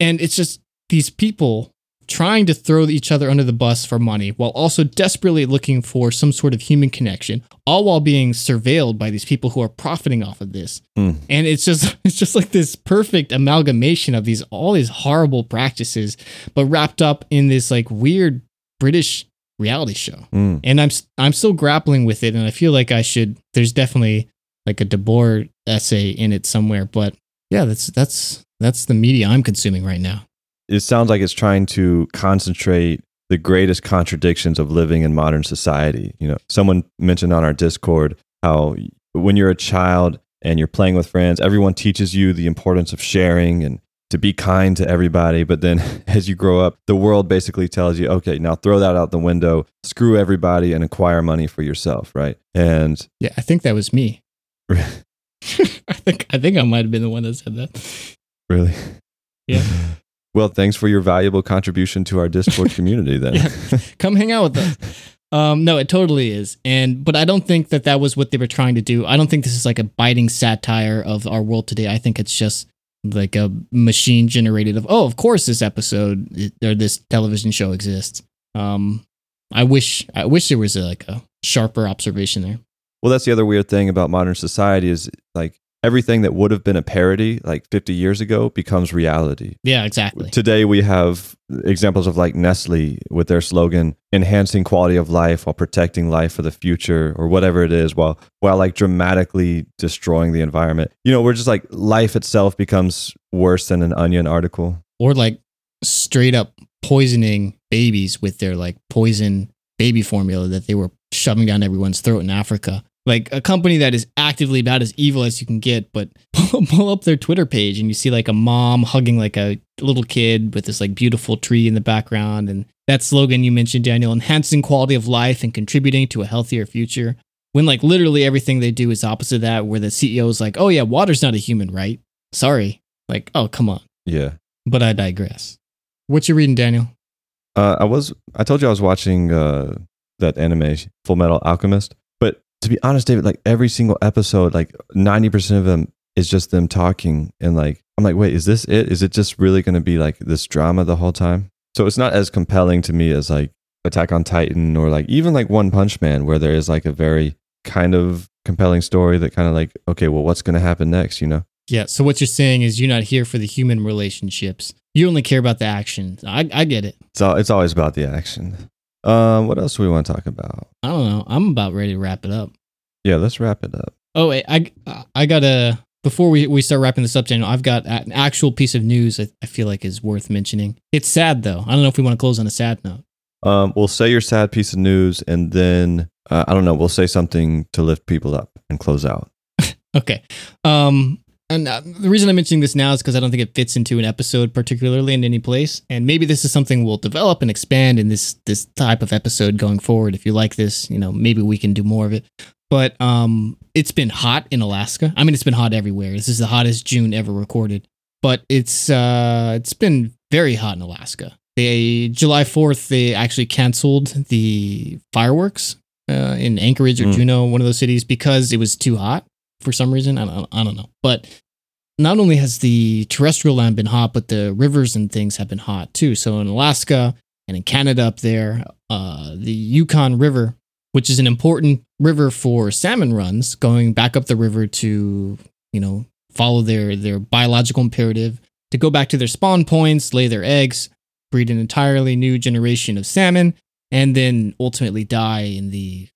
And 0.00 0.20
it's 0.20 0.36
just 0.36 0.60
these 0.88 1.10
people 1.10 1.72
trying 2.08 2.46
to 2.46 2.54
throw 2.54 2.86
each 2.86 3.12
other 3.12 3.30
under 3.30 3.44
the 3.44 3.52
bus 3.52 3.84
for 3.84 3.98
money 3.98 4.30
while 4.30 4.50
also 4.50 4.82
desperately 4.82 5.46
looking 5.46 5.82
for 5.82 6.10
some 6.10 6.32
sort 6.32 6.54
of 6.54 6.62
human 6.62 6.90
connection, 6.90 7.44
all 7.66 7.84
while 7.84 8.00
being 8.00 8.32
surveilled 8.32 8.98
by 8.98 9.10
these 9.10 9.24
people 9.24 9.50
who 9.50 9.60
are 9.60 9.68
profiting 9.68 10.22
off 10.22 10.40
of 10.40 10.52
this. 10.52 10.80
Hmm. 10.96 11.12
And 11.28 11.46
it's 11.46 11.64
just 11.64 11.96
it's 12.04 12.16
just 12.16 12.34
like 12.34 12.50
this 12.50 12.74
perfect 12.74 13.30
amalgamation 13.30 14.14
of 14.14 14.24
these 14.24 14.42
all 14.50 14.72
these 14.72 14.88
horrible 14.88 15.44
practices, 15.44 16.16
but 16.54 16.64
wrapped 16.64 17.02
up 17.02 17.24
in 17.30 17.48
this 17.48 17.70
like 17.70 17.90
weird 17.90 18.42
British 18.80 19.26
reality 19.58 19.94
show. 19.94 20.26
Mm. 20.32 20.60
And 20.64 20.80
I'm 20.80 20.90
I'm 21.18 21.32
still 21.32 21.52
grappling 21.52 22.04
with 22.04 22.22
it, 22.22 22.34
and 22.34 22.46
I 22.46 22.50
feel 22.50 22.72
like 22.72 22.90
I 22.90 23.02
should. 23.02 23.38
There's 23.54 23.72
definitely 23.72 24.28
like 24.66 24.80
a 24.80 24.84
Debord 24.84 25.50
essay 25.66 26.10
in 26.10 26.32
it 26.32 26.46
somewhere, 26.46 26.84
but 26.84 27.14
yeah, 27.50 27.64
that's 27.64 27.88
that's 27.88 28.44
that's 28.60 28.86
the 28.86 28.94
media 28.94 29.28
I'm 29.28 29.42
consuming 29.42 29.84
right 29.84 30.00
now. 30.00 30.27
It 30.68 30.80
sounds 30.80 31.08
like 31.10 31.22
it's 31.22 31.32
trying 31.32 31.66
to 31.66 32.08
concentrate 32.12 33.02
the 33.30 33.38
greatest 33.38 33.82
contradictions 33.82 34.58
of 34.58 34.70
living 34.70 35.02
in 35.02 35.14
modern 35.14 35.44
society. 35.44 36.14
You 36.18 36.28
know, 36.28 36.38
someone 36.48 36.84
mentioned 36.98 37.32
on 37.32 37.44
our 37.44 37.52
Discord 37.52 38.16
how 38.42 38.76
when 39.12 39.36
you're 39.36 39.50
a 39.50 39.54
child 39.54 40.18
and 40.42 40.58
you're 40.58 40.68
playing 40.68 40.94
with 40.94 41.06
friends, 41.06 41.40
everyone 41.40 41.74
teaches 41.74 42.14
you 42.14 42.32
the 42.32 42.46
importance 42.46 42.92
of 42.92 43.02
sharing 43.02 43.64
and 43.64 43.80
to 44.10 44.18
be 44.18 44.32
kind 44.32 44.76
to 44.76 44.88
everybody. 44.88 45.44
But 45.44 45.60
then 45.60 45.80
as 46.06 46.28
you 46.28 46.34
grow 46.34 46.60
up, 46.60 46.78
the 46.86 46.96
world 46.96 47.28
basically 47.28 47.68
tells 47.68 47.98
you, 47.98 48.08
okay, 48.08 48.38
now 48.38 48.54
throw 48.54 48.78
that 48.78 48.96
out 48.96 49.10
the 49.10 49.18
window, 49.18 49.66
screw 49.82 50.16
everybody 50.16 50.72
and 50.72 50.82
acquire 50.82 51.22
money 51.22 51.46
for 51.46 51.62
yourself, 51.62 52.14
right? 52.14 52.38
And 52.54 53.06
Yeah, 53.20 53.32
I 53.36 53.42
think 53.42 53.62
that 53.62 53.74
was 53.74 53.92
me. 53.92 54.22
I 54.70 55.94
think 55.94 56.26
I 56.30 56.38
think 56.38 56.58
I 56.58 56.62
might 56.62 56.84
have 56.84 56.90
been 56.90 57.02
the 57.02 57.08
one 57.10 57.22
that 57.22 57.34
said 57.34 57.56
that. 57.56 58.16
really? 58.48 58.74
Yeah. 59.46 59.62
Well, 60.38 60.46
thanks 60.46 60.76
for 60.76 60.86
your 60.86 61.00
valuable 61.00 61.42
contribution 61.42 62.04
to 62.04 62.20
our 62.20 62.28
Discord 62.28 62.70
community 62.76 63.18
then. 63.18 63.34
Yeah. 63.34 63.78
Come 63.98 64.14
hang 64.14 64.30
out 64.30 64.44
with 64.44 64.58
us. 64.58 65.16
Um, 65.32 65.64
no, 65.64 65.78
it 65.78 65.88
totally 65.88 66.30
is, 66.30 66.58
and 66.64 67.04
but 67.04 67.16
I 67.16 67.24
don't 67.24 67.44
think 67.44 67.70
that 67.70 67.82
that 67.84 67.98
was 67.98 68.16
what 68.16 68.30
they 68.30 68.38
were 68.38 68.46
trying 68.46 68.76
to 68.76 68.80
do. 68.80 69.04
I 69.04 69.16
don't 69.16 69.28
think 69.28 69.42
this 69.42 69.56
is 69.56 69.66
like 69.66 69.80
a 69.80 69.84
biting 69.84 70.28
satire 70.28 71.02
of 71.04 71.26
our 71.26 71.42
world 71.42 71.66
today. 71.66 71.88
I 71.88 71.98
think 71.98 72.20
it's 72.20 72.32
just 72.32 72.68
like 73.02 73.34
a 73.34 73.50
machine 73.72 74.28
generated 74.28 74.76
of 74.76 74.86
oh, 74.88 75.04
of 75.04 75.16
course 75.16 75.46
this 75.46 75.60
episode 75.60 76.52
or 76.62 76.76
this 76.76 76.98
television 77.10 77.50
show 77.50 77.72
exists. 77.72 78.22
Um, 78.54 79.04
I 79.52 79.64
wish 79.64 80.06
I 80.14 80.26
wish 80.26 80.48
there 80.48 80.56
was 80.56 80.76
a, 80.76 80.82
like 80.82 81.06
a 81.08 81.20
sharper 81.42 81.88
observation 81.88 82.42
there. 82.42 82.60
Well, 83.02 83.10
that's 83.10 83.24
the 83.24 83.32
other 83.32 83.44
weird 83.44 83.68
thing 83.68 83.88
about 83.88 84.08
modern 84.08 84.36
society 84.36 84.88
is 84.88 85.10
like 85.34 85.60
everything 85.82 86.22
that 86.22 86.34
would 86.34 86.50
have 86.50 86.64
been 86.64 86.76
a 86.76 86.82
parody 86.82 87.40
like 87.44 87.66
50 87.70 87.92
years 87.92 88.20
ago 88.20 88.50
becomes 88.50 88.92
reality. 88.92 89.56
Yeah, 89.62 89.84
exactly. 89.84 90.30
Today 90.30 90.64
we 90.64 90.82
have 90.82 91.36
examples 91.64 92.06
of 92.06 92.16
like 92.16 92.34
Nestle 92.34 92.98
with 93.10 93.28
their 93.28 93.40
slogan 93.40 93.96
enhancing 94.12 94.64
quality 94.64 94.96
of 94.96 95.08
life 95.08 95.46
while 95.46 95.54
protecting 95.54 96.10
life 96.10 96.32
for 96.32 96.42
the 96.42 96.50
future 96.50 97.14
or 97.16 97.28
whatever 97.28 97.62
it 97.62 97.72
is 97.72 97.94
while 97.94 98.18
while 98.40 98.56
like 98.56 98.74
dramatically 98.74 99.66
destroying 99.78 100.32
the 100.32 100.40
environment. 100.40 100.92
You 101.04 101.12
know, 101.12 101.22
we're 101.22 101.34
just 101.34 101.48
like 101.48 101.64
life 101.70 102.16
itself 102.16 102.56
becomes 102.56 103.14
worse 103.32 103.68
than 103.68 103.82
an 103.82 103.92
onion 103.94 104.26
article. 104.26 104.82
Or 104.98 105.14
like 105.14 105.40
straight 105.84 106.34
up 106.34 106.54
poisoning 106.82 107.58
babies 107.70 108.20
with 108.20 108.38
their 108.38 108.56
like 108.56 108.76
poison 108.90 109.52
baby 109.78 110.02
formula 110.02 110.48
that 110.48 110.66
they 110.66 110.74
were 110.74 110.90
shoving 111.12 111.46
down 111.46 111.62
everyone's 111.62 112.00
throat 112.00 112.20
in 112.20 112.30
Africa. 112.30 112.84
Like 113.08 113.30
a 113.32 113.40
company 113.40 113.78
that 113.78 113.94
is 113.94 114.06
actively 114.18 114.60
about 114.60 114.82
as 114.82 114.92
evil 114.98 115.22
as 115.22 115.40
you 115.40 115.46
can 115.46 115.60
get, 115.60 115.90
but 115.92 116.10
pull, 116.68 116.90
up 116.90 117.04
their 117.04 117.16
Twitter 117.16 117.46
page 117.46 117.78
and 117.78 117.88
you 117.88 117.94
see 117.94 118.10
like 118.10 118.28
a 118.28 118.34
mom 118.34 118.82
hugging 118.82 119.16
like 119.16 119.38
a 119.38 119.58
little 119.80 120.02
kid 120.02 120.54
with 120.54 120.66
this 120.66 120.78
like 120.78 120.94
beautiful 120.94 121.38
tree 121.38 121.66
in 121.66 121.72
the 121.72 121.80
background. 121.80 122.50
And 122.50 122.66
that 122.86 123.02
slogan 123.02 123.44
you 123.44 123.50
mentioned, 123.50 123.84
Daniel, 123.84 124.12
enhancing 124.12 124.60
quality 124.60 124.94
of 124.94 125.08
life 125.08 125.42
and 125.42 125.54
contributing 125.54 126.06
to 126.08 126.20
a 126.20 126.26
healthier 126.26 126.66
future. 126.66 127.16
When 127.52 127.64
like 127.64 127.82
literally 127.82 128.24
everything 128.24 128.60
they 128.60 128.72
do 128.72 128.90
is 128.90 129.02
opposite 129.02 129.36
of 129.36 129.40
that, 129.40 129.64
where 129.64 129.80
the 129.80 129.86
CEO 129.86 130.28
is 130.28 130.38
like, 130.38 130.58
oh 130.58 130.68
yeah, 130.68 130.82
water's 130.82 131.22
not 131.22 131.34
a 131.34 131.38
human, 131.38 131.72
right? 131.72 131.98
Sorry. 132.34 132.82
Like, 133.08 133.30
oh, 133.34 133.48
come 133.48 133.70
on. 133.70 133.80
Yeah. 134.04 134.32
But 134.66 134.82
I 134.82 134.92
digress. 134.92 135.56
What 136.08 136.28
you 136.28 136.34
reading, 136.34 136.54
Daniel? 136.54 136.88
Uh, 137.56 137.76
I 137.80 137.84
was 137.84 138.12
I 138.36 138.44
told 138.44 138.60
you 138.60 138.68
I 138.68 138.70
was 138.70 138.82
watching 138.82 139.32
uh, 139.32 139.78
that 140.18 140.36
anime 140.36 140.76
Full 141.06 141.16
Metal 141.16 141.40
Alchemist, 141.42 141.94
to 142.62 142.68
be 142.68 142.78
honest, 142.82 143.06
David, 143.06 143.24
like 143.24 143.40
every 143.46 143.68
single 143.68 143.98
episode, 144.02 144.54
like 144.54 144.74
ninety 144.94 145.30
percent 145.30 145.60
of 145.60 145.64
them 145.64 145.92
is 146.16 146.28
just 146.28 146.50
them 146.50 146.68
talking, 146.68 147.32
and 147.40 147.56
like 147.56 147.84
I'm 147.96 148.04
like, 148.04 148.16
wait, 148.16 148.32
is 148.32 148.44
this 148.44 148.64
it? 148.64 148.90
Is 148.90 149.02
it 149.02 149.12
just 149.12 149.38
really 149.38 149.62
going 149.62 149.74
to 149.74 149.80
be 149.80 149.98
like 149.98 150.18
this 150.18 150.46
drama 150.46 150.84
the 150.84 150.96
whole 150.96 151.12
time? 151.12 151.50
So 151.76 151.86
it's 151.86 151.98
not 151.98 152.12
as 152.12 152.30
compelling 152.30 152.82
to 152.82 152.92
me 152.92 153.10
as 153.12 153.30
like 153.30 153.52
Attack 153.84 154.12
on 154.12 154.24
Titan 154.24 154.76
or 154.76 154.90
like 154.90 155.06
even 155.08 155.32
like 155.32 155.48
One 155.48 155.70
Punch 155.70 156.00
Man, 156.00 156.26
where 156.26 156.38
there 156.38 156.52
is 156.52 156.68
like 156.68 156.84
a 156.84 156.92
very 156.92 157.36
kind 157.64 157.94
of 157.94 158.28
compelling 158.44 158.82
story 158.82 159.18
that 159.18 159.34
kind 159.34 159.48
of 159.48 159.54
like, 159.54 159.76
okay, 159.86 160.08
well, 160.08 160.22
what's 160.22 160.42
going 160.42 160.54
to 160.54 160.60
happen 160.60 160.90
next? 160.90 161.20
You 161.20 161.26
know? 161.26 161.44
Yeah. 161.68 161.86
So 161.86 162.02
what 162.02 162.20
you're 162.20 162.26
saying 162.26 162.62
is 162.62 162.80
you're 162.80 162.88
not 162.88 163.04
here 163.04 163.24
for 163.24 163.38
the 163.38 163.46
human 163.46 163.84
relationships. 163.84 164.74
You 164.94 165.06
only 165.06 165.22
care 165.22 165.38
about 165.38 165.58
the 165.58 165.66
action. 165.66 166.18
I, 166.26 166.48
I 166.52 166.64
get 166.64 166.84
it. 166.84 166.96
All, 167.20 167.36
it's 167.36 167.50
always 167.50 167.72
about 167.72 167.94
the 167.94 168.08
action. 168.08 168.70
Um, 169.04 169.46
what 169.46 169.58
else 169.58 169.76
do 169.76 169.82
we 169.82 169.88
want 169.88 170.06
to 170.06 170.12
talk 170.12 170.26
about? 170.26 170.68
I 170.82 170.88
don't 170.88 171.08
know. 171.08 171.24
I'm 171.26 171.48
about 171.50 171.72
ready 171.72 171.92
to 171.92 171.98
wrap 171.98 172.24
it 172.24 172.30
up. 172.30 172.50
Yeah, 173.04 173.16
let's 173.16 173.40
wrap 173.40 173.64
it 173.64 173.74
up. 173.74 173.94
Oh, 174.14 174.28
wait, 174.28 174.44
I 174.48 174.72
I 175.14 175.26
got 175.26 175.44
a 175.44 175.78
before 176.02 176.30
we, 176.30 176.46
we 176.46 176.62
start 176.62 176.80
wrapping 176.80 177.02
this 177.02 177.16
up, 177.16 177.26
Daniel. 177.26 177.48
I've 177.48 177.62
got 177.62 177.84
an 177.86 178.12
actual 178.12 178.52
piece 178.52 178.74
of 178.74 178.82
news 178.82 179.18
I, 179.20 179.28
I 179.42 179.46
feel 179.46 179.66
like 179.66 179.84
is 179.84 180.02
worth 180.02 180.30
mentioning. 180.30 180.78
It's 180.92 181.08
sad 181.08 181.42
though. 181.42 181.64
I 181.66 181.72
don't 181.72 181.82
know 181.82 181.88
if 181.88 181.98
we 181.98 182.04
want 182.04 182.14
to 182.14 182.18
close 182.18 182.38
on 182.38 182.46
a 182.46 182.50
sad 182.50 182.82
note. 182.84 183.04
Um, 183.42 183.72
we'll 183.76 183.88
say 183.88 184.10
your 184.10 184.20
sad 184.20 184.50
piece 184.50 184.72
of 184.72 184.78
news, 184.78 185.22
and 185.22 185.52
then 185.52 186.08
uh, 186.30 186.44
I 186.48 186.54
don't 186.54 186.64
know. 186.64 186.74
We'll 186.74 186.88
say 186.88 187.06
something 187.06 187.66
to 187.72 187.82
lift 187.82 188.06
people 188.06 188.34
up 188.34 188.58
and 188.70 188.78
close 188.78 189.04
out. 189.04 189.30
Okay. 189.96 190.22
Um, 190.64 191.18
and 191.50 191.66
uh, 191.66 191.80
the 191.80 192.10
reason 192.10 192.28
I'm 192.28 192.36
mentioning 192.36 192.60
this 192.60 192.74
now 192.74 192.92
is 192.92 193.00
because 193.00 193.16
I 193.16 193.20
don't 193.20 193.30
think 193.30 193.42
it 193.42 193.54
fits 193.54 193.74
into 193.74 193.98
an 193.98 194.04
episode 194.04 194.52
particularly 194.52 195.14
in 195.14 195.24
any 195.24 195.38
place. 195.38 195.80
And 195.88 196.06
maybe 196.06 196.26
this 196.26 196.44
is 196.44 196.52
something 196.52 196.84
we'll 196.84 196.98
develop 196.98 197.40
and 197.40 197.50
expand 197.50 197.98
in 197.98 198.08
this 198.08 198.34
this 198.44 198.66
type 198.76 199.02
of 199.02 199.12
episode 199.12 199.56
going 199.56 199.78
forward. 199.78 200.14
If 200.14 200.26
you 200.26 200.32
like 200.32 200.56
this, 200.56 200.90
you 200.90 200.98
know, 200.98 201.10
maybe 201.10 201.40
we 201.40 201.56
can 201.56 201.72
do 201.72 201.82
more 201.82 202.04
of 202.04 202.12
it. 202.12 202.24
But 202.70 203.00
um, 203.00 203.56
it's 203.74 203.92
been 203.92 204.10
hot 204.10 204.46
in 204.50 204.60
Alaska. 204.60 205.14
I 205.16 205.24
mean, 205.24 205.32
it's 205.32 205.42
been 205.42 205.54
hot 205.54 205.72
everywhere. 205.72 206.12
This 206.12 206.28
is 206.28 206.36
the 206.38 206.46
hottest 206.46 206.86
June 206.86 207.14
ever 207.14 207.32
recorded. 207.32 207.88
But 208.20 208.42
it's 208.50 208.90
uh, 208.90 209.54
it's 209.56 209.72
been 209.72 210.12
very 210.30 210.54
hot 210.54 210.76
in 210.76 210.82
Alaska. 210.82 211.38
They 211.56 212.08
July 212.08 212.44
4th, 212.44 212.88
they 212.88 213.14
actually 213.14 213.46
canceled 213.46 214.08
the 214.28 214.98
fireworks 215.12 215.76
uh, 216.10 216.36
in 216.38 216.58
Anchorage 216.58 217.00
or 217.00 217.06
Mm. 217.06 217.14
Juneau, 217.14 217.44
one 217.46 217.60
of 217.60 217.64
those 217.66 217.78
cities, 217.78 218.04
because 218.04 218.52
it 218.52 218.58
was 218.58 218.76
too 218.76 218.96
hot 218.96 219.26
for 219.60 219.72
some 219.72 219.92
reason. 219.92 220.18
I 220.18 220.24
don't, 220.24 220.48
I 220.52 220.64
don't 220.64 220.76
know. 220.76 220.90
But 221.02 221.26
not 221.98 222.18
only 222.18 222.36
has 222.36 222.58
the 222.58 223.06
terrestrial 223.06 223.56
land 223.56 223.76
been 223.76 223.86
hot, 223.86 224.12
but 224.12 224.28
the 224.28 224.52
rivers 224.52 224.94
and 224.94 225.10
things 225.10 225.36
have 225.36 225.48
been 225.48 225.58
hot 225.58 225.92
too. 225.92 226.14
So 226.14 226.38
in 226.40 226.46
Alaska 226.46 227.14
and 227.48 227.56
in 227.56 227.64
Canada 227.64 228.04
up 228.04 228.20
there, 228.20 228.64
uh, 228.88 229.34
the 229.36 229.52
Yukon 229.52 230.18
River, 230.18 230.54
which 230.92 231.10
is 231.10 231.18
an 231.18 231.26
important 231.26 231.82
river 231.98 232.30
for 232.30 232.70
salmon 232.70 233.12
runs, 233.12 233.54
going 233.54 233.92
back 233.92 234.16
up 234.16 234.26
the 234.26 234.36
river 234.36 234.66
to, 234.66 235.38
you 235.72 235.80
know, 235.80 236.06
follow 236.30 236.62
their, 236.62 236.94
their 236.94 237.18
biological 237.18 237.82
imperative 237.82 238.40
to 238.70 238.78
go 238.78 238.90
back 238.90 239.08
to 239.08 239.16
their 239.16 239.26
spawn 239.26 239.64
points, 239.64 240.14
lay 240.14 240.28
their 240.28 240.44
eggs, 240.44 240.88
breed 241.32 241.50
an 241.50 241.58
entirely 241.58 242.16
new 242.16 242.38
generation 242.38 242.96
of 242.96 243.06
salmon, 243.06 243.54
and 243.90 244.14
then 244.14 244.54
ultimately 244.60 245.04
die 245.04 245.42
in 245.42 245.70
the 245.70 246.08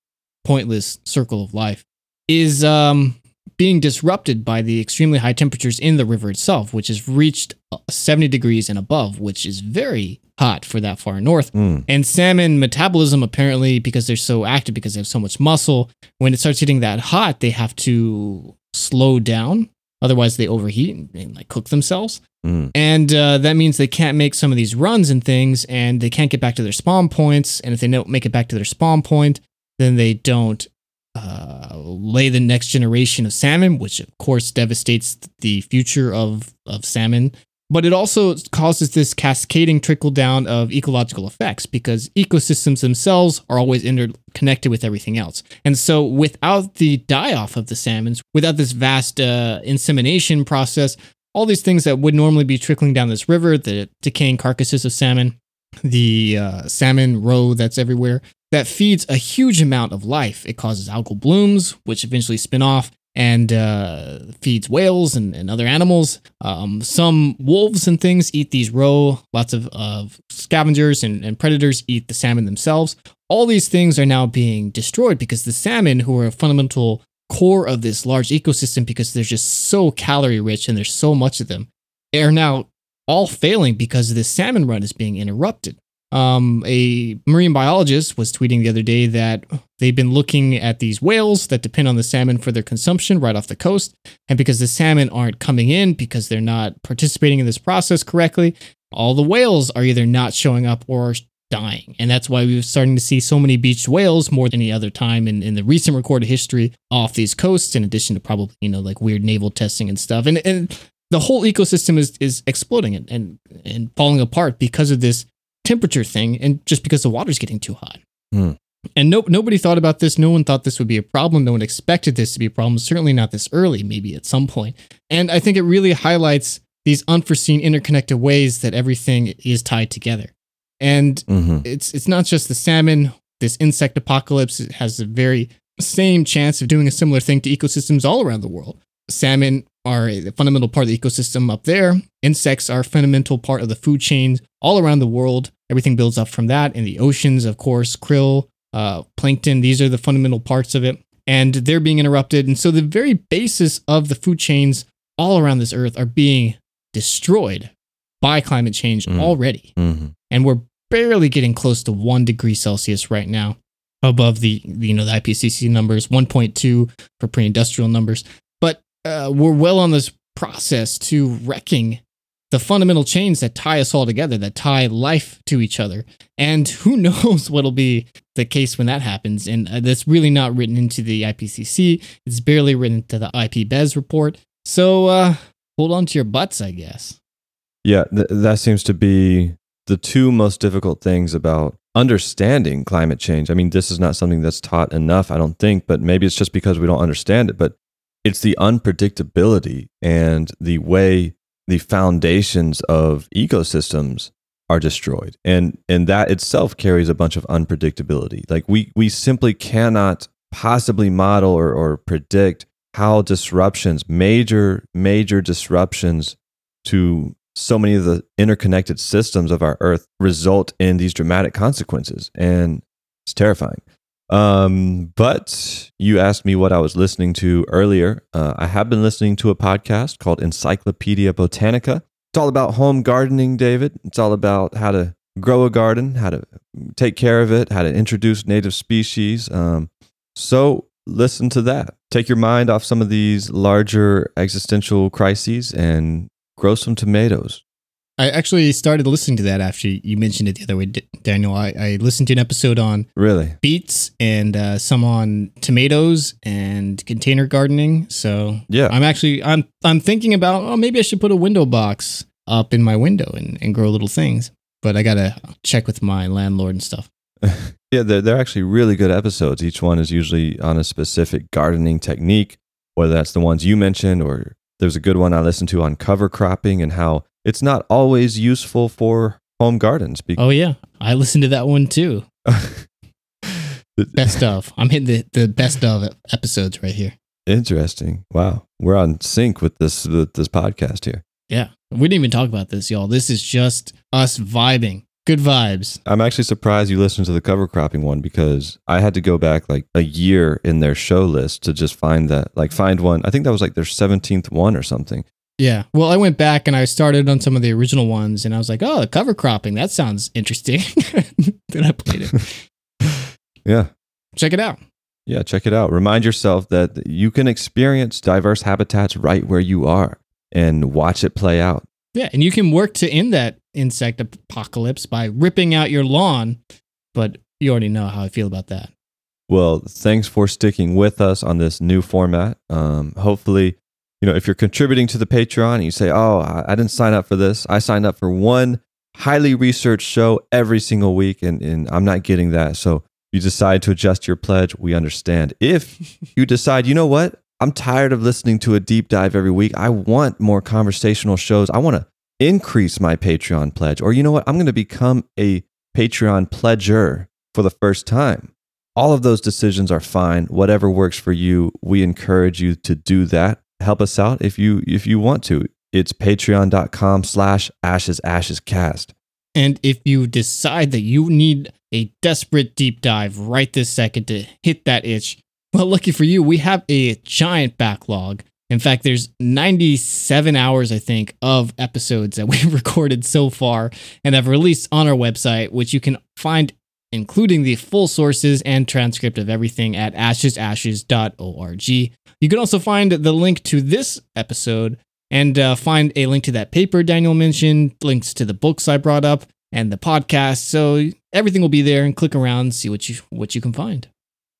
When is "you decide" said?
343.33-343.81, 346.37-346.87, 370.05-370.91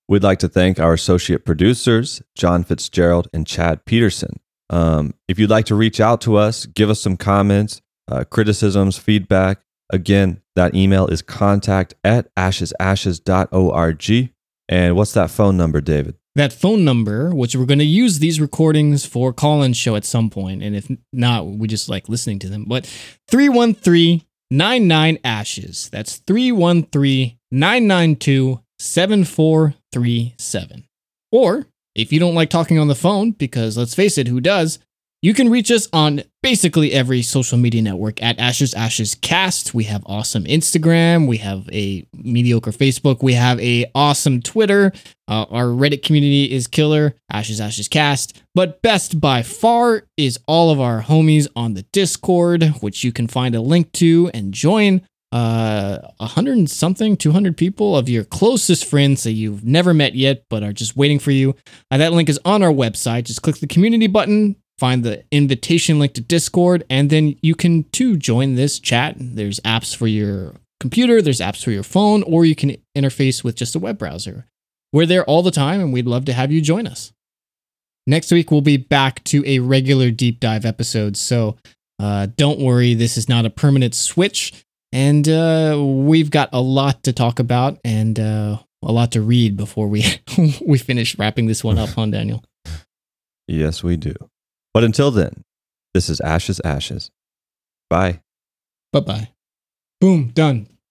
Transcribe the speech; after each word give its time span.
We'd 0.07 0.23
like 0.23 0.39
to 0.39 0.49
thank 0.49 0.79
our 0.79 0.93
associate 0.93 1.45
producers, 1.45 2.21
John 2.35 2.63
Fitzgerald 2.63 3.29
and 3.33 3.47
Chad 3.47 3.85
Peterson. 3.85 4.39
Um, 4.69 5.15
if 5.27 5.39
you'd 5.39 5.49
like 5.49 5.65
to 5.65 5.75
reach 5.75 5.99
out 5.99 6.21
to 6.21 6.35
us, 6.35 6.65
give 6.67 6.89
us 6.89 7.01
some 7.01 7.17
comments, 7.17 7.81
uh, 8.11 8.25
criticisms, 8.25 8.97
feedback. 8.97 9.61
Again, 9.91 10.42
that 10.55 10.75
email 10.75 11.07
is 11.07 11.21
contact 11.21 11.93
at 12.03 12.33
ashesashes.org. 12.35 14.29
And 14.69 14.95
what's 14.95 15.13
that 15.13 15.29
phone 15.29 15.57
number, 15.57 15.81
David? 15.81 16.15
That 16.35 16.53
phone 16.53 16.83
number, 16.83 17.29
which 17.29 17.55
we're 17.55 17.65
going 17.65 17.79
to 17.79 17.85
use 17.85 18.19
these 18.19 18.41
recordings 18.41 19.05
for 19.05 19.33
call 19.33 19.61
in 19.61 19.73
show 19.73 19.95
at 19.95 20.05
some 20.05 20.31
point, 20.31 20.63
and 20.63 20.75
if 20.75 20.89
not, 21.11 21.45
we 21.45 21.67
just 21.67 21.89
like 21.89 22.09
listening 22.09 22.39
to 22.39 22.49
them. 22.49 22.65
But 22.67 22.87
313 23.29 24.23
99 24.53 25.17
Ashes. 25.23 25.89
That's 25.91 26.17
313 26.17 27.37
992 27.51 28.61
7437. 28.79 30.87
Or 31.31 31.65
if 31.95 32.13
you 32.13 32.19
don't 32.19 32.35
like 32.35 32.51
talking 32.51 32.77
on 32.77 32.87
the 32.87 32.95
phone, 32.95 33.31
because 33.31 33.77
let's 33.77 33.95
face 33.95 34.17
it, 34.17 34.27
who 34.27 34.41
does? 34.41 34.79
You 35.23 35.33
can 35.33 35.49
reach 35.49 35.71
us 35.71 35.87
on 35.93 36.23
basically 36.41 36.91
every 36.91 37.21
social 37.21 37.57
media 37.57 37.81
network 37.81 38.21
at 38.21 38.37
Ashes 38.39 38.73
Ashes 38.73 39.15
Cast. 39.15 39.73
We 39.73 39.85
have 39.85 40.03
awesome 40.05 40.43
Instagram. 40.43 41.29
We 41.29 41.37
have 41.37 41.69
a 41.71 42.05
mediocre 42.13 42.71
Facebook. 42.71 43.23
We 43.23 43.31
have 43.35 43.57
a 43.61 43.85
awesome 43.95 44.41
Twitter. 44.41 44.91
Uh, 45.29 45.45
our 45.49 45.67
Reddit 45.67 46.03
community 46.03 46.51
is 46.51 46.67
killer. 46.67 47.15
Ashes 47.31 47.61
Ashes 47.61 47.87
Cast. 47.87 48.43
But 48.53 48.81
best 48.81 49.21
by 49.21 49.43
far 49.43 50.03
is 50.17 50.37
all 50.45 50.71
of 50.71 50.81
our 50.81 51.01
homies 51.01 51.47
on 51.55 51.73
the 51.75 51.83
Discord, 51.93 52.65
which 52.81 53.05
you 53.05 53.13
can 53.13 53.27
find 53.27 53.55
a 53.55 53.61
link 53.61 53.93
to 53.93 54.29
and 54.33 54.53
join. 54.53 55.07
Uh, 55.31 55.99
a 56.19 56.27
hundred 56.27 56.57
and 56.57 56.69
something, 56.69 57.15
two 57.15 57.31
hundred 57.31 57.55
people 57.55 57.95
of 57.97 58.09
your 58.09 58.25
closest 58.25 58.85
friends 58.85 59.23
that 59.23 59.31
you've 59.31 59.63
never 59.63 59.93
met 59.93 60.15
yet, 60.15 60.43
but 60.49 60.63
are 60.63 60.73
just 60.73 60.97
waiting 60.97 61.17
for 61.17 61.31
you. 61.31 61.55
Uh, 61.89 61.97
that 61.97 62.11
link 62.11 62.27
is 62.27 62.39
on 62.43 62.61
our 62.61 62.73
website. 62.73 63.23
Just 63.23 63.41
click 63.41 63.55
the 63.55 63.65
community 63.65 64.05
button, 64.05 64.57
find 64.83 65.05
the 65.05 65.23
invitation 65.31 65.97
link 65.97 66.11
to 66.13 66.19
Discord, 66.19 66.83
and 66.89 67.09
then 67.09 67.37
you 67.41 67.55
can 67.55 67.85
too 67.91 68.17
join 68.17 68.55
this 68.55 68.79
chat. 68.79 69.15
There's 69.17 69.61
apps 69.61 69.95
for 69.95 70.07
your 70.07 70.55
computer, 70.81 71.21
there's 71.21 71.39
apps 71.39 71.63
for 71.63 71.71
your 71.71 71.83
phone, 71.83 72.21
or 72.23 72.43
you 72.43 72.53
can 72.53 72.75
interface 72.93 73.45
with 73.45 73.55
just 73.55 73.75
a 73.75 73.79
web 73.79 73.97
browser. 73.97 74.45
We're 74.91 75.05
there 75.05 75.23
all 75.23 75.41
the 75.41 75.51
time, 75.51 75.79
and 75.79 75.93
we'd 75.93 76.05
love 76.05 76.25
to 76.25 76.33
have 76.33 76.51
you 76.51 76.59
join 76.59 76.85
us. 76.85 77.13
Next 78.05 78.29
week, 78.29 78.51
we'll 78.51 78.59
be 78.59 78.75
back 78.75 79.23
to 79.23 79.41
a 79.47 79.59
regular 79.59 80.11
deep 80.11 80.41
dive 80.41 80.65
episode, 80.65 81.15
so 81.15 81.55
uh, 81.97 82.27
don't 82.35 82.59
worry, 82.59 82.93
this 82.93 83.15
is 83.15 83.29
not 83.29 83.45
a 83.45 83.49
permanent 83.49 83.95
switch. 83.95 84.65
And 84.91 85.29
uh, 85.29 85.81
we've 85.81 86.29
got 86.29 86.49
a 86.51 86.59
lot 86.59 87.03
to 87.03 87.13
talk 87.13 87.39
about 87.39 87.79
and 87.85 88.19
uh, 88.19 88.57
a 88.83 88.91
lot 88.91 89.13
to 89.13 89.21
read 89.21 89.55
before 89.55 89.87
we 89.87 90.03
we 90.67 90.77
finish 90.77 91.17
wrapping 91.17 91.45
this 91.45 91.63
one 91.63 91.77
up, 91.77 91.91
huh, 91.91 92.07
Daniel? 92.07 92.43
Yes, 93.47 93.81
we 93.81 93.95
do. 93.95 94.13
But 94.73 94.83
until 94.83 95.11
then, 95.11 95.43
this 95.93 96.09
is 96.09 96.19
Ashes 96.21 96.59
Ashes. 96.65 97.11
Bye. 97.89 98.21
Bye 98.91 99.01
bye. 99.01 99.29
Boom, 100.01 100.29
done. 100.33 100.67